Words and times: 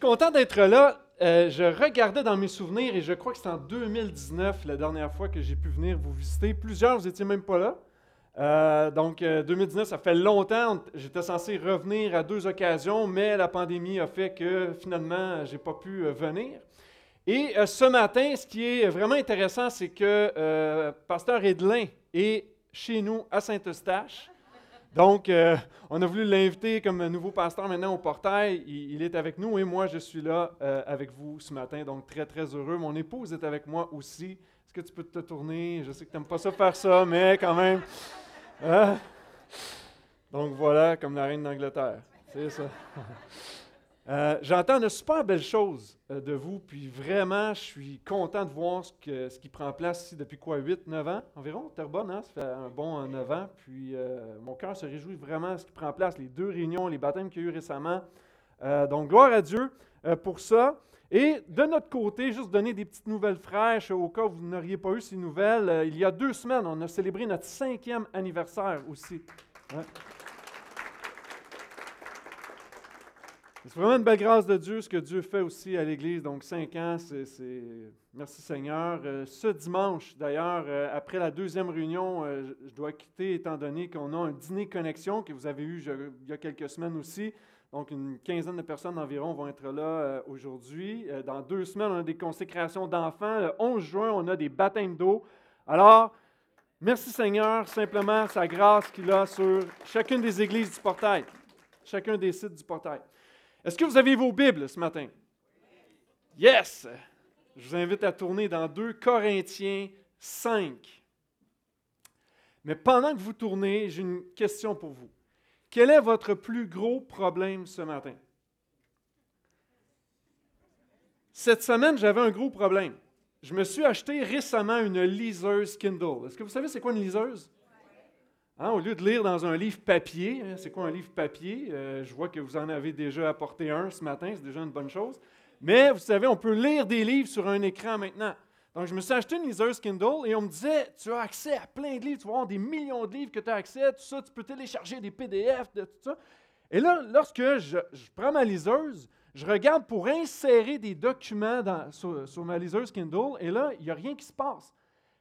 suis 0.00 0.08
content 0.08 0.30
d'être 0.30 0.62
là. 0.62 0.98
Euh, 1.20 1.50
je 1.50 1.64
regardais 1.64 2.22
dans 2.22 2.36
mes 2.36 2.48
souvenirs 2.48 2.96
et 2.96 3.02
je 3.02 3.12
crois 3.12 3.32
que 3.32 3.38
c'est 3.38 3.48
en 3.48 3.58
2019 3.58 4.64
la 4.64 4.76
dernière 4.76 5.12
fois 5.12 5.28
que 5.28 5.42
j'ai 5.42 5.56
pu 5.56 5.68
venir 5.68 5.98
vous 5.98 6.14
visiter. 6.14 6.54
Plusieurs, 6.54 6.98
vous 6.98 7.04
n'étiez 7.06 7.26
même 7.26 7.42
pas 7.42 7.58
là. 7.58 7.76
Euh, 8.38 8.90
donc, 8.90 9.18
2019, 9.18 9.86
ça 9.86 9.98
fait 9.98 10.14
longtemps. 10.14 10.82
J'étais 10.94 11.20
censé 11.20 11.58
revenir 11.58 12.14
à 12.14 12.22
deux 12.22 12.46
occasions, 12.46 13.06
mais 13.06 13.36
la 13.36 13.46
pandémie 13.46 14.00
a 14.00 14.06
fait 14.06 14.32
que 14.32 14.72
finalement, 14.80 15.44
je 15.44 15.52
n'ai 15.52 15.58
pas 15.58 15.74
pu 15.74 16.04
venir. 16.04 16.60
Et 17.26 17.54
ce 17.66 17.84
matin, 17.84 18.34
ce 18.36 18.46
qui 18.46 18.64
est 18.64 18.88
vraiment 18.88 19.16
intéressant, 19.16 19.68
c'est 19.68 19.90
que 19.90 20.92
Pasteur 21.06 21.44
Edlin 21.44 21.84
est 22.14 22.46
chez 22.72 23.02
nous 23.02 23.26
à 23.30 23.42
Saint-Eustache. 23.42 24.29
Donc, 24.94 25.28
euh, 25.28 25.56
on 25.88 26.02
a 26.02 26.06
voulu 26.06 26.24
l'inviter 26.24 26.80
comme 26.80 27.06
nouveau 27.06 27.30
pasteur 27.30 27.68
maintenant 27.68 27.94
au 27.94 27.98
portail. 27.98 28.64
Il, 28.66 29.02
est 29.02 29.14
avec 29.14 29.38
nous 29.38 29.58
et 29.58 29.64
moi, 29.64 29.86
je 29.86 29.98
suis 29.98 30.20
là 30.20 30.50
euh, 30.60 30.82
avec 30.86 31.12
vous 31.12 31.38
ce 31.38 31.54
matin. 31.54 31.84
Donc, 31.84 32.06
très, 32.06 32.26
très 32.26 32.44
heureux. 32.54 32.76
Mon 32.76 32.94
épouse 32.96 33.32
est 33.32 33.44
avec 33.44 33.66
moi 33.66 33.88
aussi. 33.92 34.32
Est-ce 34.32 34.72
que 34.72 34.80
tu 34.80 34.92
peux 34.92 35.04
te 35.04 35.20
tourner? 35.20 35.82
Je 35.86 35.92
sais 35.92 36.04
que 36.04 36.10
tu 36.10 36.16
n'aimes 36.16 36.26
pas 36.26 36.38
ça 36.38 36.50
faire 36.50 36.74
ça, 36.74 37.04
mais 37.04 37.38
quand 37.38 37.54
même. 37.54 37.82
Hein? 38.64 38.98
Donc, 40.32 40.54
voilà, 40.54 40.96
comme 40.96 41.14
la 41.14 41.26
reine 41.26 41.42
d'Angleterre. 41.42 42.02
C'est 42.32 42.50
ça. 42.50 42.64
Euh, 44.10 44.38
j'entends 44.42 44.80
de 44.80 44.88
super 44.88 45.22
belles 45.24 45.42
choses 45.42 45.96
euh, 46.10 46.20
de 46.20 46.32
vous, 46.32 46.58
puis 46.58 46.88
vraiment, 46.88 47.54
je 47.54 47.60
suis 47.60 48.00
content 48.00 48.44
de 48.44 48.50
voir 48.50 48.84
ce, 48.84 49.38
qui 49.38 49.48
prend 49.48 49.72
place 49.72 50.06
ici 50.06 50.16
depuis 50.16 50.36
quoi, 50.36 50.56
8, 50.56 50.88
9 50.88 51.06
ans 51.06 51.22
environ, 51.36 51.70
Terrebonne, 51.76 52.10
hein? 52.10 52.20
ça 52.22 52.32
fait 52.32 52.42
un 52.42 52.68
bon 52.68 53.06
9 53.06 53.30
ans, 53.30 53.48
puis 53.58 53.94
euh, 53.94 54.36
mon 54.42 54.54
cœur 54.54 54.76
se 54.76 54.84
réjouit 54.84 55.14
vraiment 55.14 55.52
de 55.52 55.58
ce 55.58 55.64
qui 55.64 55.70
prend 55.70 55.92
place, 55.92 56.18
les 56.18 56.26
deux 56.26 56.48
réunions, 56.48 56.88
les 56.88 56.98
baptêmes 56.98 57.30
qu'il 57.30 57.42
y 57.42 57.44
a 57.44 57.50
eu 57.50 57.52
récemment. 57.52 58.02
donc, 58.90 59.10
gloire 59.10 59.32
à 59.32 59.42
Dieu 59.42 59.70
pour 60.24 60.40
ça. 60.40 60.80
Et 61.12 61.36
de 61.46 61.62
notre 61.64 61.88
côté, 61.88 62.32
juste 62.32 62.50
donner 62.50 62.74
des 62.74 62.84
petites 62.84 63.06
nouvelles 63.06 63.38
fraîches 63.38 63.92
au 63.92 64.08
cas 64.08 64.24
où 64.24 64.30
vous 64.30 64.46
n'auriez 64.46 64.76
pas 64.76 64.90
eu 64.90 65.00
ces 65.00 65.16
nouvelles, 65.16 65.86
il 65.86 65.96
y 65.96 66.04
a 66.04 66.10
deux 66.10 66.32
semaines, 66.32 66.66
on 66.66 66.80
a 66.80 66.88
célébré 66.88 67.26
notre 67.26 67.44
cinquième 67.44 68.06
anniversaire 68.12 68.82
aussi. 68.88 69.22
C'est 73.66 73.74
vraiment 73.74 73.96
une 73.96 74.02
belle 74.02 74.18
grâce 74.18 74.46
de 74.46 74.56
Dieu, 74.56 74.80
ce 74.80 74.88
que 74.88 74.96
Dieu 74.96 75.20
fait 75.20 75.42
aussi 75.42 75.76
à 75.76 75.84
l'Église. 75.84 76.22
Donc, 76.22 76.44
cinq 76.44 76.76
ans, 76.76 76.96
c'est. 76.98 77.26
Merci 78.14 78.40
Seigneur. 78.40 79.02
Euh, 79.04 79.26
ce 79.26 79.48
dimanche, 79.48 80.16
d'ailleurs, 80.16 80.64
euh, 80.66 80.88
après 80.96 81.18
la 81.18 81.30
deuxième 81.30 81.68
réunion, 81.68 82.24
euh, 82.24 82.56
je 82.66 82.74
dois 82.74 82.92
quitter 82.92 83.34
étant 83.34 83.58
donné 83.58 83.90
qu'on 83.90 84.14
a 84.14 84.16
un 84.16 84.32
dîner 84.32 84.66
connexion 84.66 85.22
que 85.22 85.34
vous 85.34 85.46
avez 85.46 85.62
eu 85.62 85.84
il 86.22 86.28
y 86.28 86.32
a 86.32 86.38
quelques 86.38 86.70
semaines 86.70 86.96
aussi. 86.96 87.34
Donc, 87.70 87.90
une 87.90 88.18
quinzaine 88.24 88.56
de 88.56 88.62
personnes 88.62 88.98
environ 88.98 89.34
vont 89.34 89.46
être 89.46 89.70
là 89.70 90.22
aujourd'hui. 90.26 91.06
dans 91.26 91.42
deux 91.42 91.66
semaines, 91.66 91.92
on 91.92 91.98
a 91.98 92.02
des 92.02 92.16
consécrations 92.16 92.86
d'enfants. 92.88 93.40
Le 93.40 93.52
11 93.58 93.82
juin, 93.82 94.10
on 94.10 94.26
a 94.26 94.36
des 94.36 94.48
baptêmes 94.48 94.96
d'eau. 94.96 95.22
Alors, 95.66 96.12
merci 96.80 97.10
Seigneur, 97.10 97.68
simplement 97.68 98.26
sa 98.26 98.48
grâce 98.48 98.90
qu'il 98.90 99.12
a 99.12 99.26
sur 99.26 99.60
chacune 99.84 100.22
des 100.22 100.40
églises 100.42 100.74
du 100.74 100.80
portail, 100.80 101.24
chacun 101.84 102.16
des 102.16 102.32
sites 102.32 102.54
du 102.54 102.64
portail. 102.64 103.00
Est-ce 103.64 103.76
que 103.76 103.84
vous 103.84 103.96
avez 103.96 104.14
vos 104.14 104.32
Bibles 104.32 104.68
ce 104.68 104.80
matin? 104.80 105.08
Yes! 106.38 106.88
Je 107.56 107.68
vous 107.68 107.76
invite 107.76 108.04
à 108.04 108.12
tourner 108.12 108.48
dans 108.48 108.66
2 108.68 108.94
Corinthiens 108.94 109.88
5. 110.18 111.02
Mais 112.64 112.74
pendant 112.74 113.12
que 113.12 113.20
vous 113.20 113.32
tournez, 113.32 113.90
j'ai 113.90 114.02
une 114.02 114.24
question 114.34 114.74
pour 114.74 114.92
vous. 114.92 115.10
Quel 115.68 115.90
est 115.90 116.00
votre 116.00 116.34
plus 116.34 116.66
gros 116.66 117.00
problème 117.00 117.66
ce 117.66 117.82
matin? 117.82 118.14
Cette 121.32 121.62
semaine, 121.62 121.98
j'avais 121.98 122.20
un 122.20 122.30
gros 122.30 122.50
problème. 122.50 122.96
Je 123.42 123.54
me 123.54 123.64
suis 123.64 123.84
acheté 123.84 124.22
récemment 124.22 124.78
une 124.78 125.02
liseuse 125.02 125.76
Kindle. 125.76 126.26
Est-ce 126.26 126.36
que 126.36 126.42
vous 126.42 126.50
savez 126.50 126.68
c'est 126.68 126.80
quoi 126.80 126.92
une 126.92 127.02
liseuse? 127.02 127.50
Hein, 128.62 128.72
au 128.72 128.78
lieu 128.78 128.94
de 128.94 129.02
lire 129.02 129.22
dans 129.22 129.46
un 129.46 129.56
livre 129.56 129.80
papier, 129.80 130.42
hein, 130.44 130.54
c'est 130.58 130.70
quoi 130.70 130.84
un 130.84 130.90
livre 130.90 131.08
papier? 131.08 131.68
Euh, 131.70 132.04
je 132.04 132.14
vois 132.14 132.28
que 132.28 132.40
vous 132.40 132.58
en 132.58 132.68
avez 132.68 132.92
déjà 132.92 133.30
apporté 133.30 133.70
un 133.70 133.88
ce 133.88 134.04
matin, 134.04 134.34
c'est 134.36 134.44
déjà 134.44 134.60
une 134.60 134.70
bonne 134.70 134.90
chose. 134.90 135.18
Mais 135.62 135.90
vous 135.90 135.98
savez, 135.98 136.26
on 136.26 136.36
peut 136.36 136.52
lire 136.52 136.84
des 136.84 137.02
livres 137.02 137.26
sur 137.26 137.48
un 137.48 137.62
écran 137.62 137.96
maintenant. 137.96 138.34
Donc, 138.74 138.84
je 138.84 138.94
me 138.94 139.00
suis 139.00 139.14
acheté 139.14 139.36
une 139.36 139.44
liseuse 139.44 139.80
Kindle 139.80 140.26
et 140.26 140.34
on 140.34 140.42
me 140.42 140.48
disait, 140.48 140.92
tu 141.02 141.10
as 141.10 141.20
accès 141.20 141.56
à 141.56 141.66
plein 141.66 141.96
de 141.96 142.04
livres, 142.04 142.20
tu 142.20 142.26
vas 142.26 142.34
avoir 142.34 142.46
des 142.46 142.58
millions 142.58 143.06
de 143.06 143.14
livres 143.14 143.32
que 143.32 143.40
tu 143.40 143.48
as 143.48 143.54
accès, 143.54 143.92
tout 143.94 144.02
ça, 144.02 144.20
tu 144.20 144.30
peux 144.30 144.44
télécharger 144.44 145.00
des 145.00 145.10
PDF, 145.10 145.72
de 145.72 145.86
tout 145.86 146.02
ça. 146.02 146.18
Et 146.70 146.80
là, 146.80 147.00
lorsque 147.14 147.56
je, 147.56 147.78
prends 148.14 148.30
ma 148.30 148.44
liseuse, 148.44 149.08
je 149.34 149.46
regarde 149.46 149.86
pour 149.86 150.06
insérer 150.06 150.76
des 150.76 150.94
documents 150.94 151.62
sur, 151.92 152.28
sur, 152.28 152.44
ma 152.44 152.58
liseuse 152.58 152.92
Kindle 152.92 153.38
et 153.40 153.50
là, 153.50 153.70
il 153.78 153.86
n'y 153.86 153.90
a 153.90 153.94
rien 153.94 154.14
qui 154.14 154.26
se 154.26 154.34
passe 154.34 154.74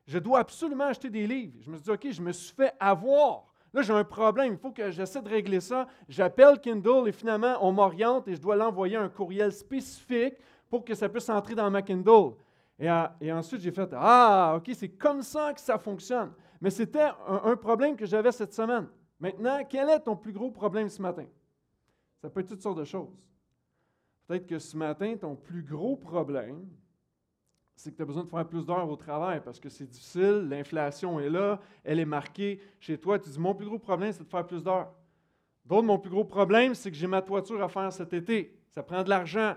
je 0.10 0.18
dois 0.18 0.40
absolument 0.40 0.86
acheter 0.86 1.12
des 1.12 1.28
livres. 1.28 1.54
Je 1.62 1.70
me 1.70 1.76
suis 1.76 1.84
dit, 1.84 1.92
OK, 1.92 2.08
je 2.10 2.22
me 2.22 2.32
suis 2.32 2.52
fait 2.52 2.74
avoir. 2.80 3.46
Là, 3.72 3.84
j'ai 3.84 3.94
un 3.94 4.04
problème, 4.04 4.54
il 4.54 4.58
faut 4.58 4.72
que 4.72 4.90
j'essaie 4.90 5.22
de 5.22 5.30
régler 5.30 5.60
ça. 5.60 5.86
J'appelle 6.08 6.60
Kindle 6.60 7.08
et 7.08 7.12
finalement, 7.12 7.58
on 7.62 7.72
m'oriente 7.72 8.28
et 8.28 8.34
je 8.34 8.42
dois 8.42 8.56
l'envoyer 8.56 8.96
un 8.96 9.08
courriel 9.08 9.54
spécifique 9.54 10.34
pour 10.68 10.84
que 10.84 10.96
ça 10.96 11.08
puisse 11.08 11.30
entrer 11.30 11.54
dans 11.54 11.70
ma 11.70 11.84
Kindle. 11.84 12.32
Et, 12.80 12.90
euh, 12.90 13.38
ensuite, 13.38 13.62
j'ai 13.62 13.72
fait, 13.72 13.88
ah, 13.94 14.56
OK, 14.58 14.72
c'est 14.74 14.90
comme 14.90 15.22
ça 15.22 15.54
que 15.54 15.62
ça 15.62 15.78
fonctionne. 15.78 16.32
Mais 16.60 16.72
c'était 16.72 17.10
un, 17.28 17.56
problème 17.56 17.96
que 17.96 18.08
j'avais 18.08 18.32
cette 18.32 18.56
semaine. 18.56 18.88
Maintenant, 19.20 19.64
quel 19.70 19.90
est 19.90 20.00
ton 20.00 20.16
plus 20.16 20.34
gros 20.34 20.50
problème 20.50 20.90
ce 20.90 21.04
matin? 21.04 21.26
Ça 22.20 22.32
peut 22.32 22.40
être 22.40 22.50
toutes 22.50 22.64
sortes 22.64 22.80
de 22.80 22.84
choses. 22.84 23.16
Peut-être 24.26 24.48
que 24.48 24.58
ce 24.58 24.76
matin, 24.76 25.16
ton 25.18 25.36
plus 25.36 25.62
gros 25.62 25.96
problème, 25.96 26.68
c'est 27.80 27.92
que 27.92 27.96
tu 27.96 28.02
as 28.02 28.06
besoin 28.06 28.26
de 28.26 28.30
faire 28.30 28.46
plus 28.46 28.66
d'heures 28.66 28.90
au 28.90 28.98
travail 28.98 29.42
parce 29.44 29.58
que 29.58 29.70
c'est 29.70 29.90
difficile, 29.90 30.48
l'inflation 30.50 31.18
est 31.18 31.30
là, 31.30 31.62
elle 31.86 32.00
est 32.00 32.06
marquée 32.06 32.60
chez 32.78 32.98
toi. 32.98 33.18
Tu 33.18 33.30
dis, 33.30 33.40
mon 33.40 33.56
plus 33.56 33.68
gros 33.68 33.80
problème, 33.80 34.12
c'est 34.12 34.24
de 34.24 34.28
faire 34.28 34.46
plus 34.46 34.62
d'heures. 34.62 34.92
D'autres, 35.64 35.88
mon 35.88 35.98
plus 35.98 36.10
gros 36.10 36.26
problème, 36.26 36.76
c'est 36.76 36.92
que 36.92 36.98
j'ai 36.98 37.08
ma 37.08 37.22
toiture 37.22 37.64
à 37.64 37.70
faire 37.70 37.94
cet 37.94 38.12
été. 38.12 38.54
Ça 38.72 38.84
prend 38.84 39.02
de 39.02 39.10
l'argent. 39.10 39.56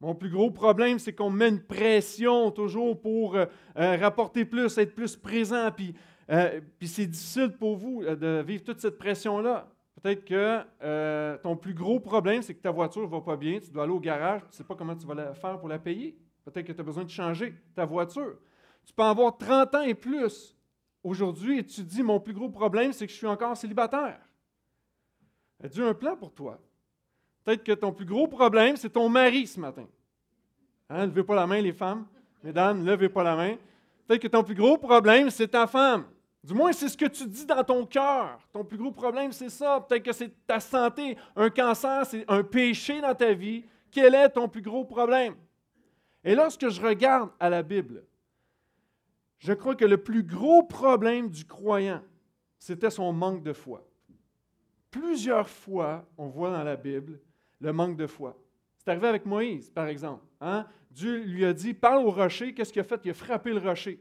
Mon 0.00 0.16
plus 0.16 0.28
gros 0.28 0.50
problème, 0.50 0.98
c'est 0.98 1.12
qu'on 1.12 1.30
met 1.30 1.50
une 1.50 1.62
pression 1.62 2.50
toujours 2.50 3.00
pour 3.00 3.36
euh, 3.36 3.46
euh, 3.78 3.96
rapporter 3.96 4.44
plus, 4.44 4.76
être 4.78 4.96
plus 4.96 5.14
présent. 5.14 5.70
Puis, 5.70 5.94
euh, 6.30 6.60
puis 6.80 6.88
c'est 6.88 7.06
difficile 7.06 7.52
pour 7.52 7.76
vous 7.76 8.02
de 8.02 8.42
vivre 8.44 8.64
toute 8.64 8.80
cette 8.80 8.98
pression-là. 8.98 9.68
Peut-être 10.02 10.24
que 10.24 11.36
ton 11.36 11.56
plus 11.56 11.74
gros 11.74 12.00
problème, 12.00 12.42
c'est 12.42 12.54
que 12.54 12.62
ta 12.62 12.72
voiture 12.72 13.02
ne 13.02 13.06
va 13.06 13.20
pas 13.20 13.36
bien, 13.36 13.60
tu 13.60 13.70
dois 13.70 13.84
aller 13.84 13.92
au 13.92 14.00
garage, 14.00 14.40
tu 14.40 14.48
ne 14.48 14.52
sais 14.54 14.64
pas 14.64 14.74
comment 14.74 14.96
tu 14.96 15.06
vas 15.06 15.14
la 15.14 15.34
faire 15.34 15.60
pour 15.60 15.68
la 15.68 15.78
payer. 15.78 16.18
Peut-être 16.44 16.66
que 16.66 16.72
tu 16.72 16.80
as 16.80 16.84
besoin 16.84 17.04
de 17.04 17.10
changer 17.10 17.54
ta 17.74 17.84
voiture. 17.84 18.36
Tu 18.84 18.92
peux 18.92 19.02
avoir 19.02 19.36
30 19.36 19.74
ans 19.76 19.82
et 19.82 19.94
plus 19.94 20.56
aujourd'hui 21.02 21.58
et 21.58 21.66
tu 21.66 21.82
dis, 21.82 22.02
mon 22.02 22.18
plus 22.20 22.32
gros 22.32 22.48
problème, 22.48 22.92
c'est 22.92 23.06
que 23.06 23.12
je 23.12 23.18
suis 23.18 23.26
encore 23.26 23.56
célibataire. 23.56 24.18
Dieu 25.70 25.86
a 25.86 25.90
un 25.90 25.94
plan 25.94 26.16
pour 26.16 26.32
toi? 26.32 26.58
Peut-être 27.44 27.62
que 27.62 27.72
ton 27.72 27.92
plus 27.92 28.06
gros 28.06 28.26
problème, 28.26 28.76
c'est 28.76 28.90
ton 28.90 29.08
mari 29.08 29.46
ce 29.46 29.58
matin. 29.60 29.86
Hein, 30.88 31.06
levez 31.06 31.24
pas 31.24 31.34
la 31.34 31.46
main, 31.46 31.60
les 31.60 31.72
femmes. 31.72 32.06
Mesdames, 32.42 32.84
levez 32.84 33.08
pas 33.08 33.22
la 33.22 33.36
main. 33.36 33.56
Peut-être 34.06 34.22
que 34.22 34.28
ton 34.28 34.42
plus 34.42 34.54
gros 34.54 34.76
problème, 34.76 35.30
c'est 35.30 35.48
ta 35.48 35.66
femme. 35.66 36.04
Du 36.42 36.54
moins, 36.54 36.72
c'est 36.72 36.88
ce 36.88 36.96
que 36.96 37.06
tu 37.06 37.24
dis 37.26 37.46
dans 37.46 37.62
ton 37.62 37.86
cœur. 37.86 38.40
Ton 38.52 38.64
plus 38.64 38.76
gros 38.76 38.90
problème, 38.90 39.30
c'est 39.30 39.48
ça. 39.48 39.80
Peut-être 39.80 40.02
que 40.02 40.12
c'est 40.12 40.44
ta 40.44 40.58
santé. 40.58 41.16
Un 41.36 41.50
cancer, 41.50 42.04
c'est 42.04 42.24
un 42.28 42.42
péché 42.42 43.00
dans 43.00 43.14
ta 43.14 43.32
vie. 43.32 43.64
Quel 43.92 44.14
est 44.14 44.28
ton 44.28 44.48
plus 44.48 44.62
gros 44.62 44.84
problème? 44.84 45.34
Et 46.24 46.34
lorsque 46.34 46.68
je 46.68 46.80
regarde 46.80 47.30
à 47.40 47.50
la 47.50 47.62
Bible, 47.62 48.04
je 49.38 49.52
crois 49.52 49.74
que 49.74 49.84
le 49.84 49.98
plus 49.98 50.22
gros 50.22 50.62
problème 50.62 51.30
du 51.30 51.44
croyant, 51.44 52.02
c'était 52.58 52.90
son 52.90 53.12
manque 53.12 53.42
de 53.42 53.52
foi. 53.52 53.84
Plusieurs 54.90 55.48
fois, 55.48 56.06
on 56.16 56.28
voit 56.28 56.52
dans 56.52 56.62
la 56.62 56.76
Bible 56.76 57.18
le 57.60 57.72
manque 57.72 57.96
de 57.96 58.06
foi. 58.06 58.38
C'est 58.76 58.90
arrivé 58.90 59.08
avec 59.08 59.26
Moïse, 59.26 59.70
par 59.70 59.86
exemple. 59.86 60.24
Hein? 60.40 60.66
Dieu 60.90 61.22
lui 61.24 61.44
a 61.44 61.52
dit, 61.52 61.74
parle 61.74 62.04
au 62.04 62.10
rocher. 62.10 62.52
Qu'est-ce 62.52 62.72
qu'il 62.72 62.80
a 62.80 62.84
fait? 62.84 63.00
Il 63.04 63.10
a 63.10 63.14
frappé 63.14 63.52
le 63.52 63.58
rocher. 63.58 64.00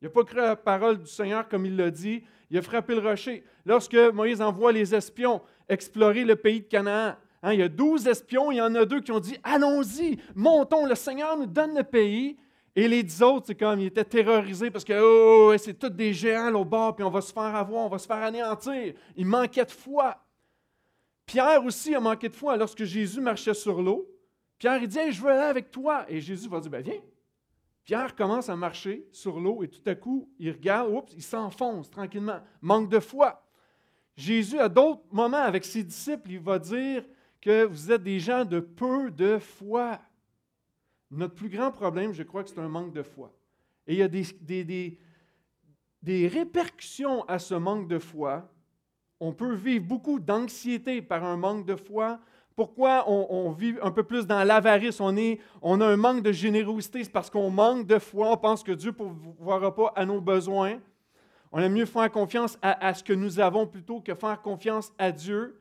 Il 0.00 0.04
n'a 0.04 0.10
pas 0.10 0.24
cru 0.24 0.40
à 0.40 0.48
la 0.48 0.56
parole 0.56 0.98
du 0.98 1.06
Seigneur 1.06 1.48
comme 1.48 1.66
il 1.66 1.76
l'a 1.76 1.90
dit. 1.90 2.24
Il 2.50 2.58
a 2.58 2.62
frappé 2.62 2.94
le 2.94 3.00
rocher. 3.00 3.44
Lorsque 3.64 3.94
Moïse 3.94 4.40
envoie 4.40 4.72
les 4.72 4.94
espions 4.94 5.42
explorer 5.68 6.24
le 6.24 6.36
pays 6.36 6.60
de 6.60 6.66
Canaan, 6.66 7.16
Hein, 7.42 7.52
il 7.52 7.60
y 7.60 7.62
a 7.62 7.68
douze 7.68 8.06
espions, 8.06 8.50
il 8.50 8.56
y 8.56 8.60
en 8.60 8.74
a 8.74 8.84
deux 8.84 9.00
qui 9.00 9.12
ont 9.12 9.20
dit 9.20 9.36
Allons-y, 9.42 10.18
montons, 10.34 10.86
le 10.86 10.94
Seigneur 10.94 11.36
nous 11.36 11.46
donne 11.46 11.76
le 11.76 11.84
pays. 11.84 12.36
Et 12.74 12.88
les 12.88 13.02
dix 13.02 13.22
autres, 13.22 13.46
c'est 13.46 13.54
comme, 13.54 13.80
ils 13.80 13.86
étaient 13.86 14.04
terrorisés 14.04 14.70
parce 14.70 14.84
que 14.84 14.92
oh, 15.00 15.56
c'est 15.56 15.78
tous 15.78 15.88
des 15.88 16.12
géants 16.12 16.50
là, 16.50 16.58
au 16.58 16.64
bord, 16.64 16.94
puis 16.94 17.04
on 17.04 17.10
va 17.10 17.22
se 17.22 17.32
faire 17.32 17.42
avoir, 17.42 17.86
on 17.86 17.88
va 17.88 17.98
se 17.98 18.06
faire 18.06 18.22
anéantir. 18.22 18.92
Il 19.16 19.26
manquait 19.26 19.64
de 19.64 19.70
foi. 19.70 20.18
Pierre 21.24 21.64
aussi 21.64 21.94
a 21.94 22.00
manqué 22.00 22.28
de 22.28 22.36
foi 22.36 22.56
lorsque 22.56 22.84
Jésus 22.84 23.20
marchait 23.20 23.54
sur 23.54 23.80
l'eau. 23.80 24.06
Pierre, 24.58 24.82
il 24.82 24.88
dit 24.88 25.10
Je 25.10 25.22
veux 25.22 25.30
aller 25.30 25.40
avec 25.40 25.70
toi. 25.70 26.04
Et 26.08 26.20
Jésus 26.20 26.48
va 26.48 26.60
dire 26.60 26.70
ben, 26.70 26.82
Viens. 26.82 27.00
Pierre 27.84 28.16
commence 28.16 28.48
à 28.48 28.56
marcher 28.56 29.06
sur 29.12 29.38
l'eau 29.38 29.62
et 29.62 29.68
tout 29.68 29.80
à 29.86 29.94
coup, 29.94 30.28
il 30.40 30.50
regarde, 30.50 30.90
oups, 30.90 31.12
il 31.14 31.22
s'enfonce 31.22 31.88
tranquillement. 31.88 32.40
Manque 32.60 32.90
de 32.90 32.98
foi. 32.98 33.44
Jésus, 34.16 34.58
à 34.58 34.68
d'autres 34.68 35.04
moments, 35.12 35.36
avec 35.36 35.64
ses 35.64 35.84
disciples, 35.84 36.32
il 36.32 36.40
va 36.40 36.58
dire 36.58 37.04
que 37.46 37.64
vous 37.64 37.92
êtes 37.92 38.02
des 38.02 38.18
gens 38.18 38.44
de 38.44 38.58
peu 38.58 39.08
de 39.08 39.38
foi. 39.38 40.00
Notre 41.12 41.36
plus 41.36 41.48
grand 41.48 41.70
problème, 41.70 42.12
je 42.12 42.24
crois 42.24 42.42
que 42.42 42.50
c'est 42.50 42.58
un 42.58 42.68
manque 42.68 42.92
de 42.92 43.04
foi. 43.04 43.32
Et 43.86 43.92
il 43.92 43.98
y 44.00 44.02
a 44.02 44.08
des, 44.08 44.24
des, 44.64 44.98
des, 46.02 46.26
répercussions 46.26 47.22
à 47.28 47.38
ce 47.38 47.54
manque 47.54 47.86
de 47.86 48.00
foi. 48.00 48.52
On 49.20 49.32
peut 49.32 49.54
vivre 49.54 49.86
beaucoup 49.86 50.18
d'anxiété 50.18 51.00
par 51.00 51.22
un 51.22 51.36
manque 51.36 51.64
de 51.64 51.76
foi. 51.76 52.18
Pourquoi 52.56 53.08
on, 53.08 53.52
vit 53.52 53.76
un 53.80 53.92
peu 53.92 54.02
plus 54.02 54.26
dans 54.26 54.42
l'avarice? 54.42 55.00
On, 55.00 55.14
on 55.62 55.80
a 55.80 55.86
un 55.86 55.96
manque 55.96 56.24
de 56.24 56.32
générosité, 56.32 57.04
c'est 57.04 57.12
parce 57.12 57.30
qu'on 57.30 57.50
manque 57.50 57.86
de 57.86 58.00
foi. 58.00 58.32
On 58.32 58.36
pense 58.36 58.64
que 58.64 58.72
Dieu 58.72 58.90
ne 58.90 58.96
pourvoira 58.96 59.72
pas 59.72 59.92
à 59.94 60.04
nos 60.04 60.20
besoins. 60.20 60.80
On 61.52 61.60
aime 61.60 61.74
mieux 61.74 61.86
faire 61.86 62.10
confiance 62.10 62.58
à, 62.60 62.88
à, 62.88 62.92
ce 62.92 63.04
que 63.04 63.12
nous 63.12 63.38
avons 63.38 63.68
plutôt 63.68 64.00
que 64.00 64.16
faire 64.16 64.42
confiance 64.42 64.92
à 64.98 65.12
Dieu 65.12 65.60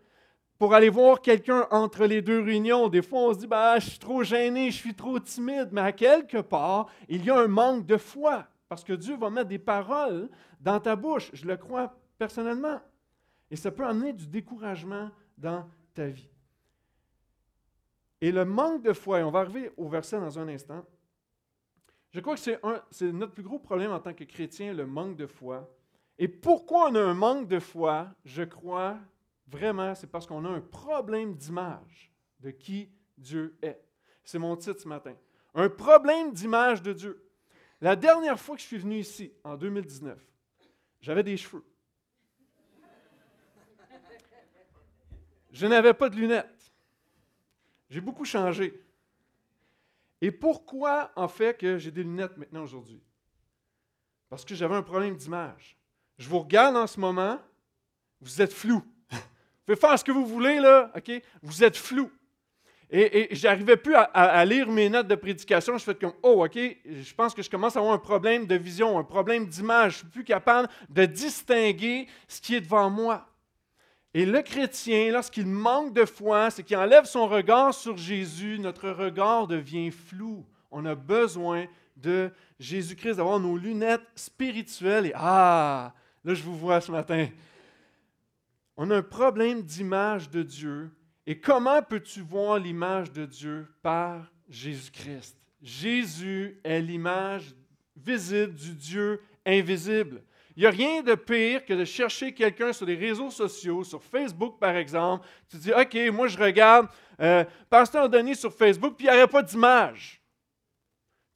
pour 0.57 0.73
aller 0.73 0.89
voir 0.89 1.21
quelqu'un 1.21 1.67
entre 1.71 2.05
les 2.05 2.21
deux 2.21 2.41
réunions. 2.41 2.87
Des 2.87 3.01
fois, 3.01 3.19
on 3.19 3.33
se 3.33 3.39
dit, 3.39 3.47
bah, 3.47 3.77
je 3.79 3.89
suis 3.89 3.99
trop 3.99 4.23
gêné, 4.23 4.71
je 4.71 4.77
suis 4.77 4.95
trop 4.95 5.19
timide, 5.19 5.69
mais 5.71 5.81
à 5.81 5.91
quelque 5.91 6.37
part, 6.37 6.87
il 7.09 7.25
y 7.25 7.29
a 7.29 7.39
un 7.39 7.47
manque 7.47 7.85
de 7.85 7.97
foi, 7.97 8.45
parce 8.69 8.83
que 8.83 8.93
Dieu 8.93 9.17
va 9.17 9.29
mettre 9.29 9.49
des 9.49 9.59
paroles 9.59 10.29
dans 10.61 10.79
ta 10.79 10.95
bouche, 10.95 11.29
je 11.33 11.45
le 11.45 11.57
crois 11.57 11.93
personnellement. 12.17 12.79
Et 13.51 13.55
ça 13.55 13.71
peut 13.71 13.85
amener 13.85 14.13
du 14.13 14.27
découragement 14.27 15.11
dans 15.37 15.65
ta 15.93 16.07
vie. 16.07 16.29
Et 18.21 18.31
le 18.31 18.45
manque 18.45 18.81
de 18.81 18.93
foi, 18.93 19.19
et 19.19 19.23
on 19.23 19.31
va 19.31 19.41
arriver 19.41 19.71
au 19.77 19.87
verset 19.87 20.19
dans 20.19 20.39
un 20.39 20.47
instant, 20.47 20.83
je 22.11 22.21
crois 22.21 22.35
que 22.35 22.41
c'est, 22.41 23.11
notre 23.11 23.33
plus 23.33 23.43
gros 23.43 23.59
problème 23.59 23.91
en 23.91 23.99
tant 23.99 24.13
que 24.13 24.23
chrétien, 24.23 24.73
le 24.73 24.85
manque 24.85 25.17
de 25.17 25.27
foi. 25.27 25.69
Et 26.17 26.29
pourquoi 26.29 26.89
on 26.89 26.95
a 26.95 27.01
un 27.01 27.13
manque 27.13 27.49
de 27.49 27.59
foi, 27.59 28.07
je 28.23 28.43
crois 28.43 28.97
Vraiment, 29.47 29.93
c'est 29.95 30.07
parce 30.07 30.25
qu'on 30.25 30.43
a 30.45 30.49
un 30.49 30.61
problème 30.61 31.35
d'image 31.35 32.11
de 32.39 32.51
qui 32.51 32.91
Dieu 33.17 33.57
est. 33.61 33.81
C'est 34.23 34.39
mon 34.39 34.55
titre 34.55 34.81
ce 34.81 34.87
matin. 34.87 35.15
Un 35.53 35.69
problème 35.69 36.33
d'image 36.33 36.81
de 36.81 36.93
Dieu. 36.93 37.29
La 37.81 37.95
dernière 37.95 38.39
fois 38.39 38.55
que 38.55 38.61
je 38.61 38.67
suis 38.67 38.77
venu 38.77 38.97
ici, 38.97 39.31
en 39.43 39.55
2019, 39.55 40.19
j'avais 41.01 41.23
des 41.23 41.37
cheveux. 41.37 41.63
Je 45.51 45.67
n'avais 45.67 45.93
pas 45.93 46.09
de 46.09 46.15
lunettes. 46.15 46.73
J'ai 47.89 48.01
beaucoup 48.01 48.25
changé. 48.25 48.83
Et 50.19 50.31
pourquoi, 50.31 51.11
en 51.15 51.27
fait, 51.27 51.57
que 51.57 51.77
j'ai 51.77 51.91
des 51.91 52.03
lunettes 52.03 52.35
maintenant 52.37 52.63
aujourd'hui? 52.63 53.01
Parce 54.27 54.43
que 54.43 54.55
j'avais 54.55 54.75
un 54.75 54.81
problème 54.81 55.15
d'image. 55.15 55.77
Je 56.17 56.27
vous 56.27 56.39
regarde 56.39 56.75
en 56.75 56.87
ce 56.87 56.99
moment, 56.99 57.39
vous 58.19 58.41
êtes 58.41 58.51
flou. 58.51 58.83
Vous 59.65 59.73
pouvez 59.73 59.87
faire 59.87 59.97
ce 59.97 60.03
que 60.03 60.11
vous 60.11 60.27
voulez, 60.27 60.59
là, 60.59 60.91
OK? 60.95 61.11
Vous 61.41 61.63
êtes 61.63 61.75
flou. 61.75 62.11
Et, 62.91 63.33
et 63.33 63.35
j'arrivais 63.35 63.77
plus 63.77 63.95
à, 63.95 64.45
lire 64.45 64.69
mes 64.69 64.89
notes 64.89 65.07
de 65.07 65.15
prédication. 65.15 65.75
Je 65.75 65.83
fais 65.83 65.95
comme, 65.95 66.13
oh, 66.21 66.45
OK, 66.45 66.55
je 66.55 67.13
pense 67.15 67.33
que 67.33 67.41
je 67.41 67.49
commence 67.49 67.75
à 67.75 67.79
avoir 67.79 67.95
un 67.95 67.99
problème 67.99 68.45
de 68.45 68.55
vision, 68.55 68.99
un 68.99 69.03
problème 69.03 69.47
d'image. 69.47 69.93
Je 69.93 69.97
suis 69.97 70.07
plus 70.07 70.23
capable 70.23 70.69
de 70.89 71.05
distinguer 71.05 72.07
ce 72.27 72.39
qui 72.39 72.55
est 72.55 72.61
devant 72.61 72.91
moi. 72.91 73.27
Et 74.13 74.25
le 74.25 74.43
chrétien, 74.43 75.11
lorsqu'il 75.11 75.47
manque 75.47 75.93
de 75.93 76.05
foi, 76.05 76.51
c'est 76.51 76.61
qu'il 76.61 76.77
enlève 76.77 77.05
son 77.05 77.27
regard 77.27 77.73
sur 77.73 77.97
Jésus, 77.97 78.59
notre 78.59 78.89
regard 78.89 79.47
devient 79.47 79.89
flou. 79.89 80.45
On 80.69 80.85
a 80.85 80.93
besoin 80.93 81.65
de 81.97 82.31
Jésus-Christ, 82.59 83.15
d'avoir 83.15 83.39
nos 83.39 83.57
lunettes 83.57 84.05
spirituelles. 84.15 85.07
Et 85.07 85.13
ah, 85.15 85.91
là, 86.23 86.33
je 86.35 86.43
vous 86.43 86.55
vois 86.55 86.81
ce 86.81 86.91
matin. 86.91 87.27
On 88.77 88.91
a 88.91 88.97
un 88.97 89.01
problème 89.01 89.61
d'image 89.61 90.29
de 90.29 90.43
Dieu. 90.43 90.91
Et 91.25 91.39
comment 91.39 91.81
peux-tu 91.81 92.21
voir 92.21 92.59
l'image 92.59 93.11
de 93.11 93.25
Dieu 93.25 93.67
par 93.81 94.31
Jésus-Christ? 94.49 95.37
Jésus 95.61 96.59
est 96.63 96.81
l'image 96.81 97.55
visible 97.95 98.53
du 98.53 98.73
Dieu 98.73 99.21
invisible. 99.45 100.21
Il 100.55 100.61
n'y 100.61 100.67
a 100.67 100.69
rien 100.69 101.01
de 101.01 101.15
pire 101.15 101.65
que 101.65 101.73
de 101.73 101.83
chercher 101.83 102.33
quelqu'un 102.33 102.71
sur 102.71 102.85
les 102.85 102.95
réseaux 102.95 103.29
sociaux, 103.29 103.83
sur 103.83 104.01
Facebook 104.03 104.57
par 104.59 104.75
exemple. 104.75 105.25
Tu 105.49 105.57
dis, 105.57 105.73
OK, 105.73 105.97
moi 106.13 106.27
je 106.27 106.37
regarde 106.37 106.87
euh, 107.19 107.43
Pasteur 107.69 108.09
Denis 108.09 108.35
sur 108.35 108.53
Facebook, 108.53 108.95
puis 108.97 109.07
il 109.07 109.11
n'y 109.11 109.17
aurait 109.17 109.27
pas 109.27 109.41
d'image. 109.41 110.21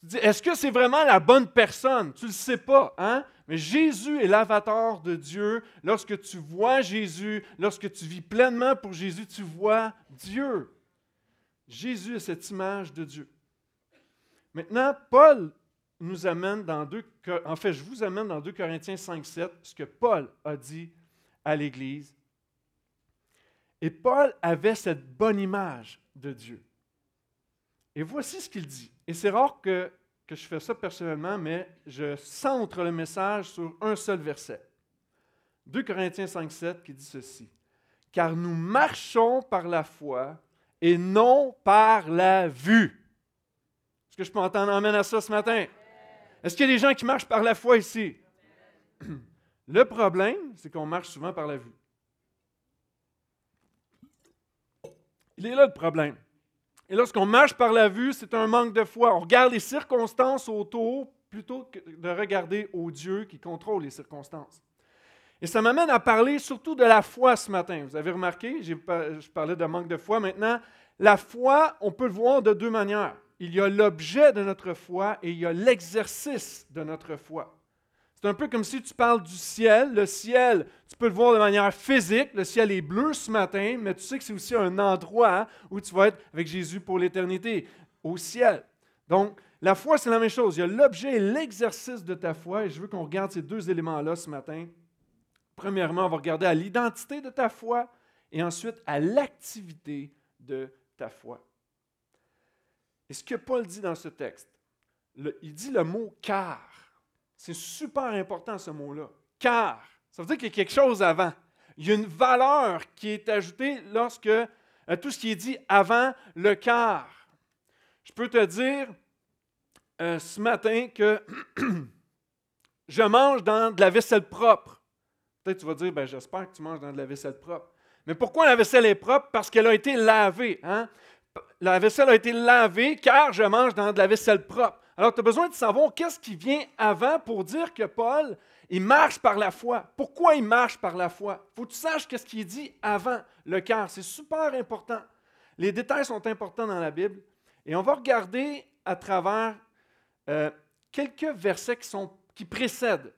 Tu 0.02 0.08
dis, 0.08 0.18
est-ce 0.18 0.42
que 0.42 0.56
c'est 0.56 0.72
vraiment 0.72 1.04
la 1.04 1.20
bonne 1.20 1.48
personne? 1.48 2.14
Tu 2.14 2.26
ne 2.26 2.30
le 2.30 2.34
sais 2.34 2.58
pas, 2.58 2.94
hein? 2.98 3.26
Mais 3.50 3.58
Jésus 3.58 4.22
est 4.22 4.28
l'avatar 4.28 5.02
de 5.02 5.16
Dieu. 5.16 5.64
Lorsque 5.84 6.22
tu 6.22 6.38
vois 6.38 6.82
Jésus, 6.82 7.44
lorsque 7.58 7.92
tu 7.92 8.06
vis 8.06 8.22
pleinement 8.22 8.76
pour 8.76 8.94
Jésus, 8.94 9.26
tu 9.26 9.42
vois 9.42 9.92
Dieu. 10.12 10.72
Jésus 11.68 12.18
est 12.18 12.20
cette 12.20 12.48
image 12.52 12.94
de 12.94 13.04
Dieu. 13.04 13.28
Maintenant, 14.54 14.96
Paul 15.10 15.52
nous 16.00 16.28
amène 16.28 16.64
dans 16.64 16.86
deux, 16.86 17.04
en 17.44 17.56
fait, 17.56 17.74
je 17.74 17.84
vous 17.84 18.04
amène 18.04 18.28
dans 18.28 18.40
2 18.40 18.52
Corinthiens 18.52 18.98
5, 18.98 19.26
7, 19.26 19.52
ce 19.64 19.74
que 19.74 19.84
Paul 19.84 20.30
a 20.46 20.56
dit 20.56 20.94
à 21.44 21.56
l'Église. 21.56 22.16
Et 23.82 23.90
Paul 23.90 24.32
avait 24.44 24.76
cette 24.76 25.12
bonne 25.18 25.40
image 25.40 26.00
de 26.16 26.34
Dieu. 26.34 26.64
Et 27.96 28.04
voici 28.04 28.42
ce 28.42 28.48
qu'il 28.50 28.68
dit. 28.68 28.92
Et 29.08 29.16
c'est 29.16 29.32
rare 29.32 29.60
que 29.60 29.92
que 30.30 30.36
je 30.36 30.46
fais 30.46 30.60
ça 30.60 30.76
personnellement, 30.76 31.40
mais 31.40 31.68
je 31.88 32.16
centre 32.18 32.84
le 32.84 32.92
message 32.92 33.50
sur 33.50 33.76
un 33.82 33.96
seul 33.96 34.20
verset. 34.20 34.62
2 35.66 35.82
Corinthiens 35.82 36.28
5, 36.28 36.52
7 36.52 36.84
qui 36.84 36.94
dit 36.94 37.04
ceci. 37.04 37.50
Car 38.12 38.36
nous 38.36 38.54
marchons 38.54 39.42
par 39.42 39.68
la 39.68 39.84
foi 39.84 40.40
et 40.80 41.00
non 41.00 41.56
par 41.64 42.08
la 42.12 42.48
vue. 42.48 42.96
Est-ce 44.08 44.18
que 44.18 44.24
je 44.24 44.32
peux 44.32 44.38
entendre 44.38 44.72
amène 44.72 44.94
à 44.94 45.02
ça 45.02 45.20
ce 45.20 45.32
matin? 45.32 45.66
Est-ce 46.44 46.56
qu'il 46.56 46.68
y 46.68 46.70
a 46.70 46.74
des 46.74 46.80
gens 46.80 46.94
qui 46.94 47.06
marchent 47.06 47.28
par 47.28 47.42
la 47.42 47.56
foi 47.56 47.78
ici? 47.78 48.16
Le 49.68 49.84
problème, 49.84 50.54
c'est 50.58 50.72
qu'on 50.72 50.86
marche 50.86 51.10
souvent 51.10 51.34
par 51.34 51.48
la 51.48 51.58
vue. 51.58 51.74
Il 55.38 55.48
est 55.48 55.56
là 55.56 55.66
le 55.66 55.74
problème. 55.74 56.16
Et 56.90 56.96
lorsqu'on 56.96 57.26
marche 57.26 57.54
par 57.54 57.72
la 57.72 57.88
vue, 57.88 58.14
c'est 58.14 58.34
un 58.34 58.48
manque 58.48 58.74
de 58.74 58.84
foi. 58.84 59.16
On 59.16 59.20
regarde 59.20 59.54
les 59.54 59.60
circonstances 59.60 60.50
autour 60.50 61.12
plutôt 61.30 61.70
que 61.72 61.80
de 61.88 62.10
regarder 62.10 62.68
au 62.74 62.90
Dieu 62.90 63.26
qui 63.26 63.40
contrôle 63.40 63.84
les 63.84 63.92
circonstances. 63.92 64.64
Et 65.42 65.48
ça 65.48 65.62
m'amène 65.62 65.90
à 65.92 66.00
parler 66.00 66.40
surtout 66.40 66.74
de 66.74 66.84
la 66.84 67.02
foi 67.02 67.36
ce 67.36 67.52
matin. 67.52 67.86
Vous 67.88 67.96
avez 67.96 68.12
remarqué, 68.12 68.64
je 68.64 69.30
parlais 69.30 69.56
de 69.56 69.66
manque 69.66 69.88
de 69.88 69.98
foi. 69.98 70.20
Maintenant, 70.20 70.60
la 70.98 71.16
foi, 71.16 71.78
on 71.80 71.92
peut 71.92 72.08
le 72.08 72.14
voir 72.14 72.42
de 72.42 72.54
deux 72.54 72.72
manières. 72.72 73.16
Il 73.40 73.54
y 73.54 73.62
a 73.62 73.70
l'objet 73.70 74.34
de 74.34 74.44
notre 74.44 74.74
foi 74.74 75.18
et 75.22 75.30
il 75.30 75.38
y 75.38 75.46
a 75.46 75.54
l'exercice 75.54 76.68
de 76.72 76.84
notre 76.84 77.16
foi. 77.16 77.59
C'est 78.22 78.28
un 78.28 78.34
peu 78.34 78.50
comme 78.50 78.66
si 78.66 78.82
tu 78.82 78.94
parles 78.94 79.24
du 79.24 79.36
ciel. 79.36 79.94
Le 79.94 80.06
ciel, 80.06 80.68
tu 80.90 80.98
peux 80.98 81.08
le 81.08 81.14
voir 81.14 81.34
de 81.34 81.38
manière 81.38 81.74
physique. 81.74 82.34
Le 82.34 82.44
ciel 82.44 82.72
est 82.72 82.82
bleu 82.82 83.14
ce 83.14 83.32
matin, 83.32 83.78
mais 83.80 83.96
tu 83.96 84.02
sais 84.02 84.18
que 84.18 84.24
c'est 84.24 84.34
aussi 84.34 84.56
un 84.56 84.78
endroit 84.78 85.48
où 85.70 85.80
tu 85.80 85.96
vas 85.96 86.08
être 86.08 86.18
avec 86.34 86.48
Jésus 86.48 86.82
pour 86.82 87.00
l'éternité, 87.00 87.66
au 88.04 88.18
ciel. 88.18 88.64
Donc, 89.08 89.40
la 89.62 89.74
foi, 89.74 89.98
c'est 89.98 90.10
la 90.10 90.20
même 90.20 90.30
chose. 90.30 90.58
Il 90.58 90.60
y 90.60 90.64
a 90.64 90.68
l'objet 90.68 91.16
et 91.16 91.20
l'exercice 91.20 92.04
de 92.04 92.14
ta 92.14 92.34
foi, 92.34 92.66
et 92.66 92.70
je 92.70 92.82
veux 92.82 92.88
qu'on 92.88 93.04
regarde 93.04 93.32
ces 93.32 93.42
deux 93.42 93.70
éléments-là 93.70 94.16
ce 94.16 94.30
matin. 94.30 94.68
Premièrement, 95.56 96.06
on 96.06 96.10
va 96.10 96.18
regarder 96.18 96.46
à 96.46 96.54
l'identité 96.54 97.22
de 97.22 97.30
ta 97.30 97.50
foi 97.50 97.90
et 98.32 98.44
ensuite 98.44 98.82
à 98.86 99.00
l'activité 99.00 100.14
de 100.40 100.74
ta 100.96 101.10
foi. 101.10 101.46
Et 103.10 103.14
ce 103.14 103.24
que 103.24 103.36
Paul 103.36 103.66
dit 103.66 103.82
dans 103.82 103.96
ce 103.96 104.08
texte, 104.08 104.50
il 105.16 105.54
dit 105.54 105.72
le 105.72 105.84
mot 105.84 106.16
car. 106.22 106.69
C'est 107.40 107.54
super 107.54 108.04
important 108.04 108.58
ce 108.58 108.70
mot-là. 108.70 109.10
Car, 109.40 109.82
ça 110.12 110.22
veut 110.22 110.28
dire 110.28 110.36
qu'il 110.36 110.50
y 110.50 110.52
a 110.52 110.54
quelque 110.54 110.74
chose 110.74 111.02
avant. 111.02 111.32
Il 111.78 111.88
y 111.88 111.92
a 111.92 111.96
une 111.96 112.06
valeur 112.06 112.82
qui 112.96 113.12
est 113.12 113.30
ajoutée 113.30 113.80
lorsque 113.94 114.26
euh, 114.28 114.48
tout 115.02 115.10
ce 115.10 115.18
qui 115.18 115.32
est 115.32 115.38
dit 115.38 115.58
avant 115.70 116.14
le 116.36 116.56
car. 116.56 117.08
Je 118.04 118.12
peux 118.12 118.28
te 118.28 118.44
dire 118.44 118.90
euh, 120.02 120.20
ce 120.20 120.42
matin 120.42 120.90
que 120.94 121.24
je 122.90 123.04
mange 123.04 123.42
dans 123.42 123.72
de 123.74 123.80
la 123.80 123.90
vaisselle 123.90 124.28
propre. 124.28 124.82
Peut-être 125.42 125.60
tu 125.60 125.66
vas 125.66 125.76
dire, 125.76 125.94
ben, 125.94 126.06
j'espère 126.06 126.52
que 126.52 126.58
tu 126.58 126.62
manges 126.62 126.82
dans 126.82 126.92
de 126.92 126.98
la 126.98 127.06
vaisselle 127.06 127.40
propre. 127.40 127.72
Mais 128.06 128.16
pourquoi 128.16 128.48
la 128.48 128.58
vaisselle 128.58 128.86
est 128.86 128.96
propre? 128.96 129.30
Parce 129.32 129.50
qu'elle 129.50 129.68
a 129.68 129.74
été 129.74 129.96
lavée. 129.96 130.60
Hein? 130.62 130.90
La 131.62 131.80
vaisselle 131.80 132.10
a 132.10 132.16
été 132.16 132.34
lavée 132.34 132.98
car 132.98 133.32
je 133.32 133.44
mange 133.44 133.74
dans 133.76 133.94
de 133.94 133.98
la 133.98 134.08
vaisselle 134.08 134.46
propre. 134.46 134.78
Alors, 135.00 135.14
tu 135.14 135.22
as 135.22 135.24
besoin 135.24 135.48
de 135.48 135.54
savoir 135.54 135.94
qu'est-ce 135.94 136.20
qui 136.20 136.36
vient 136.36 136.62
avant 136.78 137.22
pour 137.22 137.46
dire 137.46 137.74
que 137.74 137.84
Paul, 137.84 138.38
il 138.70 138.82
marche 138.82 139.18
par 139.18 139.38
la 139.38 139.50
foi. 139.50 139.90
Pourquoi 139.96 140.36
il 140.36 140.44
marche 140.44 140.78
par 140.78 140.98
la 140.98 141.08
foi? 141.08 141.42
Il 141.42 141.56
faut 141.56 141.66
que 141.66 141.72
tu 141.72 141.78
saches 141.78 142.06
qu'est-ce 142.06 142.26
qui 142.26 142.42
est 142.42 142.44
dit 142.44 142.74
avant 142.82 143.22
le 143.46 143.62
cœur. 143.62 143.90
C'est 143.90 144.02
super 144.02 144.54
important. 144.54 145.00
Les 145.58 145.72
détails 145.72 146.04
sont 146.04 146.28
importants 146.28 146.68
dans 146.68 146.82
la 146.82 146.92
Bible. 146.92 147.22
Et 147.66 147.78
on 147.78 147.82
va 147.82 147.94
regarder 147.94 148.66
à 148.84 148.98
travers 148.98 149.56
euh, 150.28 150.52
quelques 150.92 151.34
versets 151.34 151.78
qui, 151.78 151.90
qui 152.36 152.44
précèdent 152.44 153.14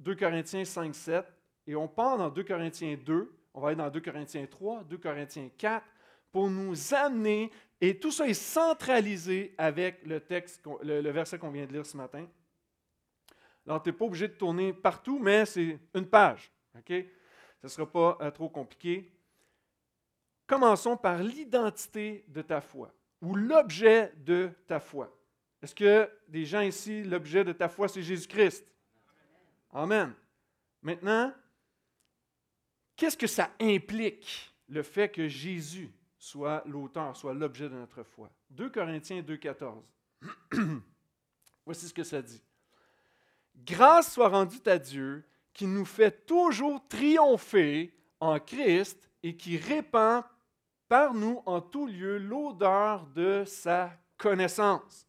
2 0.00 0.16
Corinthiens 0.16 0.64
5, 0.64 0.92
7. 0.92 1.24
Et 1.68 1.76
on 1.76 1.86
part 1.86 2.18
dans 2.18 2.30
2 2.30 2.42
Corinthiens 2.42 2.96
2. 3.00 3.32
On 3.54 3.60
va 3.60 3.68
aller 3.68 3.76
dans 3.76 3.90
2 3.90 4.00
Corinthiens 4.00 4.46
3, 4.50 4.82
2 4.90 4.98
Corinthiens 4.98 5.50
4, 5.56 5.86
pour 6.32 6.48
nous 6.48 6.94
amener, 6.94 7.50
et 7.80 7.98
tout 7.98 8.10
ça 8.10 8.26
est 8.26 8.34
centralisé 8.34 9.54
avec 9.58 10.04
le 10.06 10.20
texte, 10.20 10.64
le, 10.82 11.10
verset 11.10 11.38
qu'on 11.38 11.50
vient 11.50 11.66
de 11.66 11.72
lire 11.72 11.86
ce 11.86 11.96
matin. 11.96 12.26
Alors, 13.66 13.82
tu 13.82 13.90
n'es 13.90 13.92
pas 13.92 14.06
obligé 14.06 14.28
de 14.28 14.32
tourner 14.32 14.72
partout, 14.72 15.18
mais 15.18 15.44
c'est 15.46 15.78
une 15.94 16.06
page. 16.06 16.50
OK? 16.76 16.88
Ce 16.88 17.66
ne 17.66 17.68
sera 17.68 17.90
pas 17.90 18.18
euh, 18.20 18.30
trop 18.30 18.48
compliqué. 18.48 19.12
Commençons 20.46 20.96
par 20.96 21.18
l'identité 21.22 22.24
de 22.28 22.42
ta 22.42 22.60
foi 22.60 22.92
ou 23.20 23.36
l'objet 23.36 24.12
de 24.16 24.50
ta 24.66 24.80
foi. 24.80 25.16
Est-ce 25.62 25.74
que 25.74 26.10
des 26.26 26.44
gens 26.44 26.60
ici, 26.60 27.04
l'objet 27.04 27.44
de 27.44 27.52
ta 27.52 27.68
foi, 27.68 27.88
c'est 27.88 28.02
Jésus-Christ? 28.02 28.66
Amen. 29.72 30.12
Maintenant, 30.82 31.32
qu'est-ce 32.96 33.16
que 33.16 33.28
ça 33.28 33.50
implique, 33.60 34.52
le 34.68 34.82
fait 34.82 35.08
que 35.08 35.28
Jésus 35.28 35.92
soit 36.22 36.62
l'auteur, 36.66 37.16
soit 37.16 37.34
l'objet 37.34 37.68
de 37.68 37.74
notre 37.74 38.04
foi? 38.04 38.30
2 38.50 38.70
Corinthiens 38.70 39.22
2,14. 39.22 39.82
Voici 41.66 41.88
ce 41.88 41.92
que 41.92 42.04
ça 42.04 42.22
dit. 42.22 42.40
Grâce 43.66 44.12
soit 44.12 44.28
rendue 44.28 44.60
à 44.66 44.78
Dieu 44.78 45.24
qui 45.52 45.66
nous 45.66 45.84
fait 45.84 46.24
toujours 46.24 46.86
triompher 46.86 47.92
en 48.20 48.38
Christ 48.38 49.10
et 49.24 49.36
qui 49.36 49.56
répand 49.56 50.22
par 50.88 51.12
nous 51.12 51.42
en 51.44 51.60
tout 51.60 51.88
lieu 51.88 52.18
l'odeur 52.18 53.04
de 53.08 53.42
sa 53.44 53.90
connaissance. 54.16 55.08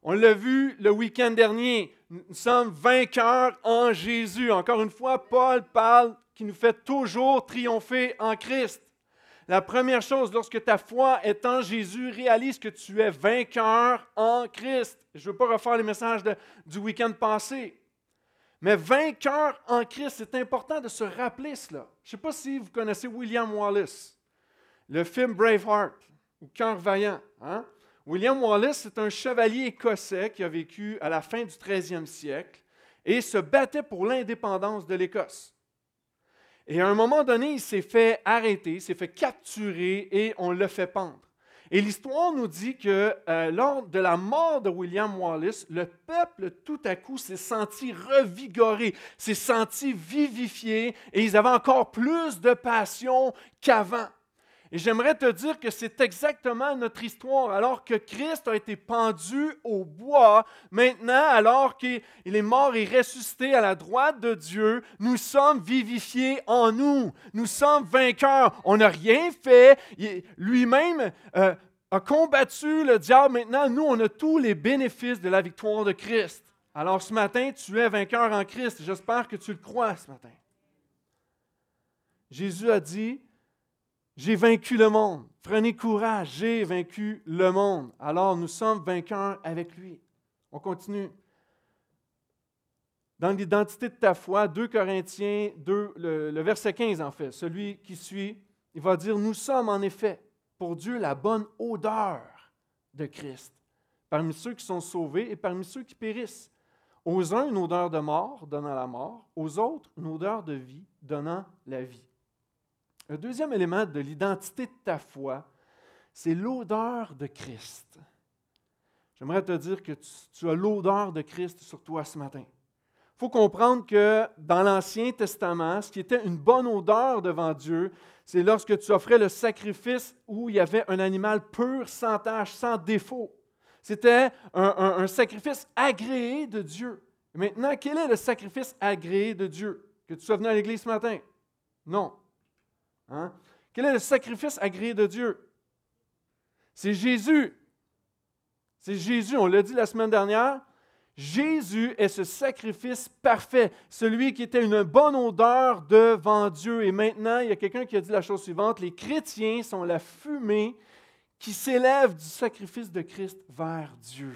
On 0.00 0.12
l'a 0.12 0.32
vu 0.32 0.76
le 0.78 0.92
week-end 0.92 1.32
dernier, 1.32 1.92
nous 2.08 2.22
sommes 2.34 2.68
vainqueurs 2.68 3.58
en 3.64 3.92
Jésus. 3.92 4.52
Encore 4.52 4.80
une 4.80 4.90
fois, 4.90 5.26
Paul 5.26 5.64
parle 5.72 6.16
qui 6.36 6.44
nous 6.44 6.54
fait 6.54 6.84
toujours 6.84 7.44
triompher 7.44 8.14
en 8.20 8.36
Christ. 8.36 8.85
La 9.48 9.62
première 9.62 10.02
chose, 10.02 10.32
lorsque 10.32 10.62
ta 10.64 10.76
foi 10.76 11.20
est 11.22 11.46
en 11.46 11.62
Jésus, 11.62 12.10
réalise 12.10 12.58
que 12.58 12.68
tu 12.68 13.00
es 13.00 13.10
vainqueur 13.10 14.10
en 14.16 14.46
Christ. 14.48 14.98
Je 15.14 15.20
ne 15.20 15.32
veux 15.32 15.36
pas 15.36 15.52
refaire 15.52 15.76
les 15.76 15.84
messages 15.84 16.22
du 16.66 16.78
week-end 16.78 17.12
passé. 17.12 17.80
Mais 18.60 18.74
vainqueur 18.74 19.60
en 19.68 19.84
Christ, 19.84 20.16
c'est 20.18 20.34
important 20.34 20.80
de 20.80 20.88
se 20.88 21.04
rappeler 21.04 21.54
cela. 21.54 21.86
Je 22.02 22.08
ne 22.08 22.10
sais 22.10 22.22
pas 22.22 22.32
si 22.32 22.58
vous 22.58 22.70
connaissez 22.70 23.06
William 23.06 23.54
Wallace, 23.54 24.18
le 24.88 25.04
film 25.04 25.34
Braveheart 25.34 25.94
ou 26.40 26.48
Cœur 26.48 26.76
vaillant. 26.76 27.20
Hein? 27.40 27.64
William 28.04 28.42
Wallace 28.42 28.86
est 28.86 28.98
un 28.98 29.10
chevalier 29.10 29.66
écossais 29.66 30.30
qui 30.30 30.42
a 30.42 30.48
vécu 30.48 30.98
à 31.00 31.08
la 31.08 31.20
fin 31.20 31.44
du 31.44 31.52
13e 31.52 32.06
siècle 32.06 32.60
et 33.04 33.20
se 33.20 33.38
battait 33.38 33.82
pour 33.82 34.06
l'indépendance 34.06 34.86
de 34.86 34.94
l'Écosse. 34.94 35.55
Et 36.66 36.80
à 36.80 36.88
un 36.88 36.94
moment 36.94 37.22
donné, 37.22 37.52
il 37.52 37.60
s'est 37.60 37.82
fait 37.82 38.20
arrêter, 38.24 38.80
s'est 38.80 38.94
fait 38.94 39.08
capturer 39.08 40.08
et 40.10 40.34
on 40.36 40.50
l'a 40.50 40.68
fait 40.68 40.86
pendre. 40.86 41.20
Et 41.70 41.80
l'histoire 41.80 42.32
nous 42.32 42.46
dit 42.46 42.76
que 42.76 43.14
euh, 43.28 43.50
lors 43.50 43.82
de 43.86 43.98
la 43.98 44.16
mort 44.16 44.60
de 44.60 44.70
William 44.70 45.18
Wallace, 45.18 45.66
le 45.68 45.86
peuple 45.86 46.52
tout 46.64 46.80
à 46.84 46.94
coup 46.94 47.18
s'est 47.18 47.36
senti 47.36 47.92
revigoré, 47.92 48.94
s'est 49.18 49.34
senti 49.34 49.92
vivifié 49.92 50.94
et 51.12 51.24
ils 51.24 51.36
avaient 51.36 51.48
encore 51.48 51.90
plus 51.90 52.40
de 52.40 52.54
passion 52.54 53.32
qu'avant. 53.60 54.06
Et 54.72 54.78
j'aimerais 54.78 55.14
te 55.14 55.30
dire 55.30 55.60
que 55.60 55.70
c'est 55.70 56.00
exactement 56.00 56.74
notre 56.76 57.02
histoire. 57.04 57.50
Alors 57.52 57.84
que 57.84 57.94
Christ 57.94 58.48
a 58.48 58.56
été 58.56 58.76
pendu 58.76 59.52
au 59.62 59.84
bois, 59.84 60.44
maintenant, 60.70 61.28
alors 61.28 61.76
qu'il 61.76 62.02
est 62.24 62.42
mort 62.42 62.74
et 62.74 62.84
ressuscité 62.84 63.54
à 63.54 63.60
la 63.60 63.74
droite 63.74 64.20
de 64.20 64.34
Dieu, 64.34 64.82
nous 64.98 65.16
sommes 65.16 65.60
vivifiés 65.60 66.40
en 66.46 66.72
nous. 66.72 67.12
Nous 67.32 67.46
sommes 67.46 67.84
vainqueurs. 67.84 68.60
On 68.64 68.76
n'a 68.76 68.88
rien 68.88 69.30
fait. 69.30 69.78
Lui-même 70.36 71.12
euh, 71.36 71.54
a 71.90 72.00
combattu 72.00 72.84
le 72.84 72.98
diable. 72.98 73.34
Maintenant, 73.34 73.68
nous, 73.70 73.84
on 73.84 74.00
a 74.00 74.08
tous 74.08 74.38
les 74.38 74.54
bénéfices 74.54 75.20
de 75.20 75.28
la 75.28 75.42
victoire 75.42 75.84
de 75.84 75.92
Christ. 75.92 76.44
Alors 76.74 77.00
ce 77.00 77.14
matin, 77.14 77.52
tu 77.52 77.78
es 77.78 77.88
vainqueur 77.88 78.30
en 78.32 78.44
Christ. 78.44 78.82
J'espère 78.82 79.26
que 79.28 79.36
tu 79.36 79.52
le 79.52 79.58
crois 79.58 79.96
ce 79.96 80.10
matin. 80.10 80.28
Jésus 82.30 82.70
a 82.70 82.80
dit, 82.80 83.20
j'ai 84.16 84.34
vaincu 84.34 84.76
le 84.76 84.88
monde. 84.88 85.26
Prenez 85.42 85.76
courage, 85.76 86.30
j'ai 86.38 86.64
vaincu 86.64 87.22
le 87.26 87.52
monde. 87.52 87.90
Alors 88.00 88.36
nous 88.36 88.48
sommes 88.48 88.82
vainqueurs 88.82 89.38
avec 89.44 89.76
lui. 89.76 90.00
On 90.50 90.58
continue. 90.58 91.10
Dans 93.18 93.30
l'identité 93.30 93.88
de 93.88 93.94
ta 93.94 94.14
foi, 94.14 94.48
2 94.48 94.68
Corinthiens 94.68 95.50
2, 95.56 95.92
le, 95.96 96.30
le, 96.30 96.42
verset 96.42 96.72
15 96.72 97.00
en 97.00 97.10
fait, 97.10 97.32
celui 97.32 97.78
qui 97.78 97.96
suit, 97.96 98.38
il 98.74 98.80
va 98.82 98.96
dire, 98.96 99.16
nous 99.16 99.32
sommes 99.32 99.70
en 99.70 99.80
effet 99.80 100.20
pour 100.58 100.76
Dieu 100.76 100.98
la 100.98 101.14
bonne 101.14 101.46
odeur 101.58 102.20
de 102.92 103.06
Christ, 103.06 103.54
parmi 104.10 104.34
ceux 104.34 104.54
qui 104.54 104.64
sont 104.64 104.80
sauvés 104.80 105.30
et 105.30 105.36
parmi 105.36 105.64
ceux 105.64 105.82
qui 105.82 105.94
périssent. 105.94 106.50
Aux 107.04 107.34
uns, 107.34 107.48
une 107.48 107.56
odeur 107.56 107.88
de 107.88 108.00
mort 108.00 108.46
donnant 108.46 108.74
la 108.74 108.86
mort, 108.86 109.28
aux 109.36 109.58
autres, 109.58 109.90
une 109.96 110.08
odeur 110.08 110.42
de 110.42 110.54
vie 110.54 110.84
donnant 111.00 111.44
la 111.66 111.82
vie. 111.82 112.05
Un 113.08 113.16
deuxième 113.16 113.52
élément 113.52 113.86
de 113.86 114.00
l'identité 114.00 114.66
de 114.66 114.72
ta 114.84 114.98
foi, 114.98 115.44
c'est 116.12 116.34
l'odeur 116.34 117.14
de 117.14 117.26
Christ. 117.26 117.98
J'aimerais 119.14 119.44
te 119.44 119.52
dire 119.52 119.82
que 119.82 119.92
tu, 119.92 120.48
as 120.48 120.54
l'odeur 120.54 121.12
de 121.12 121.22
Christ 121.22 121.60
sur 121.60 121.82
toi 121.82 122.04
ce 122.04 122.18
matin. 122.18 122.42
Il 122.42 123.18
faut 123.18 123.30
comprendre 123.30 123.86
que 123.86 124.26
dans 124.36 124.62
l'Ancien 124.62 125.12
Testament, 125.12 125.80
ce 125.80 125.90
qui 125.90 126.00
était 126.00 126.24
une 126.24 126.36
bonne 126.36 126.66
odeur 126.66 127.22
devant 127.22 127.54
Dieu, 127.54 127.92
c'est 128.26 128.42
lorsque 128.42 128.78
tu 128.78 128.92
offrais 128.92 129.18
le 129.18 129.28
sacrifice 129.28 130.14
où 130.26 130.50
il 130.50 130.56
y 130.56 130.60
avait 130.60 130.84
un 130.88 130.98
animal 130.98 131.48
pur, 131.48 131.88
sans 131.88 132.18
tache, 132.18 132.52
sans 132.52 132.76
défaut. 132.76 133.32
C'était 133.80 134.30
un, 134.52 134.96
un 134.98 135.06
sacrifice 135.06 135.68
agréé 135.76 136.46
de 136.46 136.60
Dieu. 136.60 137.02
Maintenant, 137.34 137.76
quel 137.76 137.98
est 137.98 138.08
le 138.08 138.16
sacrifice 138.16 138.74
agréé 138.80 139.34
de 139.34 139.46
Dieu? 139.46 139.88
Que 140.08 140.14
tu 140.14 140.24
sois 140.24 140.36
venu 140.36 140.48
à 140.48 140.54
l'église 140.54 140.82
ce 140.82 140.88
matin? 140.88 141.18
Non. 141.86 142.12
Hein? 143.08 143.32
Quel 143.72 143.84
est 143.84 143.92
le 143.92 143.98
sacrifice 143.98 144.58
agréé 144.60 144.94
de 144.94 145.06
Dieu? 145.06 145.38
C'est 146.74 146.94
Jésus. 146.94 147.54
C'est 148.80 148.94
Jésus, 148.94 149.36
on 149.36 149.46
l'a 149.46 149.62
dit 149.62 149.74
la 149.74 149.86
semaine 149.86 150.10
dernière. 150.10 150.60
Jésus 151.16 151.94
est 151.96 152.08
ce 152.08 152.24
sacrifice 152.24 153.08
parfait, 153.08 153.72
celui 153.88 154.34
qui 154.34 154.42
était 154.42 154.62
une 154.62 154.82
bonne 154.82 155.16
odeur 155.16 155.80
devant 155.82 156.50
Dieu. 156.50 156.84
Et 156.84 156.92
maintenant, 156.92 157.38
il 157.38 157.48
y 157.48 157.52
a 157.52 157.56
quelqu'un 157.56 157.86
qui 157.86 157.96
a 157.96 158.00
dit 158.00 158.10
la 158.10 158.20
chose 158.20 158.42
suivante, 158.42 158.80
les 158.80 158.94
chrétiens 158.94 159.62
sont 159.62 159.82
la 159.84 159.98
fumée 159.98 160.76
qui 161.38 161.52
s'élève 161.52 162.14
du 162.14 162.24
sacrifice 162.24 162.90
de 162.90 163.00
Christ 163.02 163.38
vers 163.48 163.94
Dieu. 164.00 164.32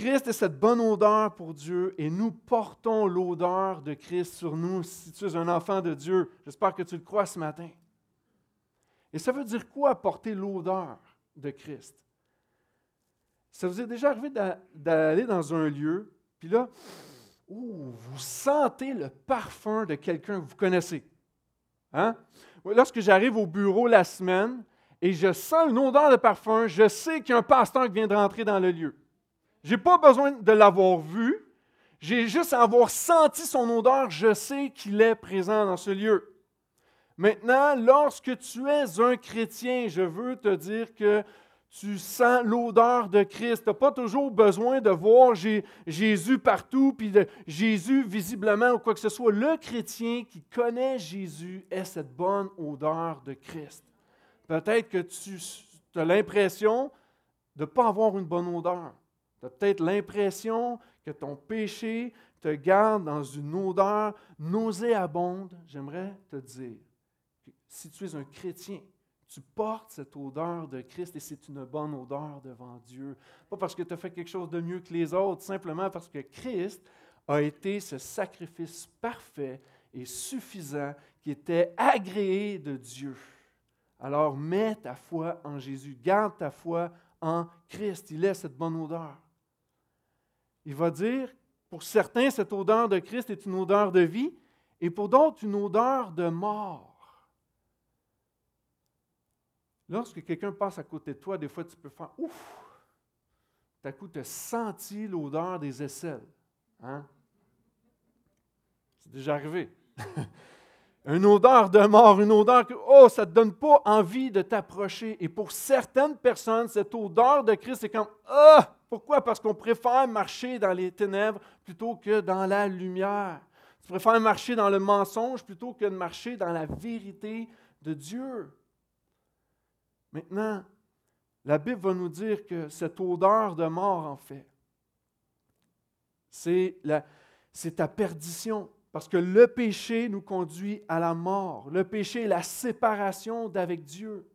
Christ 0.00 0.28
est 0.28 0.32
cette 0.32 0.58
bonne 0.58 0.80
odeur 0.80 1.34
pour 1.34 1.52
Dieu 1.52 1.94
et 1.98 2.08
nous 2.08 2.30
portons 2.30 3.06
l'odeur 3.06 3.82
de 3.82 3.92
Christ 3.92 4.32
sur 4.32 4.56
nous 4.56 4.82
si 4.82 5.12
tu 5.12 5.26
es 5.26 5.36
un 5.36 5.46
enfant 5.46 5.82
de 5.82 5.92
Dieu. 5.92 6.30
J'espère 6.46 6.74
que 6.74 6.82
tu 6.82 6.94
le 6.94 7.02
crois 7.02 7.26
ce 7.26 7.38
matin. 7.38 7.68
Et 9.12 9.18
ça 9.18 9.30
veut 9.30 9.44
dire 9.44 9.68
quoi 9.68 10.00
porter 10.00 10.34
l'odeur 10.34 10.96
de 11.36 11.50
Christ? 11.50 12.02
Ça 13.52 13.68
vous 13.68 13.78
est 13.78 13.86
déjà 13.86 14.12
arrivé 14.12 14.30
d'aller 14.74 15.26
dans 15.26 15.52
un 15.52 15.68
lieu, 15.68 16.10
puis 16.38 16.48
là, 16.48 16.70
vous 17.46 17.92
sentez 18.16 18.94
le 18.94 19.10
parfum 19.10 19.84
de 19.84 19.96
quelqu'un 19.96 20.40
que 20.40 20.46
vous 20.46 20.56
connaissez. 20.56 21.04
Hein? 21.92 22.16
Lorsque 22.64 23.00
j'arrive 23.00 23.36
au 23.36 23.46
bureau 23.46 23.86
la 23.86 24.04
semaine 24.04 24.64
et 25.02 25.12
je 25.12 25.30
sens 25.34 25.68
une 25.68 25.78
odeur 25.78 26.10
de 26.10 26.16
parfum, 26.16 26.66
je 26.68 26.88
sais 26.88 27.20
qu'il 27.20 27.34
y 27.34 27.34
a 27.34 27.38
un 27.40 27.42
pasteur 27.42 27.84
qui 27.84 27.92
vient 27.92 28.06
de 28.06 28.14
rentrer 28.14 28.46
dans 28.46 28.58
le 28.58 28.70
lieu. 28.70 28.96
Je 29.62 29.74
n'ai 29.74 29.80
pas 29.80 29.98
besoin 29.98 30.32
de 30.32 30.52
l'avoir 30.52 30.98
vu. 30.98 31.46
J'ai 32.00 32.28
juste 32.28 32.52
à 32.52 32.62
avoir 32.62 32.88
senti 32.88 33.42
son 33.42 33.68
odeur, 33.68 34.10
je 34.10 34.32
sais 34.32 34.70
qu'il 34.70 35.00
est 35.02 35.14
présent 35.14 35.66
dans 35.66 35.76
ce 35.76 35.90
lieu. 35.90 36.34
Maintenant, 37.18 37.76
lorsque 37.76 38.38
tu 38.38 38.66
es 38.66 38.98
un 38.98 39.16
chrétien, 39.16 39.88
je 39.88 40.00
veux 40.00 40.36
te 40.36 40.54
dire 40.54 40.94
que 40.94 41.22
tu 41.68 41.98
sens 41.98 42.42
l'odeur 42.44 43.10
de 43.10 43.22
Christ. 43.22 43.64
Tu 43.64 43.68
n'as 43.68 43.74
pas 43.74 43.92
toujours 43.92 44.30
besoin 44.30 44.80
de 44.80 44.90
voir 44.90 45.34
Jésus 45.86 46.38
partout, 46.38 46.94
puis 46.96 47.10
de 47.10 47.28
Jésus 47.46 48.02
visiblement 48.02 48.70
ou 48.70 48.78
quoi 48.78 48.94
que 48.94 49.00
ce 49.00 49.10
soit. 49.10 49.32
Le 49.32 49.58
chrétien 49.58 50.24
qui 50.24 50.42
connaît 50.42 50.98
Jésus 50.98 51.66
est 51.70 51.84
cette 51.84 52.16
bonne 52.16 52.48
odeur 52.56 53.20
de 53.26 53.34
Christ. 53.34 53.84
Peut-être 54.48 54.88
que 54.88 54.98
tu 54.98 55.38
as 55.94 56.04
l'impression 56.04 56.90
de 57.54 57.62
ne 57.62 57.66
pas 57.66 57.86
avoir 57.86 58.18
une 58.18 58.24
bonne 58.24 58.52
odeur. 58.54 58.94
Tu 59.40 59.46
as 59.46 59.50
peut-être 59.50 59.80
l'impression 59.80 60.78
que 61.02 61.10
ton 61.10 61.34
péché 61.34 62.12
te 62.40 62.54
garde 62.54 63.04
dans 63.04 63.22
une 63.22 63.54
odeur 63.54 64.14
nauséabonde. 64.38 65.58
J'aimerais 65.66 66.16
te 66.28 66.36
dire 66.36 66.78
que 67.44 67.50
si 67.66 67.90
tu 67.90 68.04
es 68.04 68.14
un 68.14 68.24
chrétien, 68.24 68.80
tu 69.28 69.40
portes 69.40 69.92
cette 69.92 70.16
odeur 70.16 70.66
de 70.68 70.80
Christ 70.82 71.16
et 71.16 71.20
c'est 71.20 71.48
une 71.48 71.64
bonne 71.64 71.94
odeur 71.94 72.40
devant 72.42 72.78
Dieu. 72.84 73.16
Pas 73.48 73.56
parce 73.56 73.74
que 73.74 73.82
tu 73.82 73.94
as 73.94 73.96
fait 73.96 74.10
quelque 74.10 74.28
chose 74.28 74.50
de 74.50 74.60
mieux 74.60 74.80
que 74.80 74.92
les 74.92 75.14
autres, 75.14 75.42
simplement 75.42 75.88
parce 75.88 76.08
que 76.08 76.18
Christ 76.18 76.82
a 77.28 77.40
été 77.40 77.80
ce 77.80 77.96
sacrifice 77.96 78.86
parfait 79.00 79.62
et 79.94 80.04
suffisant 80.04 80.94
qui 81.20 81.30
était 81.30 81.72
agréé 81.76 82.58
de 82.58 82.76
Dieu. 82.76 83.16
Alors 84.00 84.36
mets 84.36 84.74
ta 84.74 84.96
foi 84.96 85.40
en 85.44 85.58
Jésus, 85.58 85.96
garde 86.02 86.36
ta 86.36 86.50
foi 86.50 86.90
en 87.20 87.46
Christ. 87.68 88.10
Il 88.10 88.24
est 88.24 88.34
cette 88.34 88.56
bonne 88.56 88.76
odeur. 88.76 89.16
Il 90.64 90.74
va 90.74 90.90
dire, 90.90 91.34
pour 91.68 91.82
certains, 91.82 92.30
cette 92.30 92.52
odeur 92.52 92.88
de 92.88 92.98
Christ 92.98 93.30
est 93.30 93.46
une 93.46 93.54
odeur 93.54 93.92
de 93.92 94.00
vie, 94.00 94.32
et 94.80 94.90
pour 94.90 95.08
d'autres, 95.08 95.44
une 95.44 95.54
odeur 95.54 96.10
de 96.12 96.28
mort. 96.28 96.90
Lorsque 99.88 100.24
quelqu'un 100.24 100.52
passe 100.52 100.78
à 100.78 100.84
côté 100.84 101.14
de 101.14 101.18
toi, 101.18 101.36
des 101.36 101.48
fois, 101.48 101.64
tu 101.64 101.76
peux 101.76 101.88
faire 101.88 102.12
ouf. 102.16 102.56
À 103.82 103.92
coup, 103.92 104.08
tu 104.08 104.18
as 104.18 104.24
senti 104.24 105.08
l'odeur 105.08 105.58
des 105.58 105.82
aisselles. 105.82 106.26
Hein? 106.82 107.04
C'est 108.98 109.10
déjà 109.10 109.34
arrivé. 109.34 109.70
une 111.06 111.24
odeur 111.24 111.70
de 111.70 111.86
mort, 111.86 112.20
une 112.20 112.32
odeur 112.32 112.66
que, 112.66 112.74
oh, 112.74 113.08
ça 113.08 113.22
ne 113.22 113.30
te 113.30 113.34
donne 113.34 113.54
pas 113.54 113.80
envie 113.84 114.30
de 114.30 114.42
t'approcher. 114.42 115.16
Et 115.22 115.28
pour 115.28 115.50
certaines 115.50 116.16
personnes, 116.16 116.68
cette 116.68 116.94
odeur 116.94 117.42
de 117.42 117.54
Christ, 117.54 117.80
c'est 117.80 117.88
comme, 117.88 118.08
ah, 118.26 118.76
pourquoi? 118.88 119.22
Parce 119.22 119.40
qu'on 119.40 119.54
préfère 119.54 120.06
marcher 120.06 120.58
dans 120.58 120.72
les 120.72 120.92
ténèbres 120.92 121.40
plutôt 121.64 121.96
que 121.96 122.20
dans 122.20 122.46
la 122.46 122.68
lumière. 122.68 123.40
Tu 123.82 123.88
préfères 123.88 124.20
marcher 124.20 124.54
dans 124.54 124.68
le 124.68 124.78
mensonge 124.78 125.42
plutôt 125.42 125.72
que 125.72 125.84
de 125.84 125.90
marcher 125.90 126.36
dans 126.36 126.52
la 126.52 126.66
vérité 126.66 127.48
de 127.80 127.94
Dieu. 127.94 128.52
Maintenant, 130.12 130.62
la 131.44 131.56
Bible 131.56 131.80
va 131.80 131.94
nous 131.94 132.08
dire 132.08 132.44
que 132.46 132.68
cette 132.68 133.00
odeur 133.00 133.56
de 133.56 133.66
mort, 133.66 134.06
en 134.06 134.16
fait, 134.16 134.46
c'est 136.30 136.76
ta 137.74 137.88
perdition. 137.88 138.68
Parce 138.92 139.08
que 139.08 139.16
le 139.16 139.46
péché 139.46 140.08
nous 140.08 140.20
conduit 140.20 140.82
à 140.88 140.98
la 140.98 141.14
mort. 141.14 141.70
Le 141.70 141.84
péché 141.84 142.22
est 142.22 142.28
la 142.28 142.42
séparation 142.42 143.48
d'avec 143.48 143.84
Dieu. 143.84 144.28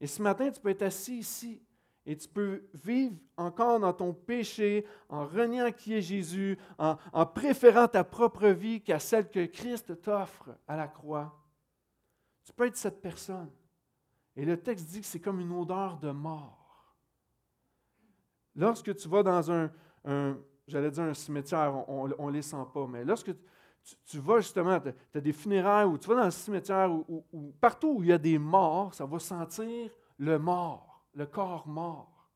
Et 0.00 0.06
ce 0.06 0.20
matin, 0.20 0.50
tu 0.50 0.60
peux 0.60 0.68
être 0.68 0.82
assis 0.82 1.18
ici 1.18 1.62
et 2.04 2.16
tu 2.16 2.28
peux 2.28 2.62
vivre 2.72 3.16
encore 3.36 3.80
dans 3.80 3.92
ton 3.92 4.14
péché 4.14 4.86
en 5.08 5.26
reniant 5.26 5.72
qui 5.72 5.94
est 5.94 6.00
Jésus, 6.00 6.56
en, 6.78 7.26
préférant 7.26 7.88
ta 7.88 8.04
propre 8.04 8.46
vie 8.48 8.80
qu'à 8.80 9.00
celle 9.00 9.28
que 9.28 9.44
Christ 9.46 10.00
t'offre 10.02 10.50
à 10.68 10.76
la 10.76 10.86
croix. 10.86 11.36
Tu 12.44 12.52
peux 12.52 12.66
être 12.66 12.76
cette 12.76 13.02
personne. 13.02 13.50
Et 14.36 14.44
le 14.44 14.56
texte 14.56 14.86
dit 14.86 15.00
que 15.00 15.06
c'est 15.06 15.18
comme 15.18 15.40
une 15.40 15.52
odeur 15.52 15.98
de 15.98 16.10
mort. 16.12 16.94
Lorsque 18.54 18.94
tu 18.94 19.08
vas 19.08 19.24
dans 19.24 19.50
un, 19.50 19.70
j'allais 20.68 20.90
dire 20.90 21.04
un 21.04 21.14
cimetière, 21.14 21.88
on 21.88 22.06
ne 22.08 22.32
les 22.32 22.42
sent 22.42 22.64
pas, 22.72 22.86
mais 22.86 23.04
lorsque 23.04 23.32
tu, 24.06 24.18
vas 24.18 24.40
justement, 24.40 24.80
tu 24.80 24.88
as, 25.14 25.20
des 25.20 25.32
funérailles 25.32 25.86
ou 25.86 25.98
tu 25.98 26.08
vas 26.08 26.16
dans 26.16 26.22
un 26.22 26.30
cimetière 26.30 26.90
ou, 26.92 27.54
partout 27.60 27.96
où 27.96 28.02
il 28.02 28.08
y 28.08 28.12
a 28.12 28.18
des 28.18 28.38
morts, 28.38 28.94
ça 28.94 29.06
va 29.06 29.18
sentir 29.18 29.90
le 30.18 30.38
mort, 30.38 31.04
le 31.14 31.26
corps 31.26 31.66
mort. 31.68 32.30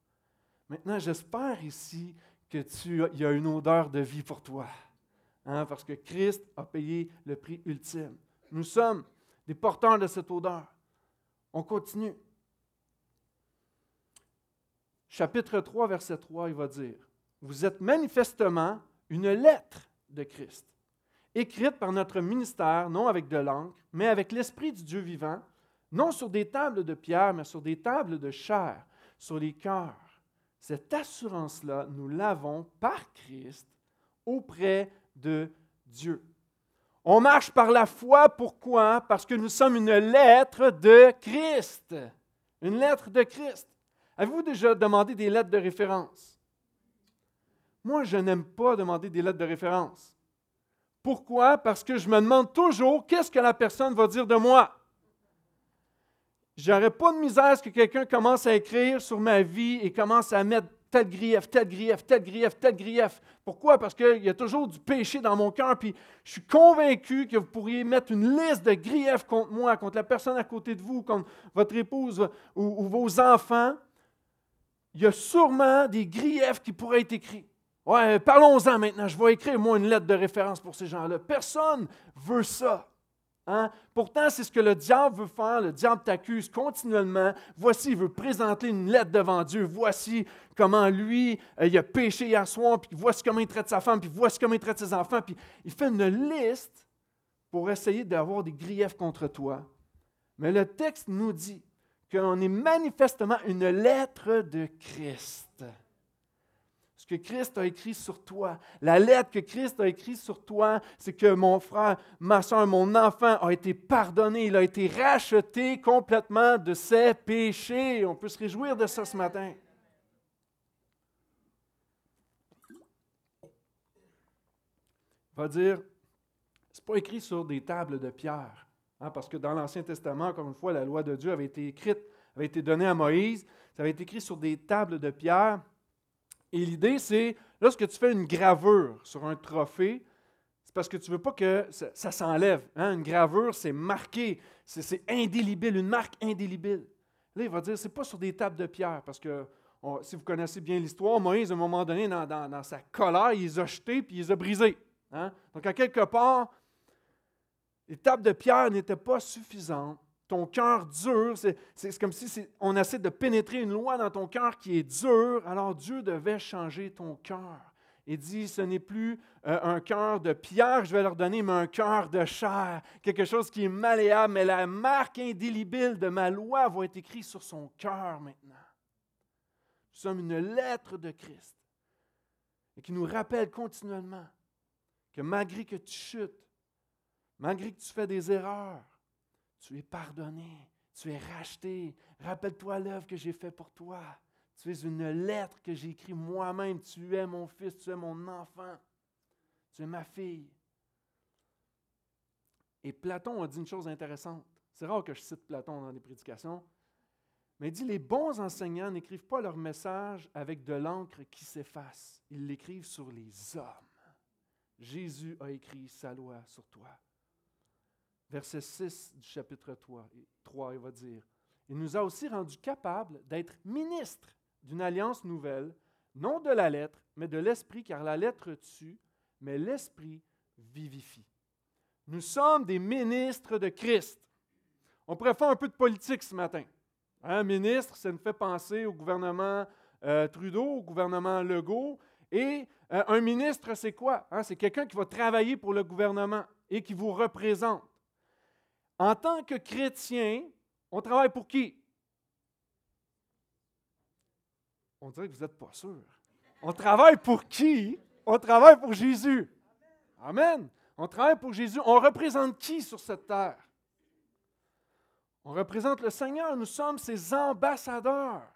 Maintenant, 0.69 0.99
j'espère 0.99 1.63
ici 1.65 2.15
que 2.49 2.59
tu 2.59 3.03
il 3.15 3.21
y 3.21 3.25
a 3.25 3.33
une 3.33 3.47
odeur 3.47 3.91
de 3.91 4.01
vie 4.01 4.23
pour 4.23 4.43
toi. 4.43 4.67
Hein, 5.47 5.67
parce 5.67 5.83
que 5.83 5.95
Christ 5.95 6.45
a 6.57 6.65
payé 6.65 7.11
le 7.25 7.35
prix 7.35 7.61
ultime. 7.65 8.17
Nous 8.53 8.63
sommes 8.63 9.05
des 9.47 9.55
porteurs 9.55 9.99
de 9.99 10.07
cette 10.07 10.31
odeur. 10.31 10.73
On 11.53 11.63
continue. 11.63 12.15
Chapitre 15.09 15.59
3, 15.59 15.89
verset 15.89 16.19
3, 16.19 16.51
il 16.51 16.55
va 16.55 16.69
dire, 16.69 16.95
Vous 17.41 17.65
êtes 17.65 17.81
manifestement 17.81 18.81
une 19.09 19.31
lettre 19.31 19.91
de 20.09 20.23
Christ 20.23 20.67
écrite 21.35 21.79
par 21.79 21.93
notre 21.93 22.21
ministère, 22.21 22.91
non 22.91 23.09
avec 23.09 23.29
de 23.29 23.37
l'encre, 23.37 23.77
mais 23.93 24.09
avec 24.09 24.33
l'Esprit 24.33 24.73
du 24.73 24.83
Dieu 24.83 25.01
vivant, 25.01 25.41
non 25.93 26.13
sur 26.13 26.31
des 26.31 26.49
tables 26.49 26.85
de 26.85 26.95
pierre, 26.95 27.35
mais 27.35 27.45
sur 27.45 27.61
des 27.61 27.81
tables 27.81 28.19
de 28.19 28.31
chair, 28.31 28.85
sur 29.19 29.39
les 29.39 29.53
cœurs. 29.53 29.97
Cette 30.59 30.93
assurance-là, 30.93 31.87
nous 31.91 32.09
l'avons 32.09 32.67
par 32.79 33.13
Christ 33.13 33.67
auprès 34.27 34.93
de 35.17 35.51
Dieu. 35.87 36.23
On 37.05 37.21
marche 37.21 37.51
par 37.51 37.71
la 37.71 37.87
foi, 37.87 38.29
pourquoi? 38.29 39.01
Parce 39.01 39.25
que 39.25 39.35
nous 39.35 39.49
sommes 39.49 39.77
une 39.77 39.91
lettre 39.91 40.71
de 40.71 41.13
Christ. 41.21 41.95
Une 42.61 42.79
lettre 42.79 43.09
de 43.09 43.23
Christ. 43.23 43.67
Avez-vous 44.17 44.43
déjà 44.43 44.75
demandé 44.75 45.15
des 45.15 45.31
lettres 45.31 45.49
de 45.49 45.57
référence? 45.57 46.39
Moi, 47.83 48.05
je 48.05 48.19
n'aime 48.19 48.45
pas 48.45 48.77
demander 48.77 49.09
des 49.09 49.23
lettres 49.23 49.39
de 49.39 49.47
référence. 49.47 50.15
Pourquoi? 51.03 51.57
Parce 51.59 51.83
que 51.83 51.97
je 51.97 52.09
me 52.09 52.17
demande 52.17 52.53
toujours 52.53 53.07
qu'est-ce 53.07 53.31
que 53.31 53.39
la 53.39 53.55
personne 53.55 53.95
va 53.95 54.07
dire 54.07 54.27
de 54.27 54.37
moi? 54.37 54.77
J'aurais 56.57 56.91
pas 56.91 57.13
de 57.13 57.19
misère 57.19 57.61
que 57.63 57.71
quelqu'un 57.71 58.05
commence 58.05 58.47
à 58.47 58.55
écrire 58.55 59.01
sur 59.01 59.19
ma 59.19 59.41
vie 59.41 59.81
et 59.83 59.93
commence 59.93 60.33
à 60.33 60.45
mettre 60.45 60.69
tel 60.91 61.09
grief, 61.09 61.49
tel 61.49 61.69
grief, 61.69 62.05
tel 62.05 62.23
grief, 62.23 62.59
tel 62.59 62.77
grief. 62.77 63.21
Pourquoi? 63.45 63.79
Parce 63.79 63.95
qu'il 63.95 64.23
y 64.23 64.29
a 64.29 64.35
toujours 64.35 64.69
du 64.69 64.79
péché 64.79 65.21
dans 65.21 65.37
mon 65.37 65.51
cœur, 65.51 65.79
puis 65.79 65.95
je 66.25 66.33
suis 66.33 66.43
convaincu 66.43 67.27
que 67.27 67.37
vous 67.37 67.47
pourriez 67.47 67.85
mettre 67.85 68.13
une 68.13 68.37
liste 68.37 68.65
de 68.65 68.75
griefs 68.75 69.25
contre 69.25 69.53
moi, 69.53 69.77
contre 69.77 69.97
la 69.97 70.05
personne 70.05 70.37
à 70.37 70.45
côté 70.45 70.75
de 70.75 70.83
vous, 70.83 71.03
contre 71.03 71.29
votre 71.55 71.75
épouse 71.77 72.29
ou, 72.55 72.85
ou 72.85 72.89
vos 72.89 73.21
enfants. 73.21 73.75
Il 74.93 75.03
y 75.03 75.07
a 75.07 75.13
sûrement 75.13 75.87
des 75.87 76.07
griefs 76.07 76.61
qui 76.61 76.73
pourraient 76.73 77.01
être 77.01 77.13
écrits. 77.13 77.47
Ouais, 77.85 78.19
parlons-en 78.19 78.79
maintenant. 78.79 79.09
Je 79.09 79.17
vais 79.17 79.35
écrire, 79.35 79.59
moi, 79.59 79.79
une 79.79 79.89
lettre 79.89 80.07
de 80.07 80.15
référence 80.15 80.61
pour 80.61 80.75
ces 80.75 80.87
gens-là. 80.87 81.19
Personne 81.19 81.89
veut 82.15 82.43
ça. 82.43 82.87
Hein? 83.47 83.71
Pourtant, 83.95 84.29
c'est 84.31 84.45
ce 84.45 84.53
que 84.53 84.61
le 84.61 84.75
diable 84.75 85.17
veut 85.17 85.27
faire. 85.27 85.61
Le 85.61 85.73
diable 85.73 86.03
t'accuse 86.05 86.49
continuellement. 86.49 87.35
Voici, 87.57 87.91
il 87.91 87.97
veut 87.97 88.13
présenter 88.13 88.69
une 88.69 88.91
lettre 88.91 89.11
devant 89.11 89.43
Dieu. 89.43 89.65
Voici 89.65 90.27
comment 90.57 90.89
lui, 90.89 91.41
euh, 91.61 91.67
il 91.67 91.77
a 91.77 91.83
péché 91.83 92.27
hier 92.27 92.47
soir, 92.47 92.81
puis 92.81 92.91
voici 92.93 93.23
comment 93.23 93.41
il 93.41 93.49
traite 93.49 93.69
sa 93.69 93.81
femme, 93.81 94.01
puis 94.01 94.11
voici 94.13 94.39
comment 94.39 94.55
il 94.55 94.61
traite 94.61 94.79
ses 94.79 94.95
enfants. 94.95 95.23
Puis 95.23 95.35
il 95.65 95.73
fait 95.73 95.89
une 95.89 96.29
liste 96.29 96.87
pour 97.51 97.71
essayer 97.71 98.05
d'avoir 98.05 98.45
des 98.45 98.53
griefs 98.53 98.97
contre 98.97 99.27
toi. 99.27 99.67
Mais 100.39 100.53
le 100.53 100.65
texte 100.65 101.09
nous 101.09 101.33
dit 101.33 101.63
qu'on 102.13 102.41
est 102.41 102.49
manifestement 102.49 103.39
une 103.47 103.69
lettre 103.69 104.43
de 104.43 104.69
Christ 104.79 105.50
que 107.11 107.17
Christ 107.17 107.59
a 107.59 107.67
écrit 107.67 107.93
sur 107.93 108.25
toi. 108.25 108.61
La 108.81 109.01
lettre 109.01 109.33
que 109.33 109.41
Christ 109.41 109.81
a 109.81 109.89
écrite 109.89 110.19
sur 110.19 110.45
toi, 110.45 110.81
c'est 110.97 111.13
que 111.13 111.35
mon 111.35 111.59
frère, 111.59 111.97
ma 112.21 112.41
soeur, 112.41 112.65
mon 112.69 112.95
enfant 112.95 113.37
a 113.39 113.53
été 113.53 113.75
pardonné, 113.75 114.47
il 114.47 114.55
a 114.55 114.63
été 114.63 114.87
racheté 114.87 115.81
complètement 115.81 116.57
de 116.57 116.73
ses 116.73 117.15
péchés. 117.15 118.07
On 118.07 118.15
peut 118.15 118.29
se 118.29 118.39
réjouir 118.39 118.77
de 118.77 118.87
ça 118.87 119.05
ce 119.05 119.17
matin. 119.17 119.53
Il 123.43 123.49
va 125.37 125.49
dire, 125.49 125.81
c'est 126.71 126.85
pas 126.85 126.95
écrit 126.95 127.21
sur 127.21 127.45
des 127.45 127.61
tables 127.61 127.99
de 127.99 128.11
pierre, 128.11 128.69
hein, 129.01 129.11
parce 129.11 129.29
que 129.29 129.37
dans 129.37 129.53
l'Ancien 129.53 129.83
Testament, 129.83 130.29
encore 130.29 130.47
une 130.47 130.55
fois, 130.55 130.73
la 130.73 130.85
loi 130.85 131.03
de 131.03 131.17
Dieu 131.17 131.33
avait 131.33 131.47
été 131.47 131.67
écrite, 131.67 131.99
avait 132.37 132.47
été 132.47 132.63
donnée 132.63 132.87
à 132.87 132.95
Moïse, 132.95 133.45
ça 133.75 133.83
avait 133.83 133.91
été 133.91 134.05
écrit 134.05 134.21
sur 134.21 134.37
des 134.37 134.57
tables 134.57 135.01
de 135.01 135.11
pierre. 135.11 135.61
Et 136.53 136.65
l'idée, 136.65 136.99
c'est, 136.99 137.37
lorsque 137.61 137.87
tu 137.89 137.97
fais 137.99 138.13
une 138.13 138.25
gravure 138.25 138.99
sur 139.05 139.25
un 139.25 139.37
trophée, 139.37 140.03
c'est 140.65 140.75
parce 140.75 140.89
que 140.89 140.97
tu 140.97 141.11
ne 141.11 141.17
veux 141.17 141.23
pas 141.23 141.33
que 141.33 141.67
ça, 141.71 142.11
s'enlève. 142.11 142.69
Hein? 142.77 142.95
Une 142.95 143.03
gravure, 143.03 143.55
c'est 143.55 143.73
marqué, 143.73 144.41
c'est 144.65 145.03
indélébile, 145.09 145.77
une 145.77 145.89
marque 145.89 146.15
indélébile. 146.23 146.87
Là, 147.35 147.45
il 147.45 147.51
va 147.51 147.61
dire, 147.61 147.79
ce 147.79 147.89
n'est 147.89 147.95
pas 147.95 148.05
sur 148.05 148.19
des 148.19 148.35
tables 148.35 148.57
de 148.57 148.67
pierre, 148.67 149.03
parce 149.05 149.19
que 149.19 149.47
si 150.03 150.17
vous 150.17 150.23
connaissez 150.23 150.61
bien 150.61 150.79
l'histoire, 150.79 151.19
Moïse, 151.21 151.51
à 151.51 151.55
un 151.55 151.57
moment 151.57 151.85
donné, 151.85 152.07
dans, 152.07 152.63
sa 152.63 152.81
colère, 152.81 153.33
il 153.33 153.43
les 153.43 153.59
a 153.59 153.67
jetés 153.67 154.03
puis 154.03 154.17
il 154.17 154.19
les 154.19 154.31
a 154.31 154.37
brisés. 154.37 154.77
Hein? 155.13 155.33
Donc, 155.55 155.65
à 155.67 155.73
quelque 155.73 156.05
part, 156.05 156.51
les 157.89 157.97
tables 157.97 158.23
de 158.23 158.33
pierre 158.33 158.71
n'étaient 158.71 158.97
pas 158.97 159.19
suffisantes 159.19 159.99
ton 160.31 160.47
cœur 160.47 160.87
dur, 160.87 161.37
c'est 161.37 161.99
comme 161.99 162.13
si 162.13 162.47
on 162.61 162.77
essaie 162.77 163.01
de 163.01 163.09
pénétrer 163.09 163.63
une 163.63 163.73
loi 163.73 163.99
dans 163.99 164.11
ton 164.11 164.29
cœur 164.29 164.57
qui 164.59 164.79
est 164.79 164.85
dur, 164.85 165.43
alors 165.45 165.75
Dieu 165.75 166.05
devait 166.05 166.39
changer 166.39 166.93
ton 166.93 167.17
cœur. 167.17 167.59
Il 168.07 168.17
dit, 168.17 168.47
ce 168.47 168.63
n'est 168.63 168.79
plus 168.79 169.21
euh, 169.45 169.59
un 169.61 169.81
cœur 169.81 170.21
de 170.21 170.33
pierre, 170.33 170.85
je 170.85 170.93
vais 170.93 171.03
leur 171.03 171.17
donner, 171.17 171.43
mais 171.43 171.51
un 171.51 171.67
cœur 171.67 172.09
de 172.09 172.25
chair, 172.25 172.81
quelque 173.03 173.25
chose 173.25 173.51
qui 173.51 173.65
est 173.65 173.69
malléable, 173.69 174.35
mais 174.35 174.45
la 174.45 174.69
marque 174.69 175.19
indélébile 175.19 175.99
de 175.99 176.09
ma 176.09 176.31
loi 176.31 176.69
va 176.69 176.85
être 176.85 176.97
écrite 176.97 177.25
sur 177.25 177.43
son 177.43 177.67
cœur 177.77 178.21
maintenant. 178.21 178.55
Nous 178.55 180.01
sommes 180.01 180.21
une 180.21 180.39
lettre 180.55 180.97
de 180.97 181.11
Christ 181.11 181.57
et 182.77 182.83
qui 182.83 182.93
nous 182.93 183.05
rappelle 183.05 183.51
continuellement 183.51 184.29
que 185.13 185.23
malgré 185.23 185.65
que 185.65 185.77
tu 185.77 185.93
chutes, 185.93 186.47
malgré 187.41 187.73
que 187.73 187.81
tu 187.81 187.93
fais 187.93 188.07
des 188.07 188.31
erreurs, 188.31 188.90
tu 189.61 189.79
es 189.79 189.83
pardonné. 189.83 190.69
Tu 190.93 191.11
es 191.13 191.19
racheté. 191.19 191.95
Rappelle-toi 192.21 192.79
l'œuvre 192.79 193.07
que 193.07 193.17
j'ai 193.17 193.33
faite 193.33 193.55
pour 193.55 193.71
toi. 193.71 194.03
Tu 194.57 194.71
es 194.71 194.83
une 194.83 195.09
lettre 195.11 195.63
que 195.63 195.73
j'ai 195.73 195.91
écrite 195.91 196.17
moi-même. 196.17 196.81
Tu 196.83 197.15
es 197.15 197.27
mon 197.27 197.47
fils, 197.47 197.79
tu 197.79 197.91
es 197.91 197.97
mon 197.97 198.27
enfant. 198.29 198.79
Tu 199.73 199.83
es 199.83 199.87
ma 199.87 200.05
fille. 200.05 200.51
Et 202.83 202.93
Platon 202.93 203.43
a 203.43 203.49
dit 203.49 203.59
une 203.59 203.67
chose 203.67 203.87
intéressante. 203.87 204.45
C'est 204.73 204.87
rare 204.87 205.05
que 205.05 205.15
je 205.15 205.21
cite 205.21 205.47
Platon 205.47 205.81
dans 205.83 205.93
des 205.93 206.01
prédications. 206.01 206.65
Mais 207.59 207.69
il 207.69 207.73
dit, 207.73 207.85
les 207.85 207.99
bons 207.99 208.41
enseignants 208.41 208.91
n'écrivent 208.91 209.27
pas 209.27 209.43
leur 209.43 209.57
message 209.57 210.31
avec 210.33 210.65
de 210.65 210.73
l'encre 210.73 211.23
qui 211.31 211.45
s'efface. 211.45 212.23
Ils 212.31 212.47
l'écrivent 212.47 212.87
sur 212.87 213.11
les 213.11 213.57
hommes. 213.57 213.67
Jésus 214.79 215.37
a 215.41 215.51
écrit 215.51 215.87
sa 215.89 216.15
loi 216.15 216.43
sur 216.47 216.67
toi. 216.69 216.89
Verset 218.31 218.61
6 218.61 219.13
du 219.17 219.29
chapitre 219.29 219.75
3, 219.75 220.09
3 220.45 220.75
il 220.75 220.81
va 220.81 220.91
dire, 220.93 221.23
Il 221.69 221.77
nous 221.77 221.97
a 221.97 222.05
aussi 222.05 222.29
rendus 222.29 222.59
capables 222.59 223.21
d'être 223.27 223.55
ministres 223.65 224.29
d'une 224.63 224.81
alliance 224.81 225.25
nouvelle, 225.25 225.75
non 226.15 226.39
de 226.41 226.51
la 226.51 226.71
lettre, 226.71 227.01
mais 227.17 227.29
de 227.29 227.39
l'esprit, 227.39 227.83
car 227.83 228.05
la 228.05 228.17
lettre 228.17 228.55
tue, 228.55 228.99
mais 229.41 229.59
l'esprit 229.59 230.23
vivifie. 230.59 231.27
Nous 232.07 232.21
sommes 232.21 232.65
des 232.65 232.79
ministres 232.79 233.59
de 233.59 233.69
Christ. 233.69 234.21
On 235.07 235.17
pourrait 235.17 235.35
faire 235.35 235.51
un 235.51 235.57
peu 235.57 235.69
de 235.69 235.73
politique 235.75 236.23
ce 236.23 236.35
matin. 236.35 236.65
Un 237.23 237.43
ministre, 237.43 237.97
ça 237.97 238.13
nous 238.13 238.19
fait 238.19 238.33
penser 238.33 238.87
au 238.87 238.93
gouvernement 238.93 239.67
euh, 240.05 240.29
Trudeau, 240.29 240.65
au 240.65 240.83
gouvernement 240.83 241.43
Legault. 241.43 241.99
Et 242.31 242.67
euh, 242.93 243.03
un 243.09 243.21
ministre, 243.21 243.75
c'est 243.75 243.93
quoi? 243.93 244.27
Hein? 244.31 244.43
C'est 244.43 244.57
quelqu'un 244.57 244.87
qui 244.87 244.97
va 244.97 245.05
travailler 245.05 245.57
pour 245.57 245.75
le 245.75 245.85
gouvernement 245.85 246.45
et 246.69 246.83
qui 246.83 246.95
vous 246.95 247.13
représente. 247.13 247.83
En 249.01 249.15
tant 249.15 249.43
que 249.43 249.55
chrétien, 249.55 250.43
on 250.91 251.01
travaille 251.01 251.31
pour 251.31 251.49
qui? 251.49 251.75
On 255.01 255.09
dirait 255.09 255.27
que 255.27 255.33
vous 255.33 255.41
n'êtes 255.41 255.59
pas 255.59 255.71
sûr. 255.73 256.05
On 256.61 256.75
travaille 256.75 257.17
pour 257.17 257.49
qui? 257.49 257.99
On 258.27 258.39
travaille 258.39 258.79
pour 258.79 258.93
Jésus. 258.93 259.51
Amen. 260.21 260.69
On 260.99 261.09
travaille 261.09 261.39
pour 261.39 261.55
Jésus. 261.55 261.81
On 261.87 261.99
représente 261.99 262.59
qui 262.59 262.83
sur 262.83 263.01
cette 263.01 263.27
terre? 263.27 263.57
On 265.47 265.53
représente 265.53 266.03
le 266.03 266.11
Seigneur. 266.11 266.55
Nous 266.55 266.67
sommes 266.67 266.99
ses 266.99 267.33
ambassadeurs. 267.33 268.53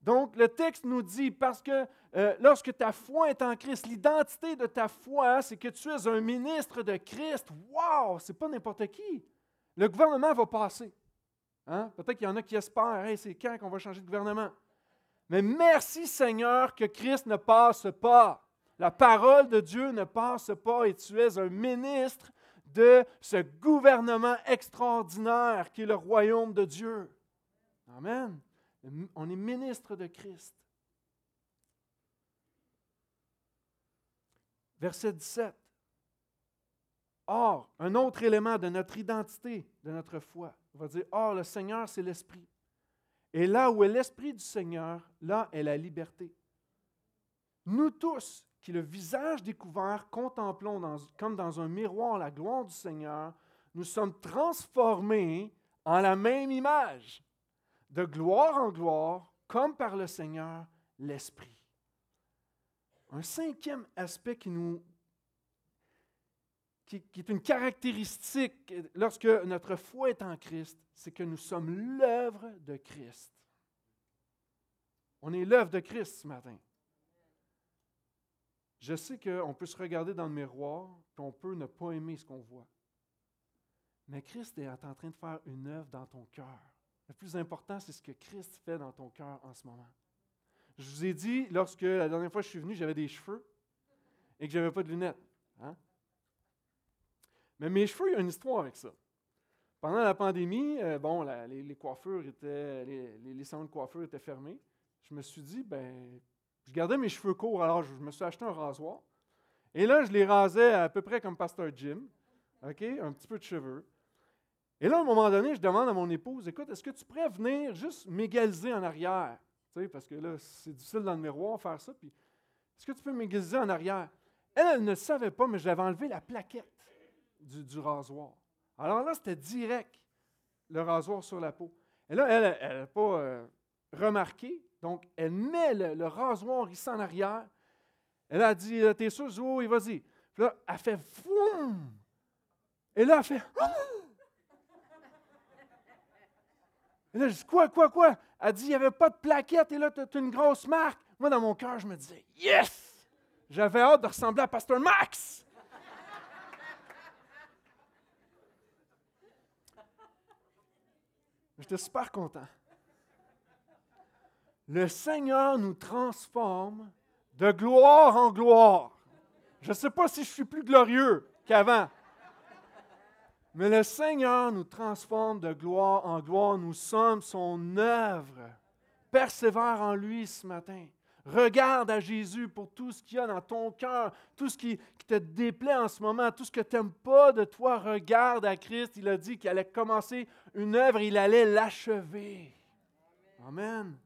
Donc, 0.00 0.36
le 0.36 0.46
texte 0.46 0.84
nous 0.84 1.02
dit, 1.02 1.32
parce 1.32 1.60
que 1.60 1.84
euh, 2.14 2.36
lorsque 2.38 2.76
ta 2.76 2.92
foi 2.92 3.30
est 3.30 3.42
en 3.42 3.56
Christ, 3.56 3.88
l'identité 3.88 4.54
de 4.54 4.66
ta 4.66 4.86
foi, 4.86 5.42
c'est 5.42 5.56
que 5.56 5.66
tu 5.66 5.88
es 5.88 6.06
un 6.06 6.20
ministre 6.20 6.84
de 6.84 6.96
Christ. 6.96 7.48
Wow! 7.72 8.20
C'est 8.20 8.38
pas 8.38 8.46
n'importe 8.46 8.86
qui. 8.92 9.24
Le 9.78 9.88
gouvernement 9.88 10.34
va 10.34 10.44
passer. 10.44 10.92
Hein? 11.68 11.92
Peut-être 11.94 12.18
qu'il 12.18 12.26
y 12.26 12.30
en 12.30 12.34
a 12.34 12.42
qui 12.42 12.56
espèrent, 12.56 13.04
hey, 13.04 13.16
c'est 13.16 13.36
quand 13.36 13.56
qu'on 13.58 13.70
va 13.70 13.78
changer 13.78 14.00
de 14.00 14.06
gouvernement? 14.06 14.50
Mais 15.28 15.40
merci 15.40 16.08
Seigneur 16.08 16.74
que 16.74 16.84
Christ 16.86 17.26
ne 17.26 17.36
passe 17.36 17.86
pas. 18.00 18.44
La 18.76 18.90
parole 18.90 19.48
de 19.48 19.60
Dieu 19.60 19.92
ne 19.92 20.02
passe 20.02 20.50
pas 20.64 20.88
et 20.88 20.96
tu 20.96 21.20
es 21.20 21.38
un 21.38 21.48
ministre 21.48 22.32
de 22.66 23.04
ce 23.20 23.36
gouvernement 23.36 24.36
extraordinaire 24.46 25.70
qui 25.70 25.82
est 25.82 25.86
le 25.86 25.94
royaume 25.94 26.52
de 26.52 26.64
Dieu. 26.64 27.16
Amen. 27.96 28.40
On 29.14 29.30
est 29.30 29.36
ministre 29.36 29.94
de 29.94 30.08
Christ. 30.08 30.56
Verset 34.80 35.12
17. 35.12 35.54
Or, 37.30 37.68
un 37.78 37.94
autre 37.94 38.22
élément 38.22 38.56
de 38.56 38.70
notre 38.70 38.96
identité, 38.96 39.70
de 39.84 39.90
notre 39.92 40.18
foi, 40.18 40.54
on 40.74 40.78
va 40.78 40.88
dire, 40.88 41.04
Or, 41.12 41.34
le 41.34 41.44
Seigneur, 41.44 41.86
c'est 41.86 42.02
l'Esprit. 42.02 42.48
Et 43.34 43.46
là 43.46 43.70
où 43.70 43.84
est 43.84 43.88
l'Esprit 43.88 44.32
du 44.32 44.42
Seigneur, 44.42 45.06
là 45.20 45.50
est 45.52 45.62
la 45.62 45.76
liberté. 45.76 46.34
Nous 47.66 47.90
tous, 47.90 48.46
qui 48.62 48.72
le 48.72 48.80
visage 48.80 49.42
découvert 49.42 50.08
contemplons 50.10 50.80
comme 51.18 51.36
dans 51.36 51.60
un 51.60 51.68
miroir 51.68 52.16
la 52.16 52.30
gloire 52.30 52.64
du 52.64 52.72
Seigneur, 52.72 53.34
nous 53.74 53.84
sommes 53.84 54.18
transformés 54.20 55.54
en 55.84 56.00
la 56.00 56.16
même 56.16 56.50
image, 56.50 57.22
de 57.90 58.06
gloire 58.06 58.56
en 58.56 58.70
gloire, 58.70 59.30
comme 59.46 59.76
par 59.76 59.96
le 59.96 60.06
Seigneur 60.06 60.66
l'Esprit. 60.98 61.54
Un 63.12 63.22
cinquième 63.22 63.86
aspect 63.96 64.36
qui 64.36 64.48
nous 64.48 64.82
qui, 66.88 67.20
est 67.20 67.28
une 67.28 67.42
caractéristique 67.42 68.72
lorsque 68.94 69.26
notre 69.26 69.76
foi 69.76 70.10
est 70.10 70.22
en 70.22 70.36
Christ, 70.36 70.78
c'est 70.94 71.12
que 71.12 71.22
nous 71.22 71.36
sommes 71.36 71.98
l'œuvre 71.98 72.50
de 72.60 72.76
Christ. 72.76 73.32
On 75.20 75.32
est 75.32 75.44
l'œuvre 75.44 75.70
de 75.70 75.80
Christ 75.80 76.22
ce 76.22 76.26
matin. 76.26 76.58
Je 78.78 78.94
sais 78.94 79.18
qu'on 79.18 79.52
peut 79.54 79.66
se 79.66 79.76
regarder 79.76 80.14
dans 80.14 80.26
le 80.26 80.32
miroir, 80.32 80.88
qu'on 81.14 81.32
peut 81.32 81.54
ne 81.54 81.66
pas 81.66 81.90
aimer 81.92 82.16
ce 82.16 82.24
qu'on 82.24 82.40
voit. 82.40 82.66
Mais 84.06 84.22
Christ 84.22 84.56
est 84.58 84.68
en 84.68 84.94
train 84.94 85.10
de 85.10 85.16
faire 85.16 85.40
une 85.44 85.66
œuvre 85.66 85.88
dans 85.90 86.06
ton 86.06 86.24
cœur. 86.26 86.72
Le 87.08 87.14
plus 87.14 87.36
important, 87.36 87.80
c'est 87.80 87.92
ce 87.92 88.02
que 88.02 88.12
Christ 88.12 88.56
fait 88.64 88.78
dans 88.78 88.92
ton 88.92 89.10
cœur 89.10 89.40
en 89.44 89.52
ce 89.52 89.66
moment. 89.66 89.88
Je 90.78 90.88
vous 90.88 91.04
ai 91.04 91.12
dit, 91.12 91.46
lorsque 91.50 91.82
la 91.82 92.08
dernière 92.08 92.30
fois 92.30 92.40
que 92.40 92.46
je 92.46 92.50
suis 92.50 92.60
venu, 92.60 92.74
j'avais 92.74 92.94
des 92.94 93.08
cheveux 93.08 93.44
et 94.38 94.46
que 94.46 94.52
je 94.52 94.58
n'avais 94.58 94.70
pas 94.70 94.82
de 94.82 94.88
lunettes. 94.88 95.20
Hein? 95.60 95.76
Mais 97.58 97.70
mes 97.70 97.86
cheveux, 97.86 98.10
il 98.10 98.12
y 98.12 98.16
a 98.16 98.20
une 98.20 98.28
histoire 98.28 98.60
avec 98.60 98.76
ça. 98.76 98.90
Pendant 99.80 100.00
la 100.00 100.14
pandémie, 100.14 100.78
euh, 100.80 100.98
bon, 100.98 101.22
les, 101.48 101.76
coiffures 101.76 102.26
étaient, 102.26 102.84
les, 102.84 103.18
les, 103.22 103.44
salons 103.44 103.64
de 103.64 103.70
coiffure 103.70 104.02
étaient 104.02 104.18
fermés. 104.18 104.58
Je 105.04 105.14
me 105.14 105.22
suis 105.22 105.42
dit, 105.42 105.62
ben, 105.62 106.20
je 106.66 106.72
gardais 106.72 106.98
mes 106.98 107.08
cheveux 107.08 107.34
courts, 107.34 107.62
alors 107.62 107.82
je 107.82 107.94
me 107.94 108.10
suis 108.10 108.24
acheté 108.24 108.44
un 108.44 108.52
rasoir. 108.52 109.00
Et 109.74 109.86
là, 109.86 110.04
je 110.04 110.10
les 110.10 110.24
rasais 110.24 110.72
à 110.72 110.88
peu 110.88 111.02
près 111.02 111.20
comme 111.20 111.36
Pasteur 111.36 111.70
Jim, 111.74 112.00
OK, 112.62 112.82
un 112.82 113.12
petit 113.12 113.28
peu 113.28 113.38
de 113.38 113.44
cheveux. 113.44 113.86
Et 114.80 114.88
là, 114.88 114.98
à 114.98 115.00
un 115.00 115.04
moment 115.04 115.30
donné, 115.30 115.54
je 115.54 115.60
demande 115.60 115.88
à 115.88 115.92
mon 115.92 116.08
épouse, 116.10 116.46
écoute, 116.48 116.68
est-ce 116.70 116.82
que 116.82 116.90
tu 116.90 117.04
pourrais 117.04 117.28
venir 117.28 117.74
juste 117.74 118.06
m'égaliser 118.06 118.72
en 118.72 118.82
arrière? 118.82 119.38
Tu 119.72 119.80
sais, 119.80 119.88
parce 119.88 120.06
que 120.06 120.14
là, 120.14 120.36
c'est 120.38 120.72
difficile 120.72 121.00
dans 121.00 121.14
le 121.14 121.20
miroir 121.20 121.60
faire 121.60 121.80
ça. 121.80 121.92
Puis, 121.94 122.08
est-ce 122.08 122.86
que 122.86 122.92
tu 122.92 123.02
peux 123.02 123.12
m'égaliser 123.12 123.58
en 123.58 123.68
arrière? 123.68 124.08
Elle, 124.54 124.66
elle 124.74 124.84
ne 124.84 124.94
savait 124.94 125.30
pas, 125.30 125.46
mais 125.46 125.58
j'avais 125.58 125.82
enlevé 125.82 126.08
la 126.08 126.20
plaquette 126.20 126.77
du, 127.40 127.78
rasoir. 127.78 128.32
Alors 128.76 129.02
là, 129.02 129.14
c'était 129.14 129.36
direct, 129.36 129.98
le 130.70 130.82
rasoir 130.82 131.22
sur 131.22 131.40
la 131.40 131.52
peau. 131.52 131.72
Et 132.08 132.14
là, 132.14 132.56
elle 132.60 132.80
n'a 132.80 132.86
pas 132.86 133.18
euh, 133.18 133.46
remarqué. 133.92 134.62
Donc, 134.80 135.08
elle 135.16 135.30
met 135.30 135.74
le, 135.74 136.06
rasoir 136.06 136.70
ici 136.70 136.88
en 136.88 137.00
arrière. 137.00 137.46
Elle 138.28 138.42
a 138.42 138.54
dit, 138.54 138.82
t'es 138.96 139.10
sûr? 139.10 139.28
oui, 139.38 139.66
vas-y. 139.66 140.00
Puis 140.34 140.44
là, 140.44 140.54
elle 140.66 140.78
fait 140.78 140.98
foum. 140.98 141.90
Et 142.94 143.04
là, 143.04 143.18
elle 143.18 143.24
fait. 143.24 143.42
Et 147.14 147.18
là, 147.18 147.28
je 147.28 147.34
dis, 147.34 147.44
quoi, 147.44 147.68
quoi, 147.68 147.88
quoi? 147.88 148.16
Elle 148.38 148.52
dit, 148.52 148.64
il 148.64 148.68
n'y 148.68 148.74
avait 148.74 148.90
pas 148.90 149.08
de 149.08 149.16
plaquette 149.16 149.72
et 149.72 149.78
là, 149.78 149.90
tu 149.90 150.00
as 150.00 150.20
une 150.20 150.30
grosse 150.30 150.66
marque. 150.66 151.00
Moi, 151.18 151.30
dans 151.30 151.40
mon 151.40 151.54
cœur, 151.54 151.78
je 151.78 151.86
me 151.86 151.96
disais, 151.96 152.24
yes! 152.36 152.88
J'avais 153.50 153.80
hâte 153.80 154.02
de 154.02 154.06
ressembler 154.06 154.42
à 154.42 154.46
Pasteur 154.46 154.78
Max. 154.78 155.44
J'étais 161.58 161.76
super 161.76 162.10
content. 162.12 162.46
Le 164.68 164.86
Seigneur 164.86 165.58
nous 165.58 165.74
transforme 165.74 166.90
de 167.38 167.50
gloire 167.52 168.16
en 168.16 168.30
gloire. 168.30 168.98
Je 169.62 169.70
ne 169.70 169.74
sais 169.74 169.90
pas 169.90 170.08
si 170.08 170.24
je 170.24 170.30
suis 170.30 170.44
plus 170.44 170.62
glorieux 170.62 171.28
qu'avant. 171.46 171.88
Mais 173.54 173.68
le 173.68 173.82
Seigneur 173.82 174.52
nous 174.52 174.64
transforme 174.64 175.40
de 175.40 175.52
gloire 175.52 176.06
en 176.06 176.20
gloire. 176.20 176.58
Nous 176.58 176.74
sommes 176.74 177.22
son 177.22 177.76
œuvre. 177.76 178.50
Persévère 179.10 179.80
en 179.80 179.94
lui 179.94 180.26
ce 180.26 180.46
matin. 180.46 180.86
Regarde 181.28 181.90
à 181.90 182.00
Jésus 182.00 182.48
pour 182.48 182.70
tout 182.70 182.90
ce 182.90 183.02
qu'il 183.02 183.18
y 183.18 183.20
a 183.20 183.26
dans 183.26 183.40
ton 183.40 183.70
cœur, 183.70 184.12
tout 184.34 184.48
ce 184.48 184.56
qui, 184.56 184.78
te 185.06 185.14
déplaît 185.14 185.74
en 185.74 185.88
ce 185.88 186.02
moment, 186.02 186.30
tout 186.30 186.44
ce 186.44 186.50
que 186.50 186.60
tu 186.60 186.76
n'aimes 186.76 186.92
pas 186.92 187.32
de 187.32 187.44
toi. 187.44 187.78
Regarde 187.78 188.44
à 188.44 188.56
Christ. 188.56 188.96
Il 188.96 189.08
a 189.08 189.16
dit 189.16 189.38
qu'il 189.38 189.48
allait 189.48 189.64
commencer 189.64 190.28
une 190.54 190.74
œuvre, 190.74 191.00
il 191.00 191.16
allait 191.16 191.46
l'achever. 191.46 192.52
Amen. 193.46 193.96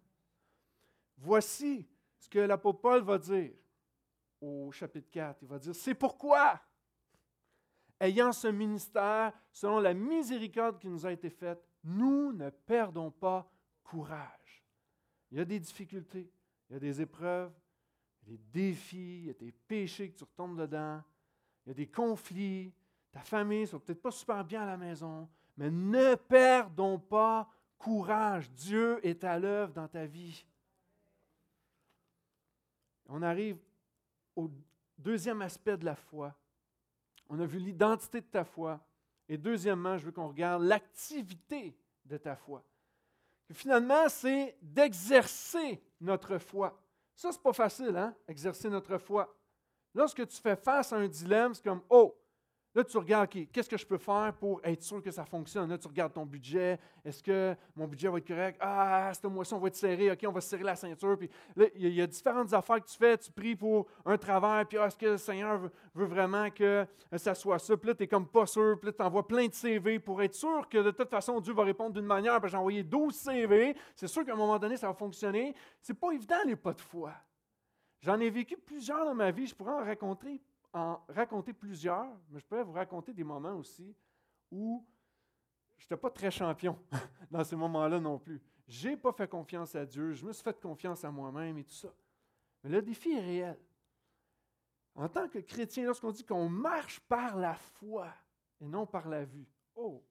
Voici 1.19 1.87
ce 2.19 2.29
que 2.29 2.39
l'apôtre 2.39 2.81
Paul 2.81 3.03
va 3.03 3.19
dire 3.19 3.53
au 4.41 4.71
chapitre 4.71 5.11
4. 5.11 5.39
Il 5.43 5.49
va 5.49 5.59
dire, 5.59 5.75
c'est 5.75 5.95
pourquoi, 5.95 6.61
ayant 8.01 8.33
ce 8.33 8.49
ministère, 8.49 9.33
selon 9.53 9.81
la 9.81 9.95
miséricorde 9.95 10.79
qui 10.79 10.89
nous 10.89 11.05
a 11.05 11.13
été 11.13 11.31
faite, 11.31 11.65
nous 11.85 12.33
ne 12.33 12.51
perdons 12.51 13.11
pas 13.11 13.51
courage. 13.83 14.65
Il 15.31 15.39
y 15.39 15.41
a 15.41 15.45
des 15.45 15.59
difficultés, 15.59 16.31
il 16.73 16.77
y 16.77 16.77
a 16.77 16.81
des 16.81 17.03
épreuves, 17.03 17.53
il 18.23 18.33
y 18.33 18.35
a 18.35 18.39
des 18.39 18.43
défis, 18.51 19.19
il 19.19 19.27
y 19.27 19.31
a 19.31 19.35
des 19.35 19.53
péchés 19.53 20.11
que 20.11 20.17
tu 20.17 20.25
retombes 20.25 20.59
dedans, 20.59 21.03
il 21.67 21.69
y 21.69 21.73
a 21.73 21.75
des 21.75 21.87
conflits, 21.87 22.73
ta 23.11 23.21
famille 23.21 23.61
ne 23.61 23.67
va 23.67 23.79
peut-être 23.79 24.01
pas 24.01 24.11
super 24.11 24.43
bien 24.43 24.63
à 24.63 24.67
la 24.67 24.79
maison, 24.79 25.29
mais 25.59 25.71
ne 25.71 26.15
perdons 26.15 26.99
pas 26.99 27.47
courage. 27.77 28.51
Dieu 28.53 29.07
est 29.07 29.23
à 29.23 29.39
l'œuvre 29.39 29.75
dans 29.75 29.87
ta 29.87 30.07
vie. 30.07 30.47
On 33.05 33.21
arrive 33.21 33.59
au 34.35 34.51
deuxième 34.97 35.43
aspect 35.43 35.77
de 35.77 35.85
la 35.85 35.95
foi. 35.95 36.35
On 37.29 37.39
a 37.39 37.45
vu 37.45 37.59
l'identité 37.59 38.23
de 38.23 38.27
ta 38.27 38.45
foi. 38.45 38.81
Et 39.29 39.37
deuxièmement, 39.37 39.99
je 39.99 40.07
veux 40.07 40.13
qu'on 40.13 40.29
regarde 40.29 40.63
l'activité 40.63 41.77
de 42.07 42.17
ta 42.17 42.35
foi. 42.35 42.65
Finalement, 43.55 44.09
c'est 44.09 44.57
d'exercer 44.61 45.83
notre 46.01 46.39
foi. 46.39 46.79
Ça, 47.15 47.31
c'est 47.33 47.43
pas 47.43 47.53
facile, 47.53 47.97
hein, 47.97 48.15
exercer 48.27 48.69
notre 48.69 48.99
foi. 48.99 49.35
Lorsque 49.95 50.27
tu 50.27 50.37
fais 50.41 50.57
face 50.57 50.93
à 50.93 50.97
un 50.97 51.09
dilemme, 51.09 51.55
c'est 51.55 51.63
comme, 51.63 51.83
oh, 51.91 52.17
Là, 52.75 52.83
tu 52.85 52.97
regardes, 52.97 53.29
OK, 53.35 53.49
qu'est-ce 53.53 53.69
que 53.69 53.77
je 53.77 53.87
peux 53.87 53.99
faire 53.99 54.33
pour 54.41 54.61
être 54.65 54.83
sûr 54.83 55.03
que 55.03 55.11
ça 55.11 55.27
fonctionne? 55.27 55.69
Là, 55.69 55.77
tu 55.77 55.87
regardes 55.89 56.15
ton 56.15 56.25
budget. 56.25 56.79
Est-ce 57.05 57.23
que 57.23 57.55
mon 57.77 57.87
budget 57.87 58.09
va 58.09 58.17
être 58.17 58.27
correct? 58.27 58.59
Ah, 58.61 59.11
cette 59.13 59.25
mois-ci, 59.25 59.53
on 59.53 59.59
va 59.59 59.69
être 59.69 59.77
serré. 59.77 60.11
OK, 60.11 60.25
on 60.27 60.33
va 60.33 60.41
serrer 60.41 60.63
la 60.63 60.75
ceinture. 60.75 61.19
Puis 61.19 61.29
là, 61.55 61.67
il 61.75 61.93
y, 61.93 62.01
a 62.01 62.07
différentes 62.07 62.51
affaires 62.55 62.83
que 62.83 62.89
tu 62.89 62.97
fais. 62.97 63.19
Tu 63.19 63.31
pries 63.31 63.57
pour 63.57 63.87
un 64.07 64.17
travail. 64.17 64.65
Puis, 64.65 64.79
ah, 64.79 64.87
est-ce 64.87 64.97
que 64.97 65.07
le 65.07 65.19
Seigneur 65.19 65.61
veut, 65.95 66.07
vraiment 66.07 66.49
que 66.51 66.87
ça 67.17 67.35
soit 67.35 67.59
ça? 67.59 67.77
Puis 67.77 67.89
là, 67.89 67.95
tu 67.95 68.05
n'es 68.05 68.09
comme 68.09 68.27
pas 68.27 68.47
sûr. 68.47 68.79
Puis 68.81 68.87
là, 68.87 68.93
tu 68.95 69.03
envoies 69.03 69.27
plein 69.27 69.47
de 69.47 69.55
CV 69.55 69.99
pour 69.99 70.23
être 70.23 70.35
sûr 70.35 70.67
que 70.71 70.79
de 70.79 70.93
toute 70.93 71.11
façon, 71.11 71.41
Dieu 71.41 71.53
va 71.53 71.65
répondre 71.65 71.93
d'une 71.93 72.07
manière. 72.07 72.41
Puis 72.41 72.51
j'ai 72.51 72.57
envoyé 72.57 72.83
12 72.83 73.15
CV. 73.15 73.77
C'est 73.95 74.09
sûr 74.09 74.25
qu'à 74.25 74.33
un 74.33 74.37
moment 74.37 74.59
donné, 74.59 74.79
ça 74.79 74.87
va 74.87 74.95
fonctionner. 74.95 75.55
C'est 75.83 75.99
pas 75.99 76.13
évident, 76.13 76.37
les 76.47 76.57
pas 76.57 76.73
de 76.73 76.81
foi. 76.81 77.13
J'en 78.01 78.19
ai 78.19 78.31
vécu 78.31 78.57
plusieurs 78.57 79.05
dans 79.05 79.15
ma 79.15 79.31
vie. 79.31 79.47
Je 79.47 79.55
pourrais 79.55 79.75
en 79.75 79.85
raconter 79.85 80.41
en 80.73 81.01
raconter 81.09 81.53
plusieurs, 81.53 82.09
mais 82.31 82.41
je 82.41 82.47
pourrais 82.47 82.63
vous 82.63 82.73
raconter 82.73 83.13
des 83.13 83.25
moments 83.25 83.55
aussi 83.55 83.95
où 84.51 84.85
je 85.77 85.85
n'étais 85.85 85.97
pas 85.97 86.11
très 86.11 86.31
champion 86.31 86.79
dans 87.31 87.45
ces 87.45 87.57
moments-là 87.57 88.01
non 88.01 88.19
plus. 88.19 88.41
Je 88.69 88.89
n'ai 88.89 88.97
pas 88.97 89.13
fait 89.13 89.29
confiance 89.29 89.75
à 89.75 89.85
Dieu, 89.85 90.13
je 90.13 90.25
me 90.25 90.33
suis 90.33 90.43
fait 90.43 90.59
confiance 90.61 91.05
à 91.05 91.11
moi-même 91.11 91.59
et 91.59 91.65
tout 91.65 91.75
ça. 91.75 91.93
Mais 92.63 92.71
le 92.71 92.81
défi 92.81 93.11
est 93.13 93.21
réel. 93.21 93.59
En 94.95 95.09
tant 95.09 95.29
que 95.29 95.39
chrétien, 95.39 95.85
lorsqu'on 95.85 96.11
dit 96.11 96.25
qu'on 96.25 96.49
marche 96.49 97.01
par 97.01 97.37
la 97.37 97.55
foi 97.55 98.09
et 98.61 98.67
non 98.67 98.87
par 98.87 99.09
la 99.09 99.25
vue, 99.25 99.47
oh, 99.75 100.03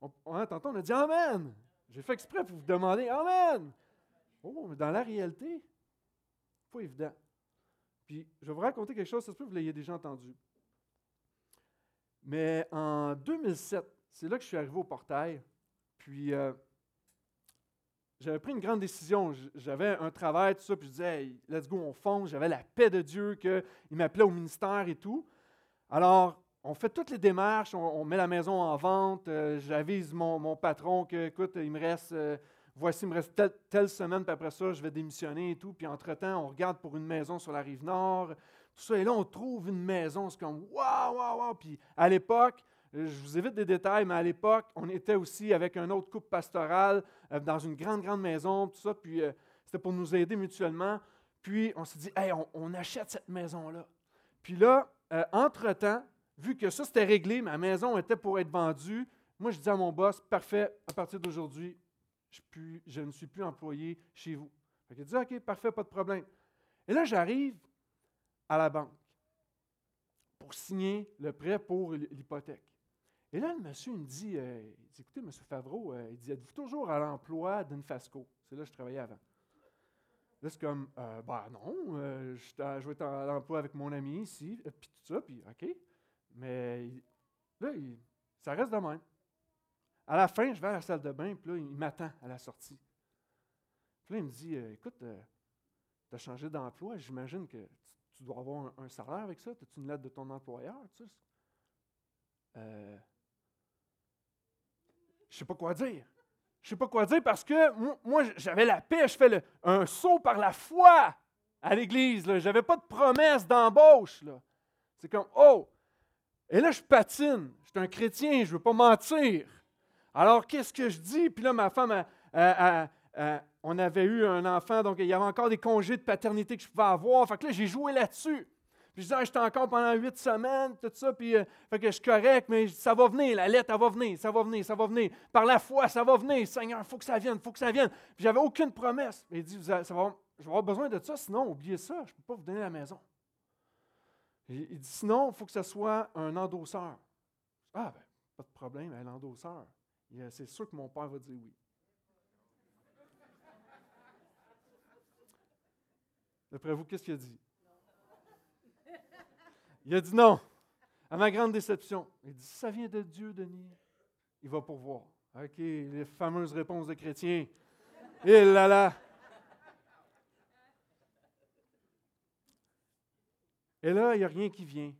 on, 0.00 0.12
on, 0.24 0.46
tantôt 0.46 0.68
on 0.68 0.76
a 0.76 0.82
dit 0.82 0.92
Amen. 0.92 1.52
J'ai 1.88 2.02
fait 2.02 2.12
exprès 2.12 2.44
pour 2.44 2.56
vous 2.56 2.66
demander 2.66 3.08
Amen. 3.08 3.72
Oh, 4.42 4.66
mais 4.68 4.76
dans 4.76 4.90
la 4.90 5.02
réalité, 5.02 5.62
pas 6.70 6.80
évident. 6.80 7.12
Puis 8.06 8.26
je 8.40 8.46
vais 8.46 8.52
vous 8.52 8.60
raconter 8.60 8.94
quelque 8.94 9.08
chose, 9.08 9.24
ça 9.24 9.32
se 9.32 9.36
peut 9.36 9.44
que 9.44 9.50
vous 9.50 9.56
l'ayez 9.56 9.72
déjà 9.72 9.94
entendu. 9.94 10.34
Mais 12.22 12.66
en 12.70 13.14
2007, 13.14 13.84
c'est 14.12 14.28
là 14.28 14.36
que 14.36 14.42
je 14.42 14.48
suis 14.48 14.56
arrivé 14.56 14.76
au 14.76 14.84
portail. 14.84 15.42
Puis 15.98 16.32
euh, 16.32 16.52
j'avais 18.20 18.38
pris 18.38 18.52
une 18.52 18.60
grande 18.60 18.80
décision. 18.80 19.32
J'avais 19.54 19.96
un 19.98 20.10
travail, 20.10 20.54
tout 20.54 20.62
ça, 20.62 20.76
puis 20.76 20.86
je 20.86 20.92
disais, 20.92 21.22
hey, 21.22 21.40
let's 21.48 21.68
go, 21.68 21.78
on 21.78 21.92
fonce. 21.92 22.30
J'avais 22.30 22.48
la 22.48 22.62
paix 22.74 22.90
de 22.90 23.02
Dieu, 23.02 23.34
qu'il 23.34 23.62
m'appelait 23.90 24.24
au 24.24 24.30
ministère 24.30 24.88
et 24.88 24.96
tout. 24.96 25.26
Alors, 25.90 26.40
on 26.62 26.74
fait 26.74 26.88
toutes 26.88 27.10
les 27.10 27.18
démarches, 27.18 27.74
on, 27.74 28.04
met 28.04 28.16
la 28.16 28.26
maison 28.26 28.60
en 28.60 28.76
vente. 28.76 29.28
Euh, 29.28 29.58
j'avise 29.60 30.12
mon, 30.12 30.56
patron 30.56 31.04
que, 31.04 31.26
écoute, 31.26 31.52
il 31.56 31.70
me 31.70 31.78
reste. 31.80 32.12
Euh, 32.12 32.36
voici, 32.76 33.04
il 33.04 33.08
me 33.08 33.14
reste 33.14 33.32
telle, 33.70 33.88
semaine, 33.88 34.22
puis 34.22 34.32
après 34.32 34.50
ça, 34.50 34.72
je 34.72 34.82
vais 34.82 34.90
démissionner 34.90 35.52
et 35.52 35.56
tout. 35.56 35.72
Puis 35.72 35.86
entre-temps, 35.86 36.44
on 36.44 36.48
regarde 36.48 36.78
pour 36.78 36.96
une 36.96 37.06
maison 37.06 37.38
sur 37.38 37.52
la 37.52 37.62
rive 37.62 37.82
nord, 37.82 38.28
tout 38.74 38.82
ça. 38.82 38.96
Et 38.98 39.04
là, 39.04 39.12
on 39.12 39.24
trouve 39.24 39.68
une 39.68 39.82
maison. 39.82 40.28
C'est 40.28 40.38
comme, 40.38 40.66
waouh, 40.70 41.16
waouh, 41.16 41.38
waouh. 41.38 41.54
Puis 41.54 41.78
à 41.96 42.08
l'époque, 42.08 42.62
je 42.92 43.20
vous 43.22 43.36
évite 43.36 43.54
des 43.54 43.64
détails, 43.64 44.04
mais 44.04 44.14
à 44.14 44.22
l'époque, 44.22 44.66
on 44.74 44.88
était 44.88 45.14
aussi 45.14 45.52
avec 45.52 45.76
un 45.76 45.90
autre 45.90 46.08
couple 46.08 46.28
pastoral 46.28 47.02
euh, 47.32 47.40
dans 47.40 47.58
une 47.58 47.74
grande, 47.74 48.02
grande 48.02 48.20
maison, 48.20 48.68
tout 48.68 48.80
ça. 48.80 48.94
Puis 48.94 49.22
euh, 49.22 49.32
c'était 49.64 49.78
pour 49.78 49.92
nous 49.92 50.14
aider 50.14 50.36
mutuellement. 50.36 51.00
Puis 51.42 51.72
on 51.76 51.84
s'est 51.84 51.98
dit, 51.98 52.10
hey, 52.16 52.32
on, 52.54 52.74
achète 52.74 53.10
cette 53.10 53.28
maison-là. 53.28 53.86
Puis 54.42 54.56
là, 54.56 54.90
euh, 55.12 55.24
entre-temps, 55.32 56.02
vu 56.38 56.56
que 56.56 56.70
ça 56.70 56.84
c'était 56.84 57.04
réglé, 57.04 57.40
ma 57.40 57.56
maison 57.56 57.96
était 57.96 58.16
pour 58.16 58.38
être 58.38 58.50
vendue, 58.50 59.06
moi 59.38 59.50
je 59.50 59.58
dis 59.58 59.68
à 59.68 59.76
mon 59.76 59.92
boss, 59.92 60.20
parfait, 60.28 60.72
à 60.88 60.92
partir 60.92 61.20
d'aujourd'hui, 61.20 61.76
je, 62.86 63.00
ne 63.00 63.10
suis 63.10 63.26
plus 63.26 63.42
employé 63.42 63.98
chez 64.14 64.34
vous. 64.34 64.50
Il 64.90 65.04
dit, 65.04 65.16
OK, 65.16 65.40
parfait, 65.40 65.72
pas 65.72 65.82
de 65.82 65.88
problème. 65.88 66.24
Et 66.86 66.92
là, 66.92 67.04
j'arrive 67.04 67.58
à 68.48 68.58
la 68.58 68.70
banque 68.70 68.92
pour 70.38 70.54
signer 70.54 71.10
le 71.18 71.32
prêt 71.32 71.58
pour 71.58 71.94
l'hypothèque. 71.94 72.62
Et 73.32 73.40
là, 73.40 73.52
le 73.52 73.60
monsieur 73.60 73.92
me 73.92 74.04
dit, 74.04 74.36
euh, 74.36 74.62
écoutez, 74.98 75.20
M. 75.20 75.30
Favreau, 75.32 75.92
euh, 75.92 76.08
il 76.12 76.18
dit, 76.18 76.32
êtes-vous 76.32 76.52
toujours 76.52 76.90
à 76.90 76.98
l'emploi 76.98 77.64
d'Infasco? 77.64 78.26
C'est 78.44 78.54
là 78.54 78.62
que 78.62 78.68
je 78.68 78.72
travaillais 78.72 78.98
avant. 78.98 79.18
Là, 80.42 80.50
c'est 80.50 80.60
comme, 80.60 80.88
euh, 80.98 81.22
ben 81.22 81.48
non, 81.50 82.36
je, 82.36 82.86
vais 82.86 82.92
être 82.92 83.02
à 83.02 83.26
l'emploi 83.26 83.58
avec 83.58 83.74
mon 83.74 83.90
ami 83.90 84.22
ici, 84.22 84.60
puis 84.78 84.88
tout 84.88 85.14
ça, 85.14 85.20
puis 85.20 85.42
OK. 85.48 85.68
Mais 86.36 86.90
là, 87.60 87.72
ça 88.40 88.52
reste 88.52 88.70
de 88.70 88.76
même. 88.76 89.00
À 90.06 90.16
la 90.16 90.28
fin, 90.28 90.52
je 90.52 90.60
vais 90.60 90.68
à 90.68 90.72
la 90.72 90.80
salle 90.80 91.02
de 91.02 91.10
bain, 91.10 91.34
puis 91.34 91.50
là, 91.50 91.56
il 91.56 91.64
m'attend 91.64 92.10
à 92.22 92.28
la 92.28 92.38
sortie. 92.38 92.78
Puis 94.06 94.14
là, 94.14 94.18
il 94.18 94.24
me 94.24 94.30
dit 94.30 94.54
euh, 94.54 94.72
Écoute, 94.72 95.02
euh, 95.02 95.20
tu 96.08 96.14
as 96.14 96.18
changé 96.18 96.48
d'emploi, 96.48 96.96
j'imagine 96.96 97.46
que 97.48 97.68
tu, 98.16 98.22
dois 98.22 98.38
avoir 98.38 98.72
un, 98.78 98.88
salaire 98.88 99.24
avec 99.24 99.40
ça. 99.40 99.50
As-tu 99.50 99.80
une 99.80 99.88
lettre 99.88 100.02
de 100.02 100.08
ton 100.08 100.28
employeur 100.30 100.76
tu 100.94 101.02
sais? 101.02 101.10
euh, 102.56 102.96
Je 105.28 105.34
ne 105.34 105.38
sais 105.38 105.44
pas 105.44 105.54
quoi 105.54 105.74
dire. 105.74 106.06
Je 106.62 106.68
ne 106.68 106.70
sais 106.70 106.76
pas 106.76 106.88
quoi 106.88 107.06
dire 107.06 107.22
parce 107.22 107.44
que 107.44 107.72
moi, 108.06 108.24
j'avais 108.36 108.64
la 108.64 108.80
paix, 108.80 109.06
je 109.06 109.16
fais 109.16 109.44
un 109.62 109.86
saut 109.86 110.18
par 110.18 110.36
la 110.38 110.52
foi 110.52 111.14
à 111.60 111.74
l'église. 111.74 112.24
Je 112.24 112.44
n'avais 112.44 112.62
pas 112.62 112.76
de 112.76 112.82
promesse 112.82 113.46
d'embauche. 113.46 114.24
C'est 114.98 115.08
comme 115.08 115.26
Oh! 115.34 115.68
Et 116.48 116.60
là, 116.60 116.70
je 116.70 116.80
patine. 116.80 117.52
Je 117.64 117.70
suis 117.70 117.78
un 117.78 117.88
chrétien, 117.88 118.44
je 118.44 118.52
ne 118.52 118.52
veux 118.52 118.62
pas 118.62 118.72
mentir. 118.72 119.46
Alors, 120.18 120.46
qu'est-ce 120.46 120.72
que 120.72 120.88
je 120.88 120.98
dis? 120.98 121.28
Puis 121.28 121.44
là, 121.44 121.52
ma 121.52 121.68
femme, 121.68 122.02
on 123.62 123.78
avait 123.78 124.04
eu 124.04 124.24
un 124.24 124.46
enfant, 124.46 124.82
donc 124.82 124.96
il 124.98 125.04
y 125.04 125.12
avait 125.12 125.24
encore 125.24 125.50
des 125.50 125.58
congés 125.58 125.98
de 125.98 126.02
paternité 126.02 126.56
que 126.56 126.62
je 126.62 126.68
pouvais 126.68 126.84
avoir. 126.84 127.28
Fait 127.28 127.36
que 127.36 127.46
là, 127.46 127.52
j'ai 127.52 127.66
joué 127.66 127.92
là-dessus. 127.92 128.48
Puis 128.94 129.02
je 129.02 129.08
disais, 129.08 129.14
ah, 129.14 129.24
j'étais 129.24 129.38
encore 129.38 129.68
pendant 129.68 129.92
huit 129.92 130.16
semaines, 130.16 130.74
tout 130.78 130.90
ça, 130.94 131.12
puis 131.12 131.36
euh, 131.36 131.44
que 131.70 131.82
je 131.82 131.90
suis 131.90 132.00
correct, 132.00 132.48
mais 132.48 132.66
ça 132.68 132.94
va 132.94 133.08
venir, 133.08 133.36
la 133.36 133.46
lettre, 133.46 133.74
elle 133.74 133.78
va 133.78 133.90
venir, 133.90 134.18
ça 134.18 134.30
va 134.30 134.42
venir, 134.42 134.64
ça 134.64 134.74
va 134.74 134.86
venir. 134.86 135.10
Par 135.30 135.44
la 135.44 135.58
foi, 135.58 135.86
ça 135.86 136.02
va 136.02 136.16
venir, 136.16 136.48
Seigneur, 136.48 136.80
il 136.80 136.86
faut 136.86 136.96
que 136.96 137.04
ça 137.04 137.18
vienne, 137.18 137.34
il 137.36 137.42
faut 137.42 137.52
que 137.52 137.58
ça 137.58 137.70
vienne. 137.70 137.90
Puis 137.90 138.24
j'avais 138.24 138.40
aucune 138.40 138.72
promesse. 138.72 139.26
il 139.30 139.44
dit, 139.44 139.62
ça 139.62 139.82
va, 139.82 140.16
je 140.38 140.44
vais 140.44 140.48
avoir 140.48 140.62
besoin 140.62 140.88
de 140.88 140.98
ça, 140.98 141.14
sinon, 141.14 141.50
oubliez 141.50 141.76
ça, 141.76 141.96
je 142.06 142.12
ne 142.12 142.16
peux 142.16 142.22
pas 142.26 142.34
vous 142.36 142.42
donner 142.42 142.60
la 142.60 142.70
maison. 142.70 142.98
Il 144.48 144.78
dit, 144.78 144.88
sinon, 144.88 145.30
il 145.30 145.34
faut 145.34 145.44
que 145.44 145.52
ce 145.52 145.62
soit 145.62 146.08
un 146.14 146.34
endosseur. 146.34 146.96
Ah, 147.74 147.92
ben, 147.94 148.02
pas 148.34 148.44
de 148.44 148.52
problème, 148.54 148.94
un 148.94 149.06
endosseur 149.08 149.66
c'est 150.30 150.46
sûr 150.46 150.68
que 150.68 150.76
mon 150.76 150.88
père 150.88 151.08
va 151.08 151.18
dire 151.18 151.34
oui. 151.34 151.52
D'après 156.50 156.74
vous, 156.74 156.84
qu'est-ce 156.84 157.02
qu'il 157.02 157.14
a 157.14 157.16
dit? 157.16 157.38
Il 159.84 159.94
a 159.94 160.00
dit 160.00 160.14
non. 160.14 160.40
À 161.10 161.16
ma 161.16 161.30
grande 161.30 161.52
déception. 161.52 162.06
Il 162.24 162.34
dit 162.34 162.46
Ça 162.46 162.70
vient 162.70 162.88
de 162.88 163.02
Dieu, 163.02 163.32
Denis. 163.32 163.70
Il 164.42 164.50
va 164.50 164.60
pourvoir. 164.60 165.02
OK, 165.34 165.58
les 165.58 166.04
fameuses 166.04 166.52
réponses 166.52 166.86
de 166.86 166.94
chrétiens. 166.94 167.46
Et 168.24 168.44
là 168.44 168.66
là. 168.66 168.96
Et 173.82 173.92
là, 173.92 174.14
il 174.14 174.18
n'y 174.18 174.24
a 174.24 174.28
rien 174.28 174.48
qui 174.48 174.64
vient. 174.64 174.92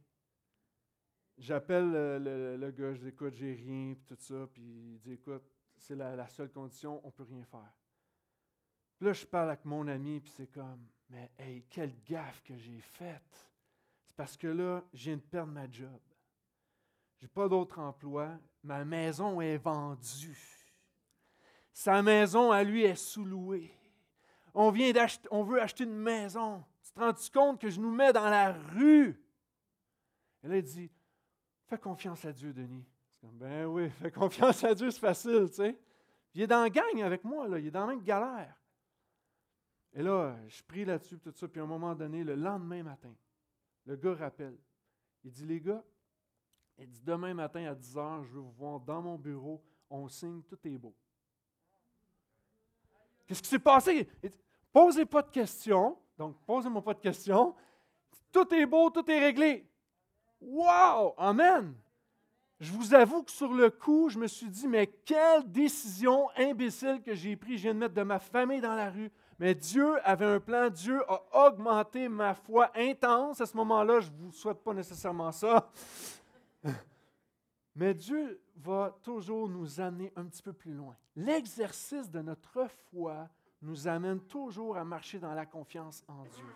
J'appelle 1.39 1.91
le, 1.91 2.71
gars, 2.71 2.95
je 2.95 3.01
dis 3.01 3.09
écoute, 3.09 3.35
j'ai 3.35 3.55
rien, 3.55 3.95
puis 3.95 4.05
tout 4.07 4.17
ça, 4.19 4.47
puis 4.53 4.63
il 4.63 4.99
dit 5.01 5.13
écoute, 5.13 5.43
c'est 5.77 5.95
la, 5.95 6.27
seule 6.29 6.51
condition, 6.51 7.01
on 7.05 7.09
ne 7.09 7.13
peut 7.13 7.25
rien 7.25 7.45
faire. 7.45 7.73
Puis 8.97 9.07
là, 9.07 9.13
je 9.13 9.27
parle 9.27 9.49
avec 9.49 9.65
mon 9.65 9.87
ami, 9.87 10.21
puis 10.21 10.33
c'est 10.35 10.51
comme, 10.51 10.87
mais 11.11 11.31
hey, 11.39 11.65
quelle 11.69 11.95
gaffe 12.05 12.43
que 12.43 12.57
j'ai 12.57 12.81
faite. 12.81 13.53
C'est 14.07 14.17
parce 14.17 14.37
que 14.37 14.47
là, 14.47 14.83
je 14.95 15.05
viens 15.05 15.17
de 15.17 15.23
perdre 15.23 15.53
ma 15.53 15.71
job. 15.71 16.01
Je 17.19 17.25
n'ai 17.25 17.29
pas 17.29 17.49
d'autre 17.49 17.79
emploi. 17.79 18.39
Ma 18.63 18.85
maison 18.85 19.41
est 19.41 19.59
vendue. 19.59 20.39
Sa 21.73 22.03
maison, 22.03 22.51
à 22.51 22.65
lui, 22.65 22.85
est 22.85 22.95
sous-louée. 22.95 23.71
On, 24.55 24.71
vient 24.71 24.93
on 25.31 25.45
veut 25.45 25.61
acheter 25.61 25.85
une 25.85 25.99
maison. 25.99 26.65
Tu 26.83 26.93
te 26.93 27.01
rends 27.01 27.15
compte 27.33 27.61
que 27.61 27.69
je 27.69 27.79
nous 27.79 27.91
mets 27.91 28.13
dans 28.13 28.31
la 28.31 28.53
rue? 28.53 29.23
Et 30.43 30.49
là, 30.49 30.57
il 30.57 30.63
dit 30.63 30.91
Fais 31.69 31.79
confiance 31.79 32.25
à 32.25 32.33
Dieu, 32.33 32.53
Denis. 32.53 32.85
ben 33.23 33.67
oui, 33.67 33.91
fais 34.01 34.11
confiance 34.11 34.63
à 34.63 34.75
Dieu, 34.75 34.91
c'est 34.91 35.01
facile, 35.01 35.47
tu 35.49 35.57
sais. 35.57 35.79
Il 36.35 36.43
est 36.43 36.47
dans 36.47 36.63
la 36.63 36.71
gang 36.71 37.03
avec 37.03 37.25
moi, 37.25 37.49
là. 37.49 37.59
il 37.59 37.67
est 37.67 37.71
dans 37.71 37.87
la 37.87 37.95
même 37.95 38.03
galère. 38.03 38.55
Et 39.93 40.03
là, 40.03 40.37
je 40.47 40.63
prie 40.63 40.85
là-dessus, 40.85 41.19
tout 41.19 41.33
ça, 41.33 41.49
puis 41.49 41.61
à 41.61 41.65
un 41.65 41.67
moment 41.67 41.95
donné, 41.95 42.23
le 42.23 42.35
lendemain 42.35 42.83
matin, 42.83 43.15
le 43.87 43.97
gars 43.97 44.15
rappelle. 44.15 44.57
Il 45.25 45.33
dit, 45.33 45.47
les 45.47 45.61
gars, 45.61 45.83
il 46.79 46.89
dit, 46.89 47.01
demain 47.03 47.35
matin 47.35 47.65
à 47.65 47.75
10 47.75 47.97
h, 47.97 48.25
je 48.25 48.33
veux 48.35 48.41
vous 48.41 48.53
voir 48.53 48.79
dans 48.79 49.01
mon 49.01 49.17
bureau, 49.17 49.63
on 49.89 50.07
signe, 50.09 50.43
tout 50.43 50.59
est 50.65 50.79
beau. 50.79 50.95
Qu'est-ce 53.27 53.43
qui 53.43 53.49
s'est 53.49 53.59
passé? 53.59 54.09
posez 54.73 55.07
pas 55.07 55.23
de 55.23 55.31
questions. 55.31 55.99
Donc, 56.19 56.37
posez-moi 56.45 56.83
pas 56.83 56.95
de 56.95 57.01
questions. 57.01 57.55
Tout 58.31 58.55
est 58.55 58.67
beau, 58.67 58.91
tout 58.91 59.11
est 59.11 59.19
réglé. 59.19 59.67
Wow! 60.41 61.15
Amen! 61.17 61.75
Je 62.59 62.73
vous 62.73 62.95
avoue 62.95 63.23
que 63.23 63.31
sur 63.31 63.53
le 63.53 63.69
coup, 63.69 64.09
je 64.09 64.19
me 64.19 64.27
suis 64.27 64.49
dit, 64.49 64.67
mais 64.67 64.87
quelle 64.87 65.51
décision 65.51 66.29
imbécile 66.37 67.03
que 67.03 67.15
j'ai 67.15 67.37
prise. 67.37 67.59
Je 67.59 67.63
viens 67.65 67.75
de 67.75 67.79
mettre 67.79 67.95
de 67.95 68.03
ma 68.03 68.19
famille 68.19 68.63
dans 68.63 68.75
la 68.75 68.91
rue. 68.91 69.11
Mais 69.39 69.55
Dieu 69.55 69.99
avait 70.09 70.25
un 70.25 70.41
plan. 70.41 70.71
Dieu 70.71 71.03
a 71.07 71.49
augmenté 71.49 72.09
ma 72.09 72.35
foi 72.35 72.71
intense. 72.75 73.43
À 73.43 73.47
ce 73.47 73.57
moment-là, 73.59 74.01
je 74.01 74.11
ne 74.11 74.17
vous 74.17 74.33
souhaite 74.33 74.63
pas 74.65 74.73
nécessairement 74.73 75.33
ça. 75.33 75.71
Mais 77.77 77.93
Dieu 77.93 78.41
va 78.57 78.97
toujours 79.03 79.51
nous 79.51 79.79
amener 79.79 80.11
un 80.17 80.25
petit 80.25 80.43
peu 80.43 80.55
plus 80.55 80.73
loin. 80.73 80.97
L'exercice 81.15 82.11
de 82.11 82.23
notre 82.23 82.67
foi 82.91 83.29
nous 83.61 83.87
amène 83.87 84.21
toujours 84.21 84.79
à 84.79 84.85
marcher 84.85 85.19
dans 85.19 85.35
la 85.35 85.45
confiance 85.45 86.03
en 86.09 86.23
Dieu. 86.23 86.47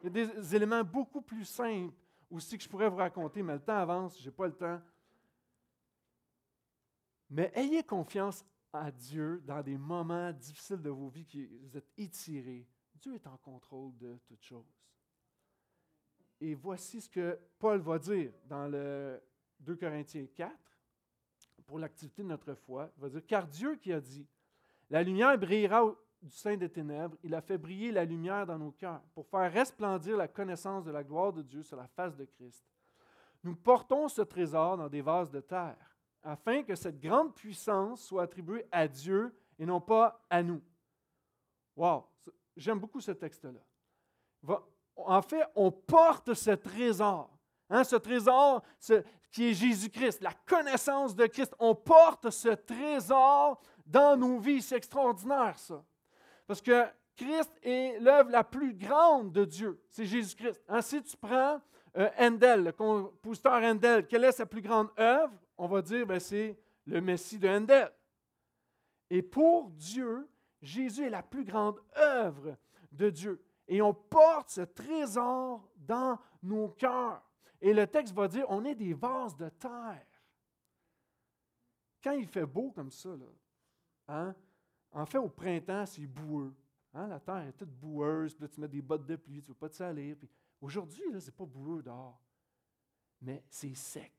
Il 0.00 0.16
y 0.16 0.22
a 0.22 0.26
des 0.26 0.54
éléments 0.54 0.84
beaucoup 0.84 1.22
plus 1.22 1.44
simples 1.44 1.92
aussi 2.30 2.56
que 2.58 2.64
je 2.64 2.68
pourrais 2.68 2.88
vous 2.88 2.96
raconter, 2.96 3.42
mais 3.42 3.54
le 3.54 3.60
temps 3.60 3.76
avance, 3.76 4.18
je 4.20 4.26
n'ai 4.26 4.30
pas 4.30 4.46
le 4.46 4.54
temps. 4.54 4.80
Mais 7.30 7.52
ayez 7.54 7.82
confiance 7.82 8.44
à 8.72 8.90
Dieu 8.90 9.42
dans 9.44 9.62
des 9.62 9.76
moments 9.76 10.32
difficiles 10.32 10.80
de 10.80 10.90
vos 10.90 11.08
vies, 11.08 11.24
qui 11.24 11.46
vous 11.46 11.76
êtes 11.76 11.90
étirés. 11.96 12.66
Dieu 12.94 13.14
est 13.14 13.26
en 13.26 13.36
contrôle 13.38 13.96
de 13.96 14.18
toutes 14.26 14.42
choses. 14.42 14.74
Et 16.40 16.54
voici 16.54 17.00
ce 17.00 17.08
que 17.08 17.38
Paul 17.58 17.80
va 17.80 17.98
dire 17.98 18.32
dans 18.44 18.68
le 18.68 19.20
2 19.60 19.76
Corinthiens 19.76 20.26
4 20.34 20.52
pour 21.66 21.78
l'activité 21.78 22.22
de 22.22 22.28
notre 22.28 22.54
foi. 22.54 22.90
Il 22.96 23.02
va 23.02 23.08
dire, 23.08 23.26
car 23.26 23.46
Dieu 23.46 23.76
qui 23.76 23.92
a 23.92 24.00
dit, 24.00 24.26
la 24.90 25.02
lumière 25.02 25.36
brillera 25.38 25.84
du 26.20 26.30
sein 26.30 26.56
des 26.56 26.68
ténèbres, 26.68 27.16
il 27.22 27.34
a 27.34 27.40
fait 27.40 27.58
briller 27.58 27.92
la 27.92 28.04
lumière 28.04 28.46
dans 28.46 28.58
nos 28.58 28.72
cœurs 28.72 29.02
pour 29.14 29.26
faire 29.26 29.52
resplendir 29.52 30.16
la 30.16 30.28
connaissance 30.28 30.84
de 30.84 30.90
la 30.90 31.04
gloire 31.04 31.32
de 31.32 31.42
Dieu 31.42 31.62
sur 31.62 31.76
la 31.76 31.86
face 31.86 32.16
de 32.16 32.24
Christ. 32.24 32.64
Nous 33.44 33.54
portons 33.54 34.08
ce 34.08 34.22
trésor 34.22 34.76
dans 34.76 34.88
des 34.88 35.00
vases 35.00 35.30
de 35.30 35.40
terre, 35.40 35.76
afin 36.22 36.62
que 36.62 36.74
cette 36.74 37.00
grande 37.00 37.34
puissance 37.34 38.02
soit 38.02 38.24
attribuée 38.24 38.66
à 38.72 38.88
Dieu 38.88 39.32
et 39.58 39.64
non 39.64 39.80
pas 39.80 40.24
à 40.28 40.42
nous. 40.42 40.60
Wow! 41.76 42.04
J'aime 42.56 42.80
beaucoup 42.80 43.00
ce 43.00 43.12
texte-là. 43.12 43.60
En 44.96 45.22
fait, 45.22 45.44
on 45.54 45.70
porte 45.70 46.34
ce 46.34 46.50
trésor. 46.50 47.30
Hein, 47.70 47.84
ce 47.84 47.96
trésor 47.96 48.62
qui 49.30 49.50
est 49.50 49.54
Jésus-Christ, 49.54 50.22
la 50.22 50.32
connaissance 50.46 51.14
de 51.14 51.26
Christ. 51.26 51.54
On 51.58 51.74
porte 51.74 52.30
ce 52.30 52.48
trésor 52.48 53.60
dans 53.86 54.16
nos 54.16 54.38
vies. 54.38 54.62
C'est 54.62 54.76
extraordinaire, 54.76 55.58
ça. 55.58 55.84
Parce 56.48 56.62
que 56.62 56.86
Christ 57.14 57.52
est 57.62 58.00
l'œuvre 58.00 58.30
la 58.30 58.42
plus 58.42 58.72
grande 58.72 59.32
de 59.32 59.44
Dieu. 59.44 59.78
C'est 59.90 60.06
Jésus-Christ. 60.06 60.62
Hein, 60.66 60.80
si 60.80 61.02
tu 61.02 61.14
prends 61.16 61.60
euh, 61.96 62.08
le 62.18 62.70
compositeur 62.70 63.62
Handel, 63.62 64.06
quelle 64.06 64.24
est 64.24 64.32
sa 64.32 64.46
plus 64.46 64.62
grande 64.62 64.88
œuvre? 64.98 65.34
On 65.58 65.66
va 65.66 65.82
dire, 65.82 66.06
ben, 66.06 66.18
c'est 66.18 66.58
le 66.86 67.02
Messie 67.02 67.38
de 67.38 67.48
Handel. 67.48 67.92
Et 69.10 69.20
pour 69.20 69.68
Dieu, 69.70 70.26
Jésus 70.62 71.04
est 71.04 71.10
la 71.10 71.22
plus 71.22 71.44
grande 71.44 71.82
œuvre 71.98 72.56
de 72.92 73.10
Dieu. 73.10 73.44
Et 73.66 73.82
on 73.82 73.92
porte 73.92 74.48
ce 74.48 74.62
trésor 74.62 75.68
dans 75.76 76.18
nos 76.42 76.68
cœurs. 76.68 77.22
Et 77.60 77.74
le 77.74 77.86
texte 77.86 78.14
va 78.14 78.26
dire, 78.26 78.46
on 78.48 78.64
est 78.64 78.74
des 78.74 78.94
vases 78.94 79.36
de 79.36 79.50
terre. 79.50 80.06
Quand 82.02 82.12
il 82.12 82.26
fait 82.26 82.46
beau 82.46 82.70
comme 82.70 82.90
ça, 82.90 83.10
là, 83.10 83.26
hein, 84.08 84.34
en 84.92 85.06
fait, 85.06 85.18
au 85.18 85.28
printemps, 85.28 85.86
c'est 85.86 86.06
boueux. 86.06 86.54
Hein, 86.94 87.06
la 87.08 87.20
terre 87.20 87.46
est 87.46 87.52
toute 87.52 87.70
boueuse, 87.70 88.34
puis 88.34 88.42
là, 88.42 88.48
tu 88.48 88.60
mets 88.60 88.68
des 88.68 88.82
bottes 88.82 89.06
de 89.06 89.16
pluie, 89.16 89.42
tu 89.42 89.50
ne 89.50 89.54
veux 89.54 89.58
pas 89.58 89.68
te 89.68 89.74
salir. 89.74 90.16
Aujourd'hui, 90.60 91.02
ce 91.20 91.26
n'est 91.26 91.32
pas 91.32 91.44
boueux 91.44 91.82
dehors, 91.82 92.20
mais 93.20 93.44
c'est 93.48 93.74
sec. 93.74 94.12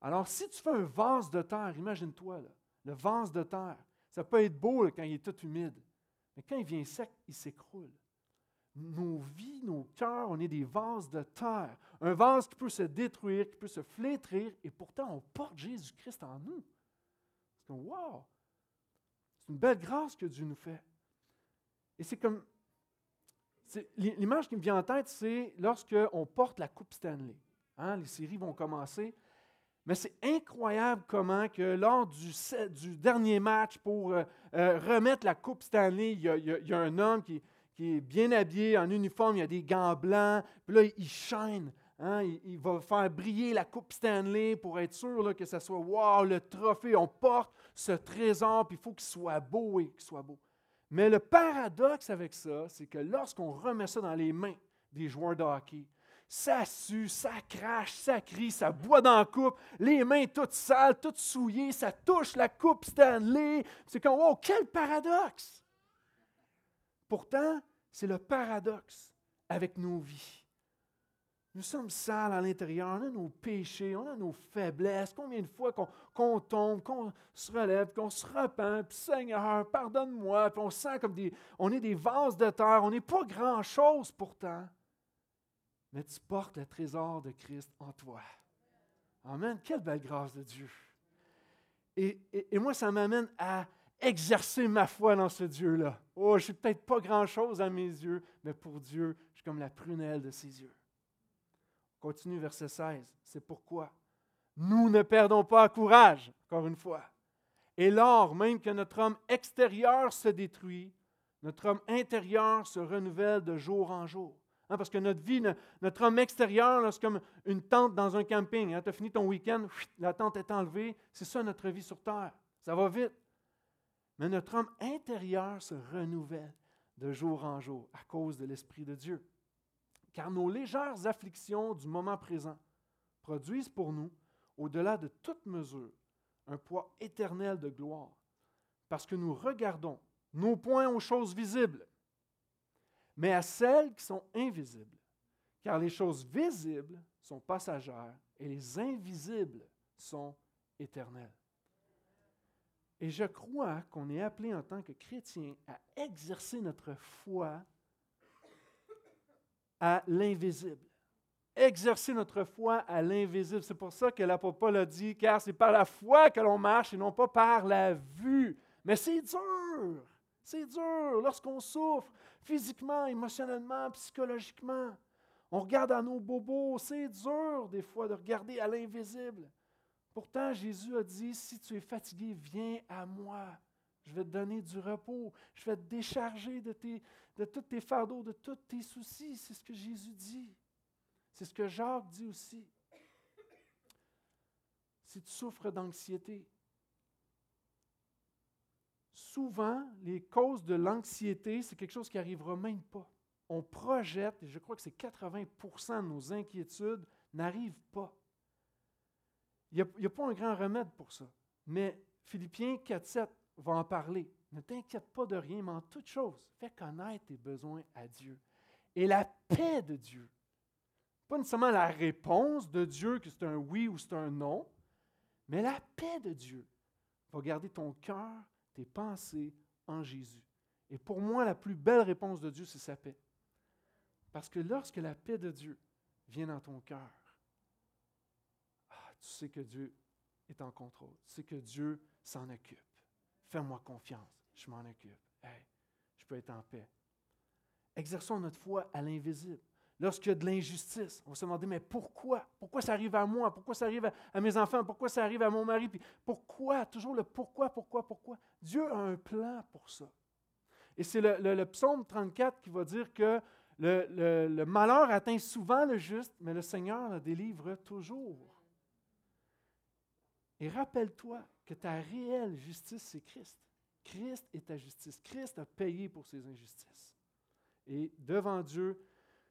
Alors, 0.00 0.26
si 0.26 0.48
tu 0.48 0.60
fais 0.60 0.70
un 0.70 0.84
vase 0.84 1.30
de 1.30 1.42
terre, 1.42 1.76
imagine-toi, 1.76 2.42
le 2.84 2.92
vase 2.92 3.32
de 3.32 3.42
terre, 3.42 3.78
ça 4.08 4.24
peut 4.24 4.42
être 4.42 4.58
beau 4.58 4.90
quand 4.90 5.02
il 5.02 5.14
est 5.14 5.24
tout 5.24 5.36
humide, 5.46 5.80
mais 6.36 6.42
quand 6.42 6.56
il 6.56 6.64
vient 6.64 6.84
sec, 6.84 7.10
il 7.28 7.34
s'écroule. 7.34 7.92
Nos 8.74 9.18
vies, 9.18 9.62
nos 9.64 9.84
cœurs, 9.96 10.30
on 10.30 10.38
est 10.38 10.48
des 10.48 10.64
vases 10.64 11.10
de 11.10 11.22
terre. 11.22 11.76
Un 12.00 12.14
vase 12.14 12.46
qui 12.48 12.54
peut 12.54 12.68
se 12.68 12.84
détruire, 12.84 13.48
qui 13.48 13.56
peut 13.56 13.68
se 13.68 13.82
flétrir, 13.82 14.52
et 14.62 14.70
pourtant 14.70 15.16
on 15.16 15.20
porte 15.20 15.56
Jésus-Christ 15.56 16.22
en 16.22 16.38
nous. 16.38 16.64
C'est 17.66 17.72
wow! 17.72 18.24
C'est 19.50 19.54
une 19.54 19.58
belle 19.58 19.78
grâce 19.80 20.14
que 20.14 20.26
Dieu 20.26 20.44
nous 20.44 20.54
fait. 20.54 20.80
Et 21.98 22.04
c'est 22.04 22.16
comme. 22.16 22.44
L'image 23.96 24.48
qui 24.48 24.54
me 24.54 24.60
vient 24.60 24.76
en 24.76 24.82
tête, 24.84 25.08
c'est 25.08 25.52
lorsqu'on 25.58 26.24
porte 26.24 26.60
la 26.60 26.68
Coupe 26.68 26.92
Stanley. 26.92 27.36
Hein, 27.76 27.96
les 27.96 28.06
séries 28.06 28.36
vont 28.36 28.52
commencer. 28.52 29.12
Mais 29.86 29.96
c'est 29.96 30.14
incroyable 30.22 31.02
comment 31.08 31.48
que 31.48 31.74
lors 31.74 32.06
du, 32.06 32.30
du 32.70 32.96
dernier 32.96 33.40
match 33.40 33.78
pour 33.78 34.12
euh, 34.12 34.22
euh, 34.54 34.78
remettre 34.78 35.26
la 35.26 35.34
Coupe 35.34 35.64
Stanley, 35.64 36.12
il 36.12 36.20
y, 36.20 36.72
a, 36.72 36.78
un 36.78 36.98
homme 36.98 37.22
qui, 37.22 37.42
qui, 37.74 37.96
est 37.96 38.00
bien 38.00 38.30
habillé 38.30 38.78
en 38.78 38.88
uniforme, 38.88 39.38
il 39.38 39.42
a 39.42 39.46
des 39.48 39.64
gants 39.64 39.96
blancs, 39.96 40.44
puis 40.64 40.76
là, 40.76 40.82
il 40.96 41.08
chaîne. 41.08 41.72
Hein, 42.02 42.22
il, 42.46 42.58
va 42.58 42.80
faire 42.80 43.10
briller 43.10 43.52
la 43.52 43.66
Coupe 43.66 43.92
Stanley 43.92 44.56
pour 44.56 44.80
être 44.80 44.94
sûr 44.94 45.36
que 45.36 45.44
ça 45.44 45.60
soit 45.60 45.78
wow, 45.78 46.24
le 46.24 46.40
trophée. 46.40 46.96
On 46.96 47.06
porte 47.06 47.52
ce 47.74 47.92
trésor, 47.92 48.66
puis 48.66 48.78
il 48.78 48.82
faut 48.82 48.94
qu'il 48.94 49.06
soit 49.06 49.38
beau 49.38 49.80
et 49.80 49.90
qu'il 49.90 50.00
soit 50.00 50.22
beau. 50.22 50.38
Mais 50.90 51.10
le 51.10 51.18
paradoxe 51.18 52.08
avec 52.08 52.32
ça, 52.32 52.66
c'est 52.68 52.86
que 52.86 52.98
lorsqu'on 52.98 53.52
remet 53.52 53.86
ça 53.86 54.00
dans 54.00 54.14
les 54.14 54.32
mains 54.32 54.56
des 54.90 55.10
joueurs 55.10 55.36
de 55.36 55.44
ça 56.26 56.64
sue, 56.64 57.08
ça 57.08 57.32
crache, 57.48 57.92
ça 57.92 58.20
crie, 58.20 58.50
ça 58.50 58.70
boit 58.70 59.02
dans 59.02 59.18
la 59.18 59.24
coupe, 59.24 59.58
les 59.78 60.02
mains 60.02 60.26
toutes 60.26 60.52
sales, 60.52 60.98
toutes 60.98 61.18
souillées, 61.18 61.72
ça 61.72 61.92
touche 61.92 62.34
la 62.34 62.48
coupe 62.48 62.84
Stanley. 62.84 63.64
C'est 63.86 64.00
comme, 64.00 64.18
wow, 64.18 64.36
quel 64.36 64.64
paradoxe! 64.66 65.64
Pourtant, 67.08 67.60
c'est 67.92 68.06
le 68.06 68.16
paradoxe 68.16 69.12
avec 69.48 69.76
nos 69.76 69.98
vies. 69.98 70.39
Nous 71.52 71.62
sommes 71.62 71.90
sales 71.90 72.32
à 72.32 72.40
l'intérieur, 72.40 73.00
on 73.00 73.06
a 73.06 73.10
nos 73.10 73.28
péchés, 73.28 73.96
on 73.96 74.06
a 74.06 74.14
nos 74.14 74.32
faiblesses. 74.32 75.12
Combien 75.12 75.42
de 75.42 75.48
fois 75.48 75.72
qu'on 76.14 76.38
tombe, 76.38 76.80
qu'on 76.82 77.12
se 77.34 77.50
relève, 77.50 77.92
qu'on 77.92 78.08
se 78.08 78.24
repent, 78.24 78.86
puis 78.88 78.96
Seigneur, 78.96 79.68
pardonne-moi, 79.68 80.50
puis 80.50 80.60
on 80.60 80.70
sent 80.70 81.00
comme 81.00 81.14
des. 81.14 81.32
On 81.58 81.72
est 81.72 81.80
des 81.80 81.96
vases 81.96 82.36
de 82.36 82.50
terre, 82.50 82.80
on 82.84 82.90
n'est 82.90 83.00
pas 83.00 83.24
grand-chose 83.24 84.12
pourtant. 84.12 84.64
Mais 85.92 86.04
tu 86.04 86.20
portes 86.20 86.56
le 86.56 86.66
trésor 86.66 87.20
de 87.20 87.32
Christ 87.32 87.68
en 87.80 87.92
toi. 87.92 88.20
Amen. 89.24 89.58
Quelle 89.64 89.80
belle 89.80 90.00
grâce 90.00 90.32
de 90.32 90.44
Dieu. 90.44 90.70
Et, 91.96 92.20
et, 92.32 92.58
moi, 92.58 92.72
ça 92.72 92.90
m'amène 92.92 93.28
à 93.36 93.66
exercer 94.00 94.68
ma 94.68 94.86
foi 94.86 95.16
dans 95.16 95.28
ce 95.28 95.44
Dieu-là. 95.44 96.00
Oh, 96.14 96.38
je 96.38 96.42
ne 96.42 96.44
suis 96.44 96.52
peut-être 96.52 96.86
pas 96.86 97.00
grand-chose 97.00 97.60
à 97.60 97.68
mes 97.68 97.88
yeux, 97.88 98.22
mais 98.44 98.54
pour 98.54 98.80
Dieu, 98.80 99.16
je 99.32 99.38
suis 99.38 99.44
comme 99.44 99.58
la 99.58 99.68
prunelle 99.68 100.22
de 100.22 100.30
ses 100.30 100.62
yeux. 100.62 100.74
Continue 102.00 102.38
verset 102.38 102.68
16. 102.68 103.14
C'est 103.22 103.46
pourquoi 103.46 103.92
nous 104.56 104.90
ne 104.90 105.02
perdons 105.02 105.44
pas 105.44 105.68
courage, 105.68 106.32
encore 106.46 106.66
une 106.66 106.76
fois. 106.76 107.02
Et 107.76 107.90
lors 107.90 108.34
même 108.34 108.60
que 108.60 108.70
notre 108.70 108.98
homme 108.98 109.16
extérieur 109.28 110.12
se 110.12 110.28
détruit, 110.28 110.92
notre 111.42 111.66
homme 111.66 111.80
intérieur 111.88 112.66
se 112.66 112.80
renouvelle 112.80 113.42
de 113.42 113.56
jour 113.56 113.90
en 113.90 114.06
jour. 114.06 114.36
Hein, 114.68 114.76
parce 114.76 114.90
que 114.90 114.98
notre 114.98 115.20
vie, 115.20 115.42
notre 115.80 116.02
homme 116.02 116.18
extérieur, 116.18 116.92
c'est 116.92 117.00
comme 117.00 117.20
une 117.46 117.62
tente 117.62 117.94
dans 117.94 118.16
un 118.16 118.24
camping. 118.24 118.74
Hein. 118.74 118.82
tu 118.82 118.90
as 118.90 118.92
fini 118.92 119.10
ton 119.10 119.26
week-end, 119.26 119.66
la 119.98 120.12
tente 120.12 120.36
est 120.36 120.50
enlevée. 120.50 120.94
C'est 121.12 121.24
ça 121.24 121.42
notre 121.42 121.68
vie 121.70 121.82
sur 121.82 122.00
Terre. 122.00 122.32
Ça 122.64 122.74
va 122.74 122.88
vite. 122.88 123.12
Mais 124.18 124.28
notre 124.28 124.54
homme 124.54 124.68
intérieur 124.80 125.62
se 125.62 125.74
renouvelle 125.92 126.52
de 126.98 127.12
jour 127.12 127.44
en 127.44 127.60
jour 127.60 127.88
à 127.94 128.04
cause 128.04 128.36
de 128.36 128.44
l'Esprit 128.44 128.84
de 128.84 128.94
Dieu 128.94 129.24
car 130.12 130.30
nos 130.30 130.48
légères 130.48 131.06
afflictions 131.06 131.74
du 131.74 131.86
moment 131.86 132.16
présent 132.16 132.58
produisent 133.22 133.68
pour 133.68 133.92
nous, 133.92 134.10
au-delà 134.56 134.96
de 134.96 135.08
toute 135.08 135.44
mesure, 135.46 135.92
un 136.46 136.56
poids 136.56 136.94
éternel 137.00 137.58
de 137.58 137.68
gloire, 137.68 138.10
parce 138.88 139.06
que 139.06 139.14
nous 139.14 139.34
regardons 139.34 140.00
nos 140.32 140.56
points 140.56 140.88
aux 140.88 141.00
choses 141.00 141.34
visibles, 141.34 141.86
mais 143.16 143.32
à 143.32 143.42
celles 143.42 143.92
qui 143.94 144.02
sont 144.02 144.22
invisibles, 144.34 144.96
car 145.62 145.78
les 145.78 145.88
choses 145.88 146.24
visibles 146.24 147.00
sont 147.20 147.40
passagères 147.40 148.18
et 148.38 148.48
les 148.48 148.78
invisibles 148.78 149.64
sont 149.96 150.34
éternelles. 150.78 151.32
Et 153.00 153.10
je 153.10 153.24
crois 153.24 153.82
qu'on 153.90 154.10
est 154.10 154.20
appelé 154.20 154.54
en 154.54 154.62
tant 154.62 154.82
que 154.82 154.92
chrétien 154.92 155.54
à 155.66 155.78
exercer 155.96 156.60
notre 156.60 156.94
foi 156.94 157.62
à 159.80 160.02
l'invisible. 160.06 160.84
Exercer 161.56 162.14
notre 162.14 162.44
foi 162.44 162.76
à 162.86 163.02
l'invisible. 163.02 163.62
C'est 163.62 163.74
pour 163.74 163.92
ça 163.92 164.10
que 164.10 164.22
l'apôtre 164.22 164.58
Paul 164.58 164.76
a 164.76 164.86
dit, 164.86 165.16
car 165.16 165.40
c'est 165.40 165.52
par 165.52 165.72
la 165.72 165.84
foi 165.84 166.30
que 166.30 166.40
l'on 166.40 166.58
marche 166.58 166.94
et 166.94 166.96
non 166.96 167.10
pas 167.10 167.26
par 167.26 167.64
la 167.64 167.94
vue. 167.94 168.58
Mais 168.84 168.96
c'est 168.96 169.20
dur. 169.20 170.04
C'est 170.42 170.66
dur 170.66 171.20
lorsqu'on 171.22 171.60
souffre 171.60 172.12
physiquement, 172.42 173.06
émotionnellement, 173.06 173.90
psychologiquement. 173.92 174.96
On 175.50 175.60
regarde 175.60 175.92
à 175.92 176.02
nos 176.02 176.20
bobos. 176.20 176.78
C'est 176.78 177.08
dur 177.08 177.68
des 177.68 177.82
fois 177.82 178.08
de 178.08 178.14
regarder 178.14 178.60
à 178.60 178.68
l'invisible. 178.68 179.48
Pourtant, 180.12 180.52
Jésus 180.52 180.96
a 180.96 181.02
dit, 181.02 181.34
si 181.34 181.58
tu 181.58 181.76
es 181.76 181.80
fatigué, 181.80 182.34
viens 182.34 182.78
à 182.88 183.06
moi. 183.06 183.46
Je 184.04 184.12
vais 184.12 184.24
te 184.24 184.30
donner 184.30 184.60
du 184.60 184.78
repos. 184.78 185.32
Je 185.54 185.70
vais 185.70 185.76
te 185.76 185.82
décharger 185.82 186.60
de, 186.60 186.72
tes, 186.72 187.02
de 187.40 187.46
tous 187.46 187.62
tes 187.62 187.80
fardeaux, 187.80 188.22
de 188.22 188.32
tous 188.32 188.54
tes 188.68 188.82
soucis. 188.82 189.34
C'est 189.38 189.54
ce 189.54 189.62
que 189.62 189.72
Jésus 189.72 190.12
dit. 190.12 190.54
C'est 191.32 191.46
ce 191.46 191.54
que 191.54 191.66
Jacques 191.66 192.06
dit 192.10 192.26
aussi. 192.26 192.68
Si 195.06 195.22
tu 195.22 195.30
souffres 195.30 195.70
d'anxiété, 195.70 196.46
souvent, 199.14 199.90
les 200.02 200.20
causes 200.20 200.62
de 200.64 200.74
l'anxiété, 200.74 201.62
c'est 201.62 201.76
quelque 201.76 201.92
chose 201.92 202.10
qui 202.10 202.18
n'arrivera 202.18 202.56
même 202.56 202.82
pas. 202.82 203.10
On 203.48 203.62
projette, 203.62 204.42
et 204.42 204.48
je 204.48 204.58
crois 204.58 204.76
que 204.76 204.82
c'est 204.82 204.96
80% 204.96 206.02
de 206.02 206.08
nos 206.08 206.32
inquiétudes 206.34 207.06
n'arrivent 207.32 207.82
pas. 207.90 208.14
Il 209.72 209.76
n'y 209.76 210.04
a, 210.04 210.08
a, 210.08 210.10
pas 210.10 210.26
un 210.26 210.34
grand 210.34 210.54
remède 210.54 210.90
pour 210.90 211.10
ça. 211.10 211.26
Mais 211.66 211.98
Philippiens 212.24 212.76
4.7 212.76 213.28
va 213.56 213.72
en 213.72 213.84
parler. 213.84 214.30
Ne 214.52 214.60
t'inquiète 214.60 215.12
pas 215.12 215.26
de 215.26 215.36
rien, 215.36 215.62
mais 215.62 215.72
en 215.72 215.80
toute 215.80 216.08
chose, 216.08 216.42
fais 216.58 216.70
connaître 216.70 217.26
tes 217.26 217.36
besoins 217.36 217.84
à 217.94 218.08
Dieu. 218.08 218.38
Et 218.96 219.06
la 219.06 219.24
paix 219.24 219.82
de 219.82 219.96
Dieu, 219.96 220.28
pas 221.28 221.38
nécessairement 221.38 221.70
la 221.70 221.86
réponse 221.86 222.68
de 222.68 222.84
Dieu, 222.84 223.20
que 223.20 223.30
c'est 223.30 223.44
un 223.44 223.56
oui 223.56 223.86
ou 223.86 223.96
c'est 223.98 224.12
un 224.14 224.30
non, 224.30 224.68
mais 225.48 225.62
la 225.62 225.80
paix 225.94 226.18
de 226.20 226.32
Dieu 226.32 226.66
va 227.32 227.40
garder 227.40 227.70
ton 227.70 227.92
cœur, 227.94 228.42
tes 228.72 228.84
pensées 228.84 229.54
en 229.86 230.02
Jésus. 230.02 230.44
Et 230.90 230.98
pour 230.98 231.20
moi, 231.20 231.44
la 231.44 231.54
plus 231.54 231.74
belle 231.74 232.02
réponse 232.02 232.40
de 232.40 232.50
Dieu, 232.50 232.64
c'est 232.64 232.78
sa 232.78 232.96
paix. 232.96 233.16
Parce 234.32 234.48
que 234.48 234.60
lorsque 234.60 234.96
la 234.96 235.14
paix 235.14 235.38
de 235.38 235.50
Dieu 235.50 235.78
vient 236.28 236.46
dans 236.46 236.60
ton 236.60 236.80
cœur, 236.80 237.34
ah, 238.90 239.12
tu 239.20 239.28
sais 239.28 239.48
que 239.48 239.60
Dieu 239.60 239.94
est 240.48 240.60
en 240.60 240.70
contrôle, 240.70 241.16
tu 241.24 241.30
sais 241.30 241.44
que 241.44 241.56
Dieu 241.56 242.02
s'en 242.22 242.48
occupe. 242.48 242.82
Fais-moi 243.48 243.80
confiance, 243.84 244.39
je 244.54 244.70
m'en 244.70 244.80
occupe. 244.80 245.18
Je 246.18 246.26
peux 246.26 246.36
être 246.36 246.50
en 246.50 246.62
paix. 246.62 246.88
Exerçons 247.96 248.38
notre 248.38 248.58
foi 248.58 248.88
à 248.92 249.02
l'invisible. 249.02 249.60
Lorsqu'il 250.00 250.30
y 250.30 250.32
a 250.32 250.34
de 250.34 250.46
l'injustice, 250.46 251.22
on 251.26 251.30
va 251.30 251.34
se 251.34 251.44
demander, 251.44 251.66
mais 251.66 251.78
pourquoi? 251.78 252.48
Pourquoi 252.58 252.80
ça 252.80 252.94
arrive 252.94 253.14
à 253.14 253.26
moi? 253.26 253.52
Pourquoi 253.52 253.74
ça 253.74 253.84
arrive 253.84 254.10
à, 254.32 254.40
mes 254.40 254.56
enfants? 254.56 254.82
Pourquoi 254.82 255.10
ça 255.10 255.22
arrive 255.22 255.42
à 255.42 255.50
mon 255.50 255.62
mari? 255.62 255.90
Pourquoi? 256.24 256.86
Toujours 256.86 257.14
le 257.14 257.22
pourquoi, 257.22 257.68
pourquoi, 257.68 258.06
pourquoi? 258.06 258.38
Dieu 258.62 258.90
a 258.90 258.96
un 258.96 259.16
plan 259.16 259.62
pour 259.70 259.90
ça. 259.90 260.10
Et 260.96 261.04
c'est 261.04 261.20
le, 261.20 261.64
psaume 261.64 262.06
34 262.06 262.62
qui 262.62 262.70
va 262.70 262.84
dire 262.84 263.12
que 263.12 263.42
le, 263.78 264.64
malheur 264.64 265.10
atteint 265.10 265.38
souvent 265.38 265.84
le 265.84 265.98
juste, 265.98 266.34
mais 266.40 266.54
le 266.54 266.62
Seigneur 266.62 267.10
le 267.10 267.20
délivre 267.20 267.74
toujours. 267.74 268.62
Et 270.60 270.70
rappelle-toi 270.70 271.42
que 271.66 271.74
ta 271.74 272.00
réelle 272.00 272.56
justice, 272.56 273.02
c'est 273.02 273.20
Christ. 273.20 273.58
Christ 274.04 274.48
est 274.52 274.66
ta 274.66 274.76
justice. 274.76 275.18
Christ 275.22 275.58
a 275.58 275.64
payé 275.64 276.08
pour 276.08 276.26
ses 276.26 276.46
injustices. 276.46 277.16
Et 277.86 278.12
devant 278.18 278.62
Dieu, 278.62 279.00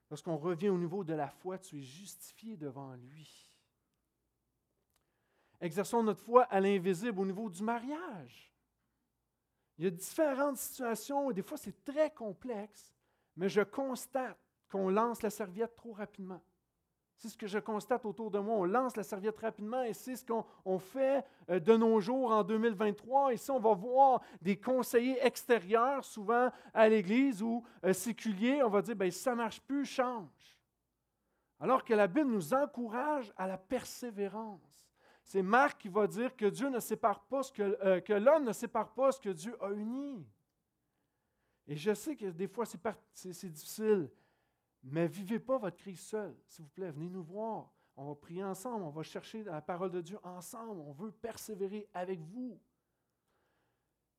lorsqu'on 0.09 0.37
revient 0.37 0.69
au 0.69 0.77
niveau 0.77 1.03
de 1.03 1.13
la 1.13 1.29
foi, 1.29 1.57
tu 1.57 1.79
es 1.79 1.81
justifié 1.81 2.57
devant 2.57 2.93
lui. 2.95 3.49
Exerçons 5.61 6.03
notre 6.03 6.21
foi 6.21 6.43
à 6.43 6.59
l'invisible 6.59 7.19
au 7.19 7.25
niveau 7.25 7.49
du 7.49 7.61
mariage. 7.63 8.53
Il 9.77 9.85
y 9.85 9.87
a 9.87 9.91
différentes 9.91 10.57
situations, 10.57 11.31
et 11.31 11.33
des 11.33 11.41
fois 11.41 11.57
c'est 11.57 11.83
très 11.83 12.11
complexe, 12.11 12.93
mais 13.35 13.49
je 13.49 13.61
constate 13.61 14.37
qu'on 14.69 14.89
lance 14.89 15.21
la 15.21 15.29
serviette 15.29 15.75
trop 15.75 15.93
rapidement. 15.93 16.41
C'est 17.19 17.27
ce 17.27 17.37
que 17.37 17.47
je 17.47 17.59
constate 17.59 18.05
autour 18.05 18.31
de 18.31 18.39
moi. 18.39 18.55
On 18.55 18.63
lance 18.63 18.95
la 18.95 19.03
serviette 19.03 19.37
rapidement 19.39 19.83
et 19.83 19.93
c'est 19.93 20.15
ce 20.15 20.25
qu'on 20.25 20.79
fait 20.79 21.25
euh, 21.49 21.59
de 21.59 21.75
nos 21.75 21.99
jours 21.99 22.31
en 22.31 22.45
2023. 22.45 23.33
Ici, 23.33 23.51
on 23.51 23.59
va 23.59 23.73
voir 23.73 24.21
des 24.41 24.55
conseillers 24.55 25.17
extérieurs, 25.21 26.05
souvent 26.05 26.49
à 26.73 26.87
l'Église 26.87 27.43
ou 27.43 27.61
euh, 27.83 27.91
séculiers. 27.91 28.63
On 28.63 28.69
va 28.69 28.81
dire, 28.81 28.95
ben, 28.95 29.11
ça 29.11 29.31
ne 29.31 29.35
marche 29.35 29.59
plus, 29.59 29.83
change. 29.83 30.29
Alors 31.59 31.83
que 31.83 31.93
la 31.93 32.07
Bible 32.07 32.31
nous 32.31 32.53
encourage 32.53 33.33
à 33.35 33.47
la 33.47 33.57
persévérance. 33.57 34.87
C'est 35.25 35.41
Marc 35.41 35.81
qui 35.81 35.89
va 35.89 36.07
dire 36.07 36.33
que 36.37 36.45
Dieu 36.45 36.69
ne 36.69 36.79
sépare 36.79 37.19
pas 37.25 37.43
ce 37.43 37.51
que, 37.51 37.77
euh, 37.83 37.99
que 37.99 38.13
l'homme 38.13 38.45
ne 38.45 38.53
sépare 38.53 38.93
pas 38.93 39.11
ce 39.11 39.19
que 39.19 39.27
Dieu 39.27 39.57
a 39.61 39.71
uni. 39.71 40.25
Et 41.67 41.75
je 41.75 41.93
sais 41.93 42.15
que 42.15 42.27
des 42.27 42.47
fois, 42.47 42.63
c'est 42.65 43.51
difficile. 43.51 44.09
Mais 44.83 45.07
vivez 45.07 45.39
pas 45.39 45.57
votre 45.57 45.77
crise 45.77 46.01
seul, 46.01 46.35
s'il 46.47 46.65
vous 46.65 46.71
plaît. 46.71 46.91
Venez 46.91 47.09
nous 47.09 47.23
voir. 47.23 47.71
On 47.95 48.05
va 48.05 48.15
prier 48.15 48.43
ensemble. 48.43 48.83
On 48.83 48.89
va 48.89 49.03
chercher 49.03 49.43
la 49.43 49.61
parole 49.61 49.91
de 49.91 50.01
Dieu 50.01 50.17
ensemble. 50.23 50.79
On 50.81 50.93
veut 50.93 51.11
persévérer 51.11 51.87
avec 51.93 52.21
vous. 52.21 52.59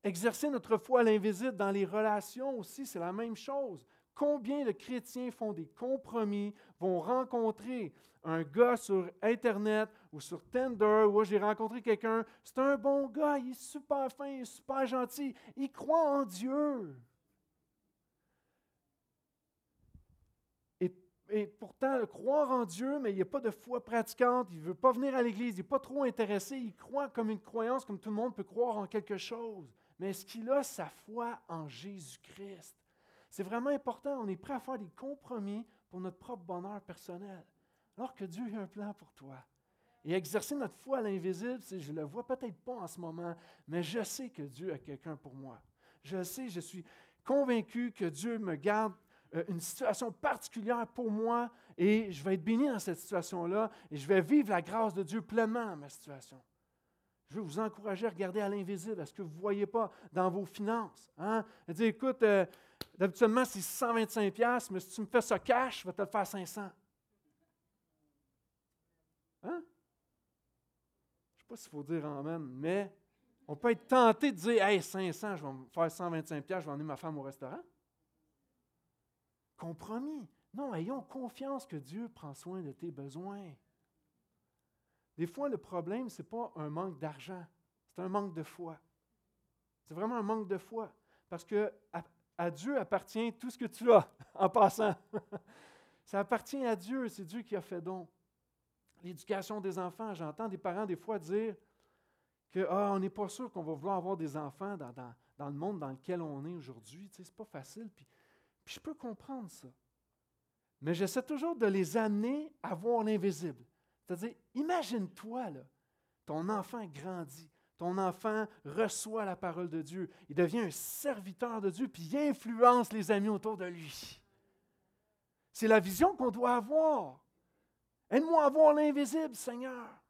Exercer 0.03 0.49
notre 0.49 0.77
foi 0.77 1.01
à 1.01 1.03
l'invisible 1.03 1.55
dans 1.55 1.71
les 1.71 1.85
relations 1.85 2.57
aussi, 2.57 2.85
c'est 2.85 2.99
la 2.99 3.13
même 3.13 3.35
chose. 3.35 3.85
Combien 4.15 4.65
de 4.65 4.71
chrétiens 4.71 5.31
font 5.31 5.53
des 5.53 5.67
compromis, 5.67 6.53
vont 6.79 6.99
rencontrer 6.99 7.93
un 8.23 8.43
gars 8.43 8.77
sur 8.77 9.09
Internet 9.21 9.89
ou 10.11 10.19
sur 10.19 10.43
Tinder, 10.49 11.05
où 11.09 11.23
j'ai 11.23 11.39
rencontré 11.39 11.81
quelqu'un, 11.81 12.25
c'est 12.43 12.59
un 12.59 12.77
bon 12.77 13.07
gars, 13.07 13.37
il 13.37 13.51
est 13.51 13.61
super 13.61 14.11
fin, 14.11 14.27
il 14.27 14.41
est 14.41 14.45
super 14.45 14.85
gentil, 14.85 15.33
il 15.55 15.71
croit 15.71 16.19
en 16.19 16.25
Dieu. 16.25 16.95
Et 21.31 21.47
pourtant 21.47 22.05
croire 22.05 22.51
en 22.51 22.65
Dieu, 22.65 22.99
mais 22.99 23.11
il 23.11 23.15
n'y 23.15 23.21
a 23.21 23.25
pas 23.25 23.39
de 23.39 23.49
foi 23.49 23.83
pratiquante, 23.83 24.49
il 24.51 24.57
ne 24.57 24.63
veut 24.63 24.75
pas 24.75 24.91
venir 24.91 25.15
à 25.15 25.23
l'Église, 25.23 25.55
il 25.55 25.61
n'est 25.61 25.63
pas 25.63 25.79
trop 25.79 26.03
intéressé, 26.03 26.57
il 26.57 26.75
croit 26.75 27.09
comme 27.09 27.29
une 27.29 27.39
croyance, 27.39 27.85
comme 27.85 27.99
tout 27.99 28.09
le 28.09 28.15
monde 28.15 28.35
peut 28.35 28.43
croire 28.43 28.77
en 28.77 28.85
quelque 28.85 29.17
chose. 29.17 29.73
Mais 29.97 30.09
est-ce 30.09 30.25
qu'il 30.25 30.49
a 30.49 30.61
sa 30.61 30.87
foi 30.87 31.39
en 31.47 31.67
Jésus-Christ? 31.69 32.75
C'est 33.29 33.43
vraiment 33.43 33.69
important, 33.69 34.19
on 34.21 34.27
est 34.27 34.35
prêt 34.35 34.53
à 34.53 34.59
faire 34.59 34.77
des 34.77 34.89
compromis 34.89 35.65
pour 35.89 36.01
notre 36.01 36.17
propre 36.17 36.43
bonheur 36.43 36.81
personnel, 36.81 37.45
alors 37.97 38.13
que 38.13 38.25
Dieu 38.25 38.43
a 38.53 38.61
un 38.61 38.67
plan 38.67 38.93
pour 38.93 39.13
toi. 39.13 39.37
Et 40.03 40.13
exercer 40.13 40.55
notre 40.55 40.75
foi 40.75 40.97
à 40.97 41.01
l'invisible, 41.01 41.61
je 41.61 41.91
ne 41.91 42.01
le 42.01 42.07
vois 42.07 42.25
peut-être 42.25 42.59
pas 42.63 42.75
en 42.75 42.87
ce 42.87 42.99
moment, 42.99 43.35
mais 43.67 43.83
je 43.83 44.03
sais 44.03 44.29
que 44.29 44.41
Dieu 44.41 44.73
a 44.73 44.79
quelqu'un 44.79 45.15
pour 45.15 45.33
moi. 45.33 45.61
Je 46.03 46.23
sais, 46.23 46.49
je 46.49 46.59
suis 46.59 46.83
convaincu 47.23 47.91
que 47.91 48.05
Dieu 48.05 48.39
me 48.39 48.55
garde 48.55 48.93
une 49.47 49.59
situation 49.59 50.11
particulière 50.11 50.85
pour 50.87 51.09
moi 51.09 51.49
et 51.77 52.11
je 52.11 52.23
vais 52.23 52.33
être 52.33 52.43
béni 52.43 52.67
dans 52.67 52.79
cette 52.79 52.99
situation-là 52.99 53.71
et 53.89 53.97
je 53.97 54.07
vais 54.07 54.21
vivre 54.21 54.49
la 54.49 54.61
grâce 54.61 54.93
de 54.93 55.03
Dieu 55.03 55.21
pleinement 55.21 55.65
dans 55.65 55.77
ma 55.77 55.89
situation. 55.89 56.41
Je 57.29 57.35
veux 57.35 57.41
vous 57.41 57.59
encourager 57.59 58.07
à 58.07 58.09
regarder 58.09 58.41
à 58.41 58.49
l'invisible, 58.49 58.99
à 58.99 59.05
ce 59.05 59.13
que 59.13 59.21
vous 59.21 59.33
ne 59.33 59.41
voyez 59.41 59.65
pas 59.65 59.89
dans 60.11 60.29
vos 60.29 60.45
finances. 60.45 61.09
Hein? 61.17 61.45
Dire, 61.69 61.87
écoute, 61.87 62.21
euh, 62.23 62.45
d'habituellement, 62.97 63.45
c'est 63.45 63.59
125$, 63.59 64.67
mais 64.69 64.79
si 64.81 64.89
tu 64.89 65.01
me 65.01 65.05
fais 65.05 65.21
ça 65.21 65.39
cash, 65.39 65.81
je 65.81 65.87
vais 65.87 65.93
te 65.93 66.01
le 66.01 66.07
faire 66.07 66.27
500. 66.27 66.61
Hein? 66.63 66.71
Je 69.43 69.47
ne 69.47 69.59
sais 71.39 71.45
pas 71.47 71.55
s'il 71.55 71.71
faut 71.71 71.83
dire 71.83 72.05
Amen, 72.05 72.49
mais 72.51 72.93
on 73.47 73.55
peut 73.55 73.71
être 73.71 73.87
tenté 73.87 74.33
de 74.33 74.37
dire, 74.37 74.63
hey, 74.65 74.81
500, 74.81 75.37
je 75.37 75.45
vais 75.45 75.53
me 75.53 75.65
faire 75.73 75.87
125$, 75.87 76.43
je 76.47 76.53
vais 76.65 76.67
emmener 76.67 76.83
ma 76.83 76.97
femme 76.97 77.17
au 77.17 77.21
restaurant 77.21 77.61
compromis. 79.61 80.27
Non, 80.55 80.73
ayons 80.73 81.01
confiance 81.03 81.67
que 81.67 81.75
Dieu 81.75 82.09
prend 82.09 82.33
soin 82.33 82.63
de 82.63 82.71
tes 82.71 82.89
besoins. 82.89 83.53
Des 85.17 85.27
fois, 85.27 85.49
le 85.49 85.57
problème, 85.57 86.09
ce 86.09 86.21
n'est 86.21 86.27
pas 86.27 86.51
un 86.55 86.69
manque 86.69 86.97
d'argent, 86.97 87.45
c'est 87.91 88.01
un 88.01 88.09
manque 88.09 88.33
de 88.33 88.41
foi. 88.41 88.79
C'est 89.83 89.93
vraiment 89.93 90.15
un 90.15 90.23
manque 90.23 90.47
de 90.47 90.57
foi. 90.57 90.91
Parce 91.29 91.45
que 91.45 91.71
à, 92.37 92.49
Dieu 92.49 92.79
appartient 92.79 93.33
tout 93.33 93.51
ce 93.51 93.57
que 93.57 93.65
tu 93.65 93.93
as, 93.93 94.11
en 94.33 94.49
passant. 94.49 94.95
Ça 96.05 96.19
appartient 96.19 96.65
à 96.65 96.75
Dieu, 96.75 97.07
c'est 97.07 97.23
Dieu 97.23 97.43
qui 97.43 97.55
a 97.55 97.61
fait 97.61 97.81
don. 97.81 98.07
L'éducation 99.03 99.61
des 99.61 99.77
enfants, 99.77 100.15
j'entends 100.15 100.47
des 100.47 100.57
parents 100.57 100.87
des 100.87 100.95
fois 100.95 101.19
dire 101.19 101.55
que 102.49 102.65
ah, 102.67 102.91
on 102.93 102.99
n'est 102.99 103.11
pas 103.11 103.29
sûr 103.29 103.51
qu'on 103.51 103.61
va 103.61 103.73
vouloir 103.73 103.97
avoir 103.97 104.17
des 104.17 104.35
enfants 104.35 104.75
dans, 104.75 105.47
le 105.47 105.53
monde 105.53 105.79
dans 105.79 105.89
lequel 105.89 106.19
on 106.19 106.43
est 106.45 106.53
aujourd'hui. 106.53 107.07
Tu 107.09 107.17
sais, 107.17 107.23
c'est 107.25 107.35
pas 107.35 107.45
facile. 107.45 107.89
Je 108.65 108.79
peux 108.79 108.93
comprendre 108.93 109.49
ça. 109.49 109.67
Mais 110.81 110.93
j'essaie 110.93 111.23
toujours 111.23 111.55
de 111.55 111.67
les 111.67 111.95
amener 111.97 112.51
à 112.63 112.73
voir 112.73 113.03
l'invisible. 113.03 113.63
C'est-à-dire, 114.03 114.33
imagine-toi, 114.55 115.49
là, 115.51 115.61
ton 116.25 116.49
enfant 116.49 116.85
grandit, 116.87 117.49
ton 117.77 117.97
enfant 117.97 118.47
reçoit 118.65 119.25
la 119.25 119.35
parole 119.35 119.69
de 119.69 119.81
Dieu, 119.81 120.09
il 120.29 120.35
devient 120.35 120.59
un 120.59 120.71
serviteur 120.71 121.61
de 121.61 121.69
Dieu, 121.69 121.87
puis 121.87 122.03
il 122.03 122.17
influence 122.17 122.91
les 122.93 123.11
amis 123.11 123.29
autour 123.29 123.57
de 123.57 123.65
lui. 123.65 124.21
C'est 125.51 125.67
la 125.67 125.79
vision 125.79 126.15
qu'on 126.15 126.31
doit 126.31 126.55
avoir. 126.55 127.19
Aide-moi 128.09 128.45
à 128.45 128.49
voir 128.49 128.73
l'invisible, 128.73 129.35
Seigneur. 129.35 130.00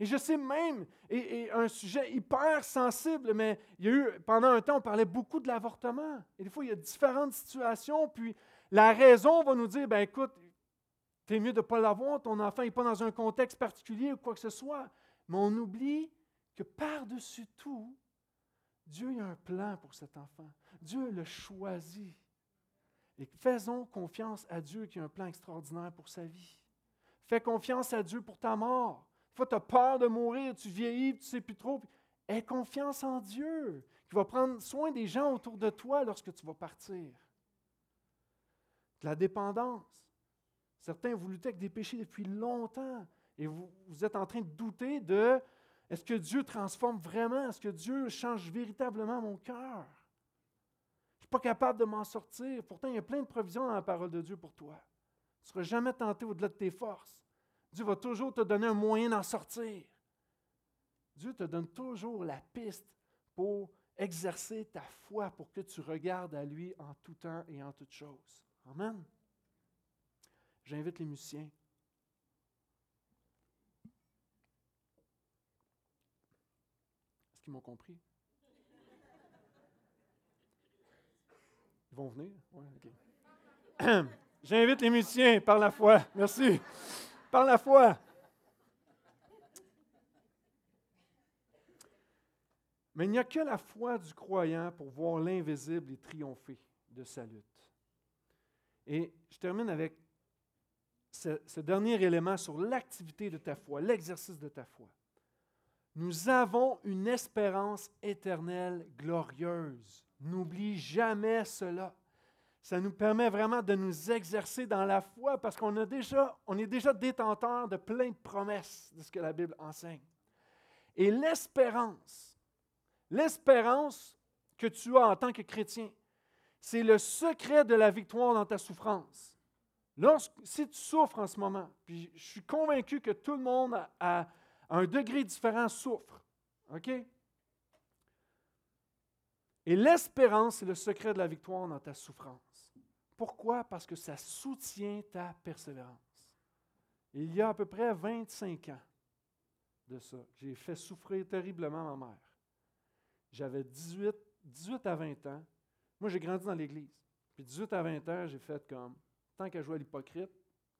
Et 0.00 0.06
je 0.06 0.16
sais 0.16 0.36
même, 0.36 0.86
et, 1.10 1.50
un 1.50 1.66
sujet 1.66 2.12
hyper 2.12 2.62
sensible, 2.62 3.34
mais 3.34 3.58
il 3.78 3.86
y 3.86 3.88
a 3.88 3.92
eu, 3.92 4.20
pendant 4.24 4.48
un 4.48 4.60
temps, 4.60 4.76
on 4.76 4.80
parlait 4.80 5.04
beaucoup 5.04 5.40
de 5.40 5.48
l'avortement. 5.48 6.22
Et 6.38 6.44
des 6.44 6.50
fois, 6.50 6.64
il 6.64 6.68
y 6.68 6.72
a 6.72 6.76
différentes 6.76 7.32
situations, 7.32 8.08
puis 8.08 8.34
la 8.70 8.92
raison 8.92 9.42
va 9.42 9.54
nous 9.54 9.66
dire, 9.66 9.88
ben 9.88 10.00
écoute, 10.00 10.30
es 11.28 11.40
mieux 11.40 11.52
de 11.52 11.58
ne 11.60 11.66
pas 11.66 11.80
l'avoir, 11.80 12.22
ton 12.22 12.38
enfant 12.40 12.62
n'est 12.62 12.70
pas 12.70 12.84
dans 12.84 13.02
un 13.02 13.10
contexte 13.10 13.58
particulier 13.58 14.12
ou 14.12 14.16
quoi 14.16 14.34
que 14.34 14.40
ce 14.40 14.50
soit. 14.50 14.88
Mais 15.28 15.36
on 15.36 15.52
oublie 15.56 16.10
que 16.54 16.62
par-dessus 16.62 17.46
tout, 17.56 17.94
Dieu 18.86 19.20
a 19.20 19.24
un 19.24 19.36
plan 19.36 19.76
pour 19.76 19.94
cet 19.94 20.16
enfant. 20.16 20.50
Dieu 20.80 21.10
l'a 21.10 21.24
choisi. 21.24 22.16
Et 23.18 23.26
faisons 23.26 23.84
confiance 23.86 24.46
à 24.48 24.60
Dieu 24.60 24.86
qui 24.86 24.98
a 25.00 25.04
un 25.04 25.08
plan 25.08 25.26
extraordinaire 25.26 25.92
pour 25.92 26.08
sa 26.08 26.24
vie. 26.24 26.56
Fais 27.26 27.40
confiance 27.40 27.92
à 27.92 28.02
Dieu 28.02 28.22
pour 28.22 28.38
ta 28.38 28.54
mort. 28.56 29.07
Tu 29.46 29.54
as 29.54 29.60
peur 29.60 29.98
de 29.98 30.06
mourir, 30.06 30.54
tu 30.54 30.68
vieillis, 30.68 31.14
tu 31.14 31.20
ne 31.20 31.24
sais 31.24 31.40
plus 31.40 31.56
trop. 31.56 31.82
Aie 32.26 32.42
confiance 32.42 33.02
en 33.02 33.20
Dieu, 33.20 33.82
qui 34.08 34.16
va 34.16 34.24
prendre 34.24 34.60
soin 34.60 34.90
des 34.90 35.06
gens 35.06 35.32
autour 35.32 35.56
de 35.56 35.70
toi 35.70 36.04
lorsque 36.04 36.34
tu 36.34 36.44
vas 36.44 36.54
partir. 36.54 37.12
De 39.00 39.06
la 39.06 39.14
dépendance. 39.14 40.04
Certains, 40.80 41.14
vous 41.14 41.28
luttez 41.28 41.48
avec 41.48 41.58
des 41.58 41.68
péchés 41.68 41.98
depuis 41.98 42.24
longtemps 42.24 43.06
et 43.36 43.46
vous, 43.46 43.70
vous 43.86 44.04
êtes 44.04 44.16
en 44.16 44.26
train 44.26 44.40
de 44.40 44.50
douter 44.50 45.00
de 45.00 45.40
est-ce 45.90 46.04
que 46.04 46.14
Dieu 46.14 46.44
transforme 46.44 46.98
vraiment? 46.98 47.48
Est-ce 47.48 47.60
que 47.60 47.68
Dieu 47.68 48.08
change 48.08 48.50
véritablement 48.50 49.22
mon 49.22 49.36
cœur? 49.38 49.86
Je 51.14 51.20
ne 51.20 51.20
suis 51.20 51.28
pas 51.30 51.40
capable 51.40 51.78
de 51.78 51.84
m'en 51.84 52.04
sortir. 52.04 52.62
Pourtant, 52.64 52.88
il 52.88 52.94
y 52.94 52.98
a 52.98 53.02
plein 53.02 53.20
de 53.20 53.26
provisions 53.26 53.66
dans 53.66 53.74
la 53.74 53.82
parole 53.82 54.10
de 54.10 54.20
Dieu 54.20 54.36
pour 54.36 54.52
toi. 54.52 54.74
Tu 55.42 55.48
ne 55.48 55.52
seras 55.52 55.62
jamais 55.62 55.92
tenté 55.92 56.24
au-delà 56.24 56.48
de 56.48 56.54
tes 56.54 56.70
forces. 56.70 57.18
Dieu 57.72 57.84
va 57.84 57.96
toujours 57.96 58.32
te 58.32 58.40
donner 58.40 58.66
un 58.66 58.74
moyen 58.74 59.10
d'en 59.10 59.22
sortir. 59.22 59.84
Dieu 61.14 61.34
te 61.34 61.44
donne 61.44 61.68
toujours 61.68 62.24
la 62.24 62.40
piste 62.52 62.86
pour 63.34 63.70
exercer 63.96 64.64
ta 64.66 64.82
foi, 64.82 65.30
pour 65.30 65.50
que 65.52 65.60
tu 65.60 65.80
regardes 65.80 66.34
à 66.34 66.44
lui 66.44 66.74
en 66.78 66.94
tout 67.02 67.14
temps 67.14 67.44
et 67.48 67.62
en 67.62 67.72
toutes 67.72 67.92
choses. 67.92 68.44
Amen. 68.66 69.02
J'invite 70.64 70.98
les 70.98 71.04
musiciens. 71.04 71.50
Est-ce 77.32 77.42
qu'ils 77.42 77.52
m'ont 77.52 77.60
compris? 77.60 77.98
Ils 81.90 81.96
vont 81.96 82.08
venir? 82.08 82.30
Oui, 82.52 82.66
OK. 82.76 82.90
J'invite 84.42 84.80
les 84.82 84.90
musiciens 84.90 85.40
par 85.40 85.58
la 85.58 85.70
foi. 85.70 86.06
Merci. 86.14 86.60
Par 87.30 87.44
la 87.44 87.58
foi. 87.58 87.98
Mais 92.94 93.04
il 93.04 93.10
n'y 93.10 93.18
a 93.18 93.24
que 93.24 93.38
la 93.38 93.58
foi 93.58 93.96
du 93.96 94.12
croyant 94.12 94.72
pour 94.72 94.90
voir 94.90 95.20
l'invisible 95.20 95.92
et 95.92 95.96
triompher 95.96 96.58
de 96.90 97.04
sa 97.04 97.24
lutte. 97.24 97.44
Et 98.86 99.12
je 99.30 99.38
termine 99.38 99.68
avec 99.68 99.96
ce, 101.10 101.60
dernier 101.60 102.02
élément 102.02 102.36
sur 102.36 102.58
l'activité 102.58 103.30
de 103.30 103.38
ta 103.38 103.54
foi, 103.54 103.80
l'exercice 103.80 104.38
de 104.38 104.48
ta 104.48 104.64
foi. 104.64 104.88
Nous 105.94 106.28
avons 106.28 106.78
une 106.84 107.06
espérance 107.06 107.90
éternelle 108.02 108.86
glorieuse. 108.96 110.04
N'oublie 110.20 110.76
jamais 110.76 111.44
cela. 111.44 111.94
Ça 112.68 112.78
nous 112.78 112.92
permet 112.92 113.30
vraiment 113.30 113.62
de 113.62 113.74
nous 113.74 114.10
exercer 114.10 114.66
dans 114.66 114.84
la 114.84 115.00
foi 115.00 115.38
parce 115.38 115.56
qu'on 115.56 115.72
déjà, 115.86 116.38
on 116.46 116.58
est 116.58 116.66
déjà 116.66 116.92
détenteur 116.92 117.66
de 117.66 117.78
plein 117.78 118.10
de 118.10 118.16
promesses 118.22 118.92
de 118.94 119.00
ce 119.00 119.10
que 119.10 119.20
la 119.20 119.32
Bible 119.32 119.54
enseigne. 119.58 120.02
Et 120.94 121.10
l'espérance, 121.10 122.38
l'espérance 123.10 124.18
que 124.58 124.66
tu 124.66 124.98
as 124.98 125.08
en 125.08 125.16
tant 125.16 125.32
que 125.32 125.40
chrétien, 125.40 125.90
c'est 126.60 126.82
le 126.82 126.98
secret 126.98 127.64
de 127.64 127.74
la 127.74 127.90
victoire 127.90 128.34
dans 128.34 128.44
ta 128.44 128.58
souffrance 128.58 129.34
si 130.44 130.68
tu 130.68 130.78
souffres 130.78 131.20
en 131.20 131.26
ce 131.26 131.40
moment, 131.40 131.70
puis 131.86 132.10
je 132.14 132.22
suis 132.22 132.42
convaincu 132.42 133.00
que 133.00 133.12
tout 133.12 133.32
le 133.32 133.42
monde 133.42 133.82
à 133.98 134.28
un 134.68 134.84
degré 134.84 135.24
différent 135.24 135.68
souffre, 135.68 136.22
OK? 136.70 136.90
Et 139.68 139.76
l'espérance, 139.76 140.56
c'est 140.56 140.64
le 140.64 140.74
secret 140.74 141.12
de 141.12 141.18
la 141.18 141.26
victoire 141.26 141.68
dans 141.68 141.78
ta 141.78 141.92
souffrance. 141.92 142.72
Pourquoi? 143.18 143.64
Parce 143.64 143.84
que 143.84 143.96
ça 143.96 144.16
soutient 144.16 145.02
ta 145.12 145.34
persévérance. 145.44 146.24
Il 147.12 147.34
y 147.34 147.42
a 147.42 147.50
à 147.50 147.54
peu 147.54 147.66
près 147.66 147.92
25 147.92 148.70
ans 148.70 148.80
de 149.86 149.98
ça, 149.98 150.16
j'ai 150.38 150.54
fait 150.54 150.74
souffrir 150.74 151.28
terriblement 151.28 151.84
ma 151.94 152.06
mère. 152.06 152.18
J'avais 153.30 153.62
18, 153.62 154.16
18 154.42 154.86
à 154.86 154.96
20 154.96 155.26
ans. 155.26 155.44
Moi, 156.00 156.08
j'ai 156.08 156.20
grandi 156.20 156.46
dans 156.46 156.54
l'Église. 156.54 156.96
Puis 157.34 157.44
18 157.44 157.70
à 157.74 157.82
20 157.82 158.08
ans, 158.08 158.26
j'ai 158.26 158.38
fait 158.38 158.66
comme 158.66 158.96
tant 159.36 159.50
qu'à 159.50 159.60
jouer 159.60 159.74
à 159.74 159.78
l'hypocrite, 159.78 160.30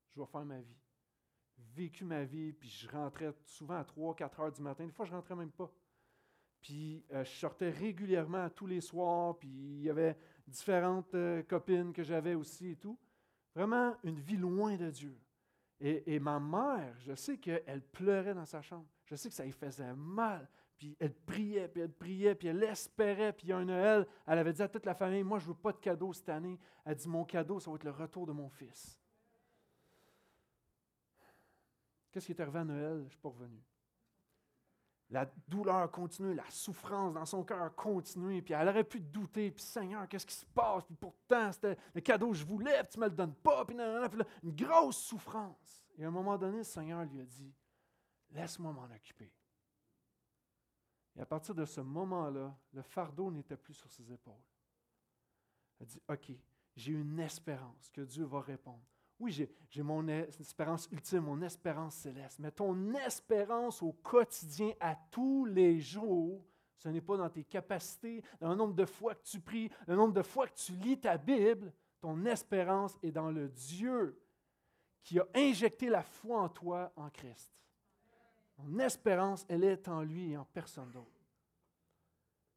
je 0.09 0.19
vais 0.19 0.27
faire 0.27 0.47
ma 0.47 0.63
vie. 0.63 0.81
Vécu 1.59 2.07
ma 2.07 2.25
vie, 2.25 2.55
puis 2.55 2.71
je 2.71 2.89
rentrais 2.89 3.35
souvent 3.45 3.77
à 3.77 3.83
3-4 3.83 4.41
heures 4.41 4.53
du 4.53 4.63
matin. 4.63 4.87
Des 4.87 4.93
fois, 4.93 5.05
je 5.05 5.13
rentrais 5.13 5.37
même 5.37 5.53
pas. 5.53 5.71
Puis 6.61 7.05
euh, 7.13 7.25
je 7.25 7.31
sortais 7.31 7.71
régulièrement 7.71 8.49
tous 8.51 8.67
les 8.67 8.81
soirs, 8.81 9.39
puis 9.39 9.49
il 9.49 9.83
y 9.83 9.91
avait 9.91 10.17
différentes 10.47 11.15
euh, 11.15 11.43
copines 11.43 11.93
que 11.93 12.03
j'avais 12.03 12.35
aussi 12.35 12.71
et 12.71 12.77
tout. 12.77 12.99
Vraiment 13.55 13.97
une 14.05 14.19
vie 14.19 14.37
loin 14.37 14.77
de 14.77 14.91
Dieu. 14.91 15.19
Et, 15.81 16.19
ma 16.19 16.41
mère, 16.41 16.99
je 16.99 17.15
sais 17.15 17.39
qu'elle 17.39 17.83
pleurait 17.93 18.35
dans 18.35 18.45
sa 18.45 18.61
chambre. 18.61 18.87
Je 19.05 19.15
sais 19.15 19.29
que 19.29 19.35
ça 19.35 19.45
lui 19.45 19.53
faisait 19.53 19.95
mal. 19.95 20.49
Puis 20.77 20.97
elle 20.99 21.15
priait, 21.15 21.69
puis 21.69 21.83
elle 21.83 21.93
priait, 21.93 22.35
puis 22.35 22.49
elle 22.49 22.63
espérait. 22.65 23.33
Puis 23.33 23.53
un 23.53 23.65
Noël, 23.65 24.05
elle 24.27 24.39
avait 24.39 24.53
dit 24.53 24.63
à 24.63 24.69
toute 24.69 24.87
la 24.87 24.95
famille, 24.95 25.23
moi 25.23 25.39
je 25.39 25.45
ne 25.45 25.49
veux 25.51 25.59
pas 25.59 25.73
de 25.73 25.79
cadeau 25.79 26.13
cette 26.13 26.29
année. 26.29 26.59
Elle 26.85 26.97
dit, 26.97 27.09
mon 27.09 27.25
cadeau, 27.25 27.61
ça 27.61 27.71
va 27.71 27.77
être 27.77 27.85
le 27.85 27.93
retour 27.93 28.27
de 28.27 28.33
mon 28.33 28.49
fils. 28.49 28.99
Qu'est-ce 32.11 32.27
qui 32.27 32.33
est 32.33 32.41
arrivé 32.41 32.59
à 32.59 32.65
Noël? 32.65 32.99
Je 32.99 33.05
ne 33.05 33.09
suis 33.11 33.19
pas 33.19 33.29
revenu. 33.29 33.63
La 35.11 35.25
douleur 35.47 35.91
continue, 35.91 36.35
la 36.35 36.49
souffrance 36.51 37.15
dans 37.15 37.25
son 37.25 37.43
cœur 37.43 37.75
continue, 37.75 38.43
puis 38.43 38.53
elle 38.53 38.69
aurait 38.69 38.85
pu 38.85 39.01
douter, 39.01 39.51
puis 39.51 39.65
Seigneur, 39.65 40.07
qu'est-ce 40.07 40.27
qui 40.27 40.35
se 40.35 40.45
passe? 40.45 40.85
Puis 40.85 40.97
pourtant, 40.97 41.51
c'était 41.51 41.79
le 41.95 42.01
cadeau 42.03 42.31
que 42.31 42.37
je 42.37 42.45
voulais, 42.45 42.83
puis 42.83 42.93
tu 42.93 42.99
ne 42.99 43.05
me 43.05 43.11
le 43.11 43.17
donnes 43.17 43.35
pas, 43.35 43.65
puis, 43.65 43.77
une 44.43 44.55
grosse 44.55 44.99
souffrance. 44.99 45.87
Et 45.97 46.05
à 46.05 46.09
un 46.09 46.11
moment 46.11 46.37
donné, 46.37 46.59
le 46.59 46.65
Seigneur 46.65 47.05
lui 47.07 47.23
a 47.23 47.25
dit, 47.25 47.55
laisse-moi 48.33 48.71
m'en 48.71 48.85
occuper. 48.85 49.33
Et 51.17 51.21
à 51.21 51.27
partir 51.27 51.55
de 51.55 51.65
ce 51.65 51.81
moment-là, 51.81 52.55
le 52.73 52.83
fardeau 52.83 53.31
n'était 53.31 53.57
plus 53.57 53.75
sur 53.75 53.91
ses 53.91 54.13
épaules. 54.13 54.35
Elle 55.81 55.87
dit, 55.87 56.03
OK, 56.09 56.33
j'ai 56.77 56.93
une 56.93 57.19
espérance 57.19 57.91
que 57.91 58.03
Dieu 58.03 58.25
va 58.25 58.41
répondre. 58.41 58.85
Oui, 59.19 59.49
j'ai 59.71 59.83
mon 59.83 60.07
espérance 60.07 60.89
ultime, 60.93 61.21
mon 61.21 61.43
espérance 61.43 61.97
céleste, 61.97 62.39
mais 62.39 62.53
ton 62.53 62.95
espérance 62.95 63.83
au 63.83 63.93
quotidien, 63.93 64.73
à 64.79 64.95
tous 65.11 65.45
les 65.45 65.81
jours, 65.81 66.45
ce 66.77 66.89
n'est 66.89 67.01
pas 67.01 67.17
dans 67.17 67.29
tes 67.29 67.43
capacités, 67.43 68.23
dans 68.41 68.51
le 68.51 68.55
nombre 68.55 68.75
de 68.75 68.85
fois 68.85 69.17
que 69.17 69.25
tu 69.25 69.41
pries, 69.41 69.71
le 69.89 69.97
nombre 69.97 70.15
de 70.15 70.23
fois 70.23 70.47
que 70.47 70.55
tu 70.55 70.73
lis 70.73 71.01
ta 71.01 71.19
Bible. 71.19 71.73
Ton 72.01 72.25
espérance 72.27 72.97
est 73.03 73.11
dans 73.11 73.33
le 73.33 73.49
Dieu 73.49 74.23
qui 75.03 75.19
a 75.19 75.27
injecté 75.35 75.89
la 75.89 76.03
foi 76.03 76.41
en 76.41 76.49
toi 76.49 76.93
en 76.95 77.11
Christ. 77.11 77.53
Mon 78.59 78.79
espérance, 78.79 79.45
elle 79.49 79.65
est 79.65 79.89
en 79.89 80.03
lui 80.03 80.33
et 80.33 80.37
en 80.37 80.45
personne 80.45 80.91
d'autre. 80.93 81.25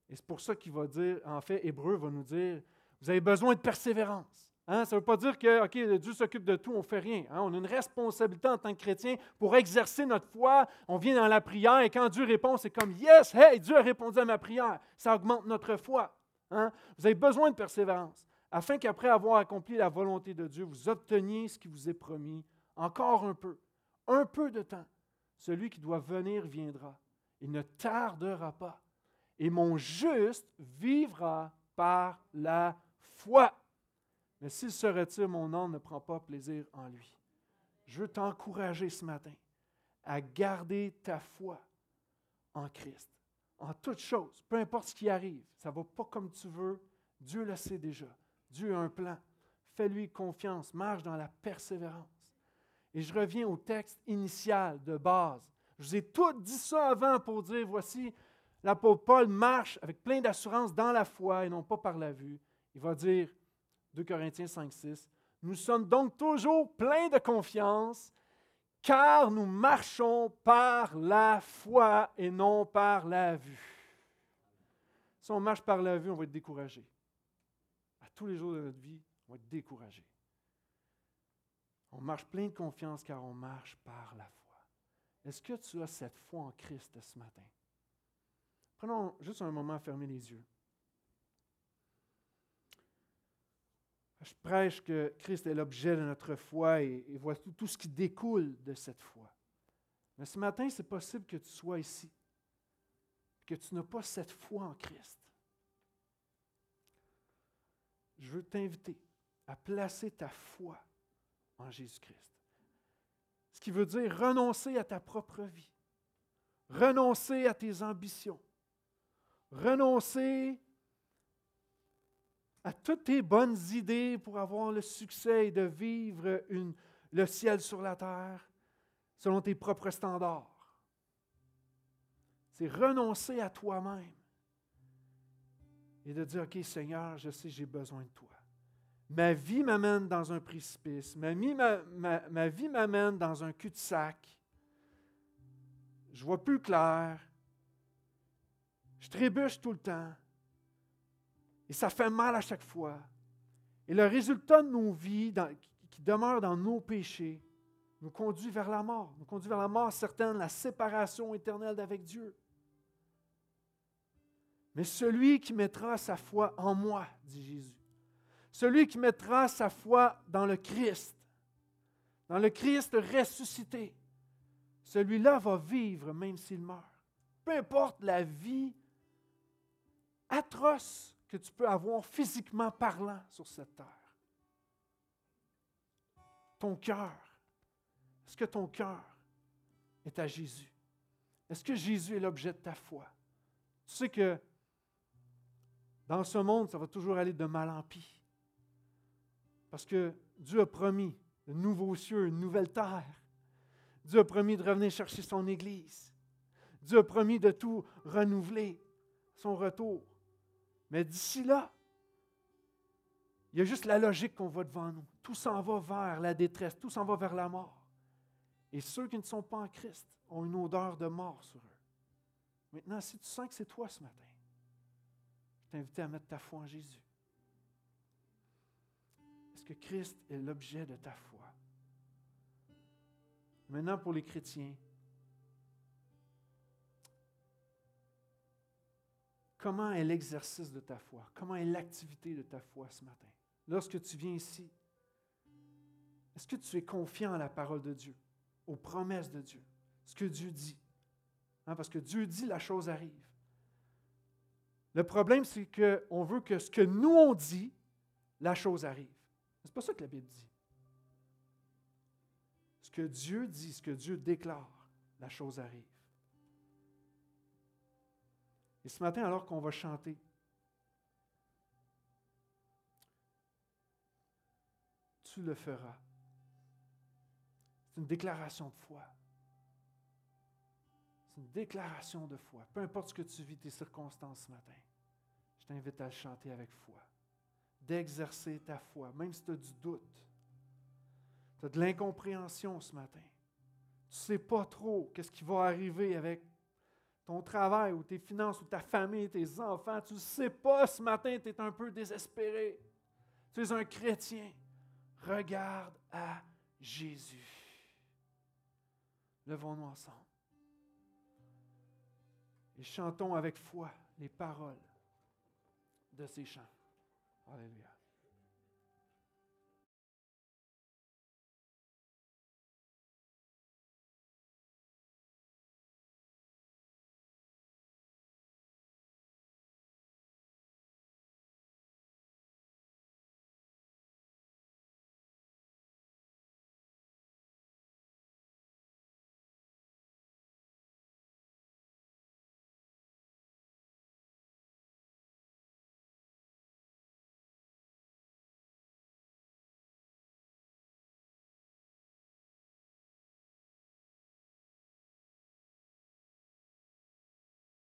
Et 0.09 0.16
c'est 0.16 0.26
pour 0.26 0.41
ça 0.41 0.55
qu'il 0.55 0.74
va 0.74 0.86
dire, 0.86 1.20
en 1.26 1.41
fait, 1.41 1.66
Hébreu 1.66 1.95
va 1.95 2.12
nous 2.12 2.24
dire, 2.24 2.62
vous 2.99 3.09
avez 3.09 3.22
besoin 3.22 3.55
de 3.55 3.59
persévérance. 3.59 4.51
Hein? 4.72 4.86
Ça 4.86 4.95
ne 4.95 5.01
veut 5.01 5.05
pas 5.05 5.17
dire 5.17 5.38
que 5.38 5.97
Dieu 5.97 6.13
s'occupe 6.13 6.45
de 6.45 6.55
tout, 6.55 6.72
on 6.72 6.78
ne 6.78 6.82
fait 6.82 6.99
rien. 6.99 7.26
Hein? 7.30 7.41
On 7.41 7.53
a 7.53 7.57
une 7.57 7.65
responsabilité 7.65 8.47
en 8.47 8.57
tant 8.57 8.74
que 8.74 8.80
chrétien 8.80 9.17
pour 9.38 9.53
exercer 9.57 10.05
notre 10.05 10.28
foi. 10.28 10.65
On 10.88 10.97
vient 10.97 11.13
dans 11.13 11.28
la 11.28 11.41
prière 11.41 11.82
et 11.82 11.89
quand 11.89 12.07
Dieu 12.07 12.24
répond, 12.24 12.55
c'est 12.55 12.69
comme 12.69 12.93
Yes, 12.93 13.36
hey, 13.36 13.59
Dieu 13.59 13.76
a 13.76 13.82
répondu 13.82 14.17
à 14.17 14.24
ma 14.24 14.38
prière. 14.38 14.80
Ça 14.95 15.13
augmente 15.13 15.45
notre 15.45 15.76
foi. 15.76 16.15
Hein? 16.51 16.72
Vous 16.97 17.05
avez 17.05 17.15
besoin 17.15 17.51
de 17.51 17.55
persévérance 17.55 18.26
afin 18.49 18.78
qu'après 18.78 19.09
avoir 19.09 19.38
accompli 19.39 19.76
la 19.76 19.89
volonté 19.89 20.34
de 20.34 20.47
Dieu, 20.47 20.63
vous 20.63 20.88
obteniez 20.88 21.49
ce 21.49 21.59
qui 21.59 21.67
vous 21.67 21.89
est 21.89 21.93
promis 21.93 22.41
encore 22.78 23.26
un 23.26 23.34
peu, 23.34 23.57
un 24.07 24.26
peu 24.26 24.51
de 24.51 24.61
temps. 24.61 24.86
Celui 25.38 25.69
qui 25.69 25.82
doit 25.82 25.99
venir 25.99 26.45
viendra. 26.45 26.97
Il 27.41 27.51
ne 27.51 27.61
tardera 27.61 28.53
pas. 28.53 28.80
Et 29.38 29.49
mon 29.49 29.76
juste 29.76 30.47
vivra 30.59 31.51
par 31.76 32.24
la 32.34 32.78
foi. 33.15 33.53
Mais 34.42 34.50
s'il 34.50 34.72
se 34.72 34.88
retire, 34.88 35.30
mon 35.30 35.54
âme 35.54 35.74
ne 35.74 35.78
prend 35.78 36.02
pas 36.02 36.20
plaisir 36.20 36.66
en 36.74 36.88
lui. 36.88 37.16
Je 37.86 38.02
veux 38.02 38.08
t'encourager 38.08 38.89
ce 38.89 39.06
matin 39.06 39.34
à 40.04 40.20
garder 40.20 40.96
ta 41.04 41.20
foi 41.20 41.62
en 42.54 42.68
Christ. 42.70 43.12
En 43.60 43.74
toutes 43.76 44.00
choses, 44.00 44.44
peu 44.50 44.58
importe 44.58 44.88
ce 44.88 44.96
qui 44.96 45.08
arrive, 45.10 45.46
ça 45.58 45.70
ne 45.70 45.76
va 45.76 45.84
pas 45.84 46.06
comme 46.06 46.32
tu 46.32 46.48
veux, 46.48 46.82
Dieu 47.20 47.44
le 47.44 47.56
sait 47.56 47.78
déjà. 47.78 48.08
Dieu 48.50 48.74
a 48.74 48.80
un 48.80 48.89
plan. 48.89 49.18
Fais-lui 49.76 50.10
confiance, 50.10 50.74
marche 50.74 51.04
dans 51.04 51.16
la 51.16 51.28
persévérance. 51.28 52.10
Et 52.94 53.02
je 53.02 53.14
reviens 53.14 53.48
au 53.48 53.56
texte 53.56 54.02
initial 54.08 54.84
de 54.84 54.98
base. 54.98 55.48
Je 55.78 55.84
vous 55.84 55.96
ai 55.96 56.02
tout 56.02 56.34
dit 56.42 56.58
ça 56.58 56.89
avant 56.89 57.20
pour 57.20 57.44
dire, 57.44 57.66
voici, 57.68 58.14
l'apôtre 58.64 59.04
Paul 59.04 59.28
marche 59.28 59.80
avec 59.82 60.04
plein 60.04 60.20
d'assurance 60.20 60.74
dans 60.74 60.92
la 60.92 61.06
foi 61.06 61.46
et 61.46 61.50
non 61.50 61.64
pas 61.64 61.78
par 61.78 61.98
la 61.98 62.12
vue. 62.12 62.39
Il 62.76 62.82
va 62.82 62.96
dire, 62.96 63.30
2 63.94 64.04
Corinthiens 64.04 64.48
5, 64.48 64.72
6, 64.72 65.10
Nous 65.44 65.56
sommes 65.56 65.88
donc 65.88 66.18
toujours 66.18 66.72
pleins 66.76 67.10
de 67.10 67.18
confiance, 67.18 68.14
car 68.82 69.30
nous 69.32 69.46
marchons 69.46 70.30
par 70.44 70.96
la 70.96 71.42
foi 71.42 72.12
et 72.18 72.32
non 72.32 72.66
par 72.66 73.06
la 73.06 73.36
vue. 73.36 73.72
Si 75.20 75.32
on 75.32 75.39
marche 75.39 75.62
par 75.62 75.82
la 75.82 75.98
vue, 75.98 76.10
on 76.10 76.16
va 76.16 76.24
être 76.24 76.32
découragé. 76.32 76.86
À 78.02 78.08
tous 78.16 78.28
les 78.28 78.38
jours 78.38 78.54
de 78.54 78.62
notre 78.62 78.80
vie, 78.80 79.00
on 79.28 79.34
va 79.34 79.36
être 79.36 79.48
découragé. 79.48 80.04
On 81.92 82.02
marche 82.02 82.26
plein 82.26 82.48
de 82.48 82.56
confiance 82.56 83.04
car 83.04 83.24
on 83.24 83.34
marche 83.34 83.76
par 83.84 84.16
la 84.18 84.26
foi. 84.26 84.58
Est-ce 85.26 85.42
que 85.42 85.54
tu 85.54 85.82
as 85.82 85.88
cette 85.88 86.18
foi 86.18 86.42
en 86.42 86.52
Christ 86.52 87.00
ce 87.00 87.20
matin? 87.20 87.44
Prenons 88.78 89.16
juste 89.20 89.42
un 89.42 89.52
moment 89.52 89.76
à 89.76 89.80
fermer 89.80 90.08
les 90.08 90.32
yeux. 90.32 90.44
Je 94.22 94.34
prêche 94.43 94.82
que 94.82 95.13
Christ 95.19 95.47
est 95.47 95.53
l'objet 95.53 95.95
de 95.95 96.03
notre 96.03 96.36
foi 96.36 96.82
et, 96.82 97.17
voit 97.17 97.36
tout, 97.36 97.67
ce 97.67 97.78
qui 97.78 97.88
découle 97.88 98.55
de 98.61 98.76
cette 98.76 99.01
foi. 99.01 99.34
Mais 100.17 100.26
ce 100.26 100.38
matin, 100.38 100.69
c'est 100.69 100.88
possible 100.88 101.26
que 101.26 101.38
tu 101.38 101.49
sois 101.49 101.80
ici, 101.80 102.11
que 103.45 103.55
tu 103.55 103.74
n'as 103.74 103.84
pas 103.84 104.03
cette 104.03 104.32
foi 104.32 104.65
en 104.65 104.76
Christ. 104.76 105.19
Je 108.19 108.30
veux 108.30 108.43
t'inviter 108.43 108.99
à 109.47 109.55
placer 109.55 110.11
ta 110.11 110.30
foi 110.30 110.80
en 111.57 111.72
Jésus-Christ. 111.72 112.32
Ce 113.53 113.59
qui 113.59 113.72
veut 113.72 113.88
dire 113.88 114.15
renoncer 114.15 114.78
à 114.78 114.84
ta 114.84 114.99
propre 114.99 115.41
vie, 115.41 115.72
renoncer 116.69 117.47
à 117.47 117.55
tes 117.55 117.82
ambitions, 117.82 118.39
renoncer 119.51 120.59
à 122.64 122.74
toutes 122.74 123.05
tes 123.05 123.22
bonnes 123.22 123.57
idées 123.72 124.18
pour 124.18 124.38
avoir 124.38 124.72
le 124.72 124.82
succès 124.82 125.47
et 125.47 125.51
de 125.51 125.64
vivre 125.64 126.43
le 127.12 127.26
ciel 127.26 127.59
sur 127.59 127.82
la 127.82 127.95
terre 127.95 128.47
selon 129.18 129.41
tes 129.41 129.55
propres 129.55 129.89
standards. 129.89 130.47
C'est 132.53 132.68
renoncer 132.68 133.39
à 133.39 133.49
toi-même 133.49 134.12
et 136.05 136.14
de 136.14 136.24
dire, 136.24 136.43
OK 136.43 136.57
Seigneur, 136.64 137.18
je 137.18 137.30
sais, 137.30 137.49
j'ai 137.49 137.66
besoin 137.66 138.03
de 138.03 138.09
toi. 138.09 138.30
Ma 139.09 139.34
vie 139.34 139.64
m'amène 139.64 140.07
dans 140.07 140.32
un 140.32 140.39
précipice, 140.39 141.16
ma 141.16 141.34
vie, 141.34 141.55
ma 141.55 142.47
vie 142.47 142.70
m'amène 142.70 143.18
dans 143.18 143.43
un 143.43 143.51
cul-de-sac. 143.51 144.39
Je 146.14 146.24
vois 146.24 146.41
plus 146.43 146.59
clair. 146.59 147.20
Je 148.99 149.09
trébuche 149.09 149.59
tout 149.59 149.74
le 149.74 149.80
temps. 149.80 150.14
Et 151.72 151.74
ça 151.74 151.89
fait 151.89 152.09
mal 152.09 152.36
à 152.36 152.41
chaque 152.41 152.63
fois. 152.63 152.99
Et 153.88 153.93
le 153.93 154.05
résultat 154.05 154.61
de 154.61 154.67
nos 154.67 154.91
vies 154.91 155.34
qui 155.89 156.01
demeure 156.01 156.41
dans 156.41 156.57
nos 156.57 156.82
péchés 156.82 157.41
nous 158.01 158.11
conduit 158.11 158.51
vers 158.51 158.67
la 158.67 158.84
mort. 158.84 159.15
Nous 159.17 159.24
conduit 159.24 159.47
vers 159.47 159.57
la 159.57 159.69
mort 159.69 159.93
certaine, 159.93 160.38
la 160.38 160.49
séparation 160.49 161.34
éternelle 161.34 161.78
d'avec 161.78 162.03
Dieu. 162.03 162.36
Mais 164.76 164.84
celui 164.84 165.39
qui 165.39 165.53
mettra 165.53 165.97
sa 165.97 166.17
foi 166.17 166.53
en 166.57 166.76
moi, 166.76 167.07
dit 167.24 167.41
Jésus, 167.41 167.88
celui 168.51 168.86
qui 168.86 168.97
mettra 168.97 169.47
sa 169.47 169.69
foi 169.69 170.22
dans 170.28 170.45
le 170.45 170.57
Christ, 170.57 171.15
dans 172.28 172.38
le 172.39 172.49
Christ 172.49 172.93
ressuscité, 172.95 173.95
celui-là 174.84 175.39
va 175.39 175.55
vivre 175.55 176.11
même 176.11 176.38
s'il 176.38 176.59
meurt. 176.59 176.99
Peu 177.45 177.53
importe 177.53 178.03
la 178.03 178.24
vie 178.24 178.76
atroce 180.28 181.15
que 181.32 181.38
tu 181.38 181.52
peux 181.54 181.68
avoir 181.68 182.06
physiquement 182.06 182.70
parlant 182.70 183.24
sur 183.30 183.48
cette 183.48 183.74
terre. 183.74 184.16
Ton 186.60 186.76
cœur. 186.76 187.14
Est-ce 188.28 188.36
que 188.36 188.44
ton 188.44 188.68
cœur 188.68 189.02
est 190.06 190.20
à 190.20 190.28
Jésus? 190.28 190.70
Est-ce 191.50 191.64
que 191.64 191.74
Jésus 191.74 192.18
est 192.18 192.20
l'objet 192.20 192.52
de 192.52 192.58
ta 192.58 192.74
foi? 192.74 193.08
Tu 193.88 193.96
sais 193.96 194.10
que 194.10 194.38
dans 196.06 196.26
ce 196.26 196.38
monde, 196.38 196.70
ça 196.70 196.78
va 196.78 196.86
toujours 196.86 197.18
aller 197.18 197.32
de 197.32 197.46
mal 197.46 197.70
en 197.70 197.82
pis. 197.82 198.22
Parce 199.70 199.86
que 199.86 200.14
Dieu 200.38 200.60
a 200.60 200.66
promis 200.66 201.18
de 201.48 201.54
nouveaux 201.54 201.96
cieux, 201.96 202.28
une 202.28 202.42
nouvelle 202.42 202.74
terre. 202.74 203.08
Dieu 204.04 204.20
a 204.20 204.26
promis 204.26 204.58
de 204.58 204.64
revenir 204.64 204.92
chercher 204.92 205.22
son 205.22 205.48
Église. 205.48 206.14
Dieu 206.82 206.98
a 206.98 207.04
promis 207.04 207.40
de 207.40 207.52
tout 207.52 207.86
renouveler, 208.04 208.84
son 209.38 209.56
retour. 209.56 210.04
Mais 210.92 211.06
d'ici 211.06 211.44
là, 211.44 211.74
il 213.54 213.60
y 213.60 213.62
a 213.62 213.66
juste 213.66 213.86
la 213.86 213.98
logique 213.98 214.36
qu'on 214.36 214.48
voit 214.48 214.66
devant 214.66 214.92
nous. 214.92 215.06
Tout 215.24 215.36
s'en 215.36 215.62
va 215.62 215.80
vers 215.80 216.20
la 216.20 216.34
détresse, 216.34 216.78
tout 216.78 216.89
s'en 216.89 217.06
va 217.06 217.16
vers 217.16 217.34
la 217.34 217.50
mort. 217.50 217.82
Et 218.72 218.82
ceux 218.82 219.08
qui 219.08 219.18
ne 219.18 219.24
sont 219.24 219.42
pas 219.42 219.58
en 219.58 219.68
Christ 219.68 220.08
ont 220.30 220.46
une 220.46 220.56
odeur 220.56 220.98
de 220.98 221.08
mort 221.08 221.42
sur 221.44 221.60
eux. 221.60 221.78
Maintenant, 222.74 223.02
si 223.02 223.18
tu 223.18 223.28
sens 223.28 223.48
que 223.50 223.56
c'est 223.56 223.66
toi 223.66 223.88
ce 223.89 224.02
matin, 224.02 224.26
je 225.64 225.72
t'invite 225.72 226.00
à 226.00 226.08
mettre 226.08 226.28
ta 226.28 226.39
foi 226.39 226.60
en 226.60 226.68
Jésus. 226.68 227.02
Est-ce 229.54 229.64
que 229.64 229.74
Christ 229.74 230.18
est 230.30 230.38
l'objet 230.38 230.86
de 230.86 230.96
ta 230.96 231.12
foi? 231.12 231.39
Maintenant, 233.70 233.98
pour 233.98 234.14
les 234.14 234.24
chrétiens, 234.24 234.74
Comment 239.62 239.91
est 239.91 240.03
l'exercice 240.03 240.72
de 240.72 240.80
ta 240.80 240.97
foi? 240.97 241.30
Comment 241.36 241.55
est 241.55 241.66
l'activité 241.66 242.34
de 242.34 242.41
ta 242.41 242.59
foi 242.59 242.89
ce 242.89 243.05
matin? 243.05 243.28
Lorsque 243.68 244.01
tu 244.01 244.18
viens 244.18 244.34
ici, 244.34 244.68
est-ce 246.36 246.47
que 246.47 246.55
tu 246.55 246.78
es 246.78 246.84
confiant 246.84 247.34
à 247.34 247.38
la 247.38 247.47
parole 247.47 247.84
de 247.84 247.93
Dieu, 247.93 248.16
aux 248.66 248.76
promesses 248.76 249.30
de 249.30 249.39
Dieu, 249.39 249.62
ce 250.03 250.16
que 250.16 250.26
Dieu 250.26 250.49
dit? 250.49 250.76
Hein, 251.68 251.76
parce 251.76 251.89
que 251.89 251.99
Dieu 251.99 252.26
dit, 252.26 252.47
la 252.47 252.57
chose 252.57 252.89
arrive. 252.89 253.22
Le 254.95 255.03
problème, 255.03 255.45
c'est 255.45 255.68
qu'on 255.68 256.24
veut 256.24 256.41
que 256.41 256.57
ce 256.57 256.72
que 256.72 256.82
nous 256.82 257.14
on 257.14 257.36
dit, 257.36 257.72
la 258.39 258.55
chose 258.55 258.84
arrive. 258.84 259.14
Ce 259.62 259.68
n'est 259.68 259.74
pas 259.74 259.82
ça 259.82 259.93
que 259.93 260.01
la 260.01 260.07
Bible 260.07 260.28
dit. 260.28 260.49
Ce 262.82 262.89
que 262.89 263.03
Dieu 263.03 263.47
dit, 263.47 263.74
ce 263.74 263.82
que 263.84 263.91
Dieu 263.91 264.18
déclare, 264.18 264.89
la 265.20 265.30
chose 265.30 265.59
arrive. 265.59 265.86
Et 268.84 268.90
ce 268.90 269.02
matin, 269.02 269.24
alors 269.24 269.46
qu'on 269.46 269.60
va 269.60 269.72
chanter, 269.72 270.18
tu 275.24 275.42
le 275.42 275.54
feras. 275.54 275.98
C'est 277.88 278.02
une 278.02 278.08
déclaration 278.08 278.70
de 278.70 278.76
foi. 278.76 279.04
C'est 281.28 281.42
une 281.42 281.52
déclaration 281.52 282.28
de 282.28 282.38
foi. 282.38 282.66
Peu 282.74 282.82
importe 282.82 283.10
ce 283.10 283.14
que 283.14 283.22
tu 283.22 283.44
vis, 283.44 283.58
tes 283.58 283.70
circonstances 283.70 284.46
ce 284.46 284.52
matin, 284.52 284.76
je 285.60 285.66
t'invite 285.66 286.02
à 286.02 286.06
le 286.06 286.12
chanter 286.12 286.52
avec 286.52 286.72
foi. 286.74 286.96
D'exercer 287.82 288.60
ta 288.60 288.78
foi, 288.78 289.12
même 289.14 289.32
si 289.32 289.44
tu 289.44 289.52
as 289.52 289.56
du 289.56 289.74
doute. 289.76 290.26
Tu 291.60 291.66
as 291.66 291.70
de 291.70 291.80
l'incompréhension 291.80 292.80
ce 292.80 292.94
matin. 292.94 293.22
Tu 294.10 294.16
ne 294.16 294.22
sais 294.22 294.40
pas 294.40 294.66
trop 294.66 295.12
qu'est-ce 295.14 295.32
qui 295.32 295.44
va 295.44 295.66
arriver 295.66 296.16
avec 296.16 296.44
ton 297.32 297.42
travail 297.42 297.94
ou 297.94 298.04
tes 298.04 298.20
finances 298.20 298.60
ou 298.60 298.66
ta 298.66 298.82
famille, 298.82 299.30
tes 299.30 299.58
enfants, 299.60 300.02
tu 300.02 300.16
ne 300.16 300.20
sais 300.20 300.50
pas 300.50 300.86
ce 300.86 301.02
matin, 301.02 301.40
tu 301.40 301.48
es 301.48 301.62
un 301.62 301.72
peu 301.72 301.90
désespéré. 301.90 302.78
Tu 303.54 303.62
es 303.62 303.72
un 303.72 303.86
chrétien. 303.86 304.52
Regarde 305.26 305.94
à 306.12 306.42
Jésus. 306.80 307.48
Levons-nous 309.48 309.86
ensemble. 309.86 310.18
Et 312.78 312.84
chantons 312.84 313.34
avec 313.34 313.58
foi 313.58 313.90
les 314.20 314.30
paroles 314.30 314.76
de 316.12 316.28
ces 316.28 316.44
chants. 316.44 316.62
Alléluia. 317.48 317.91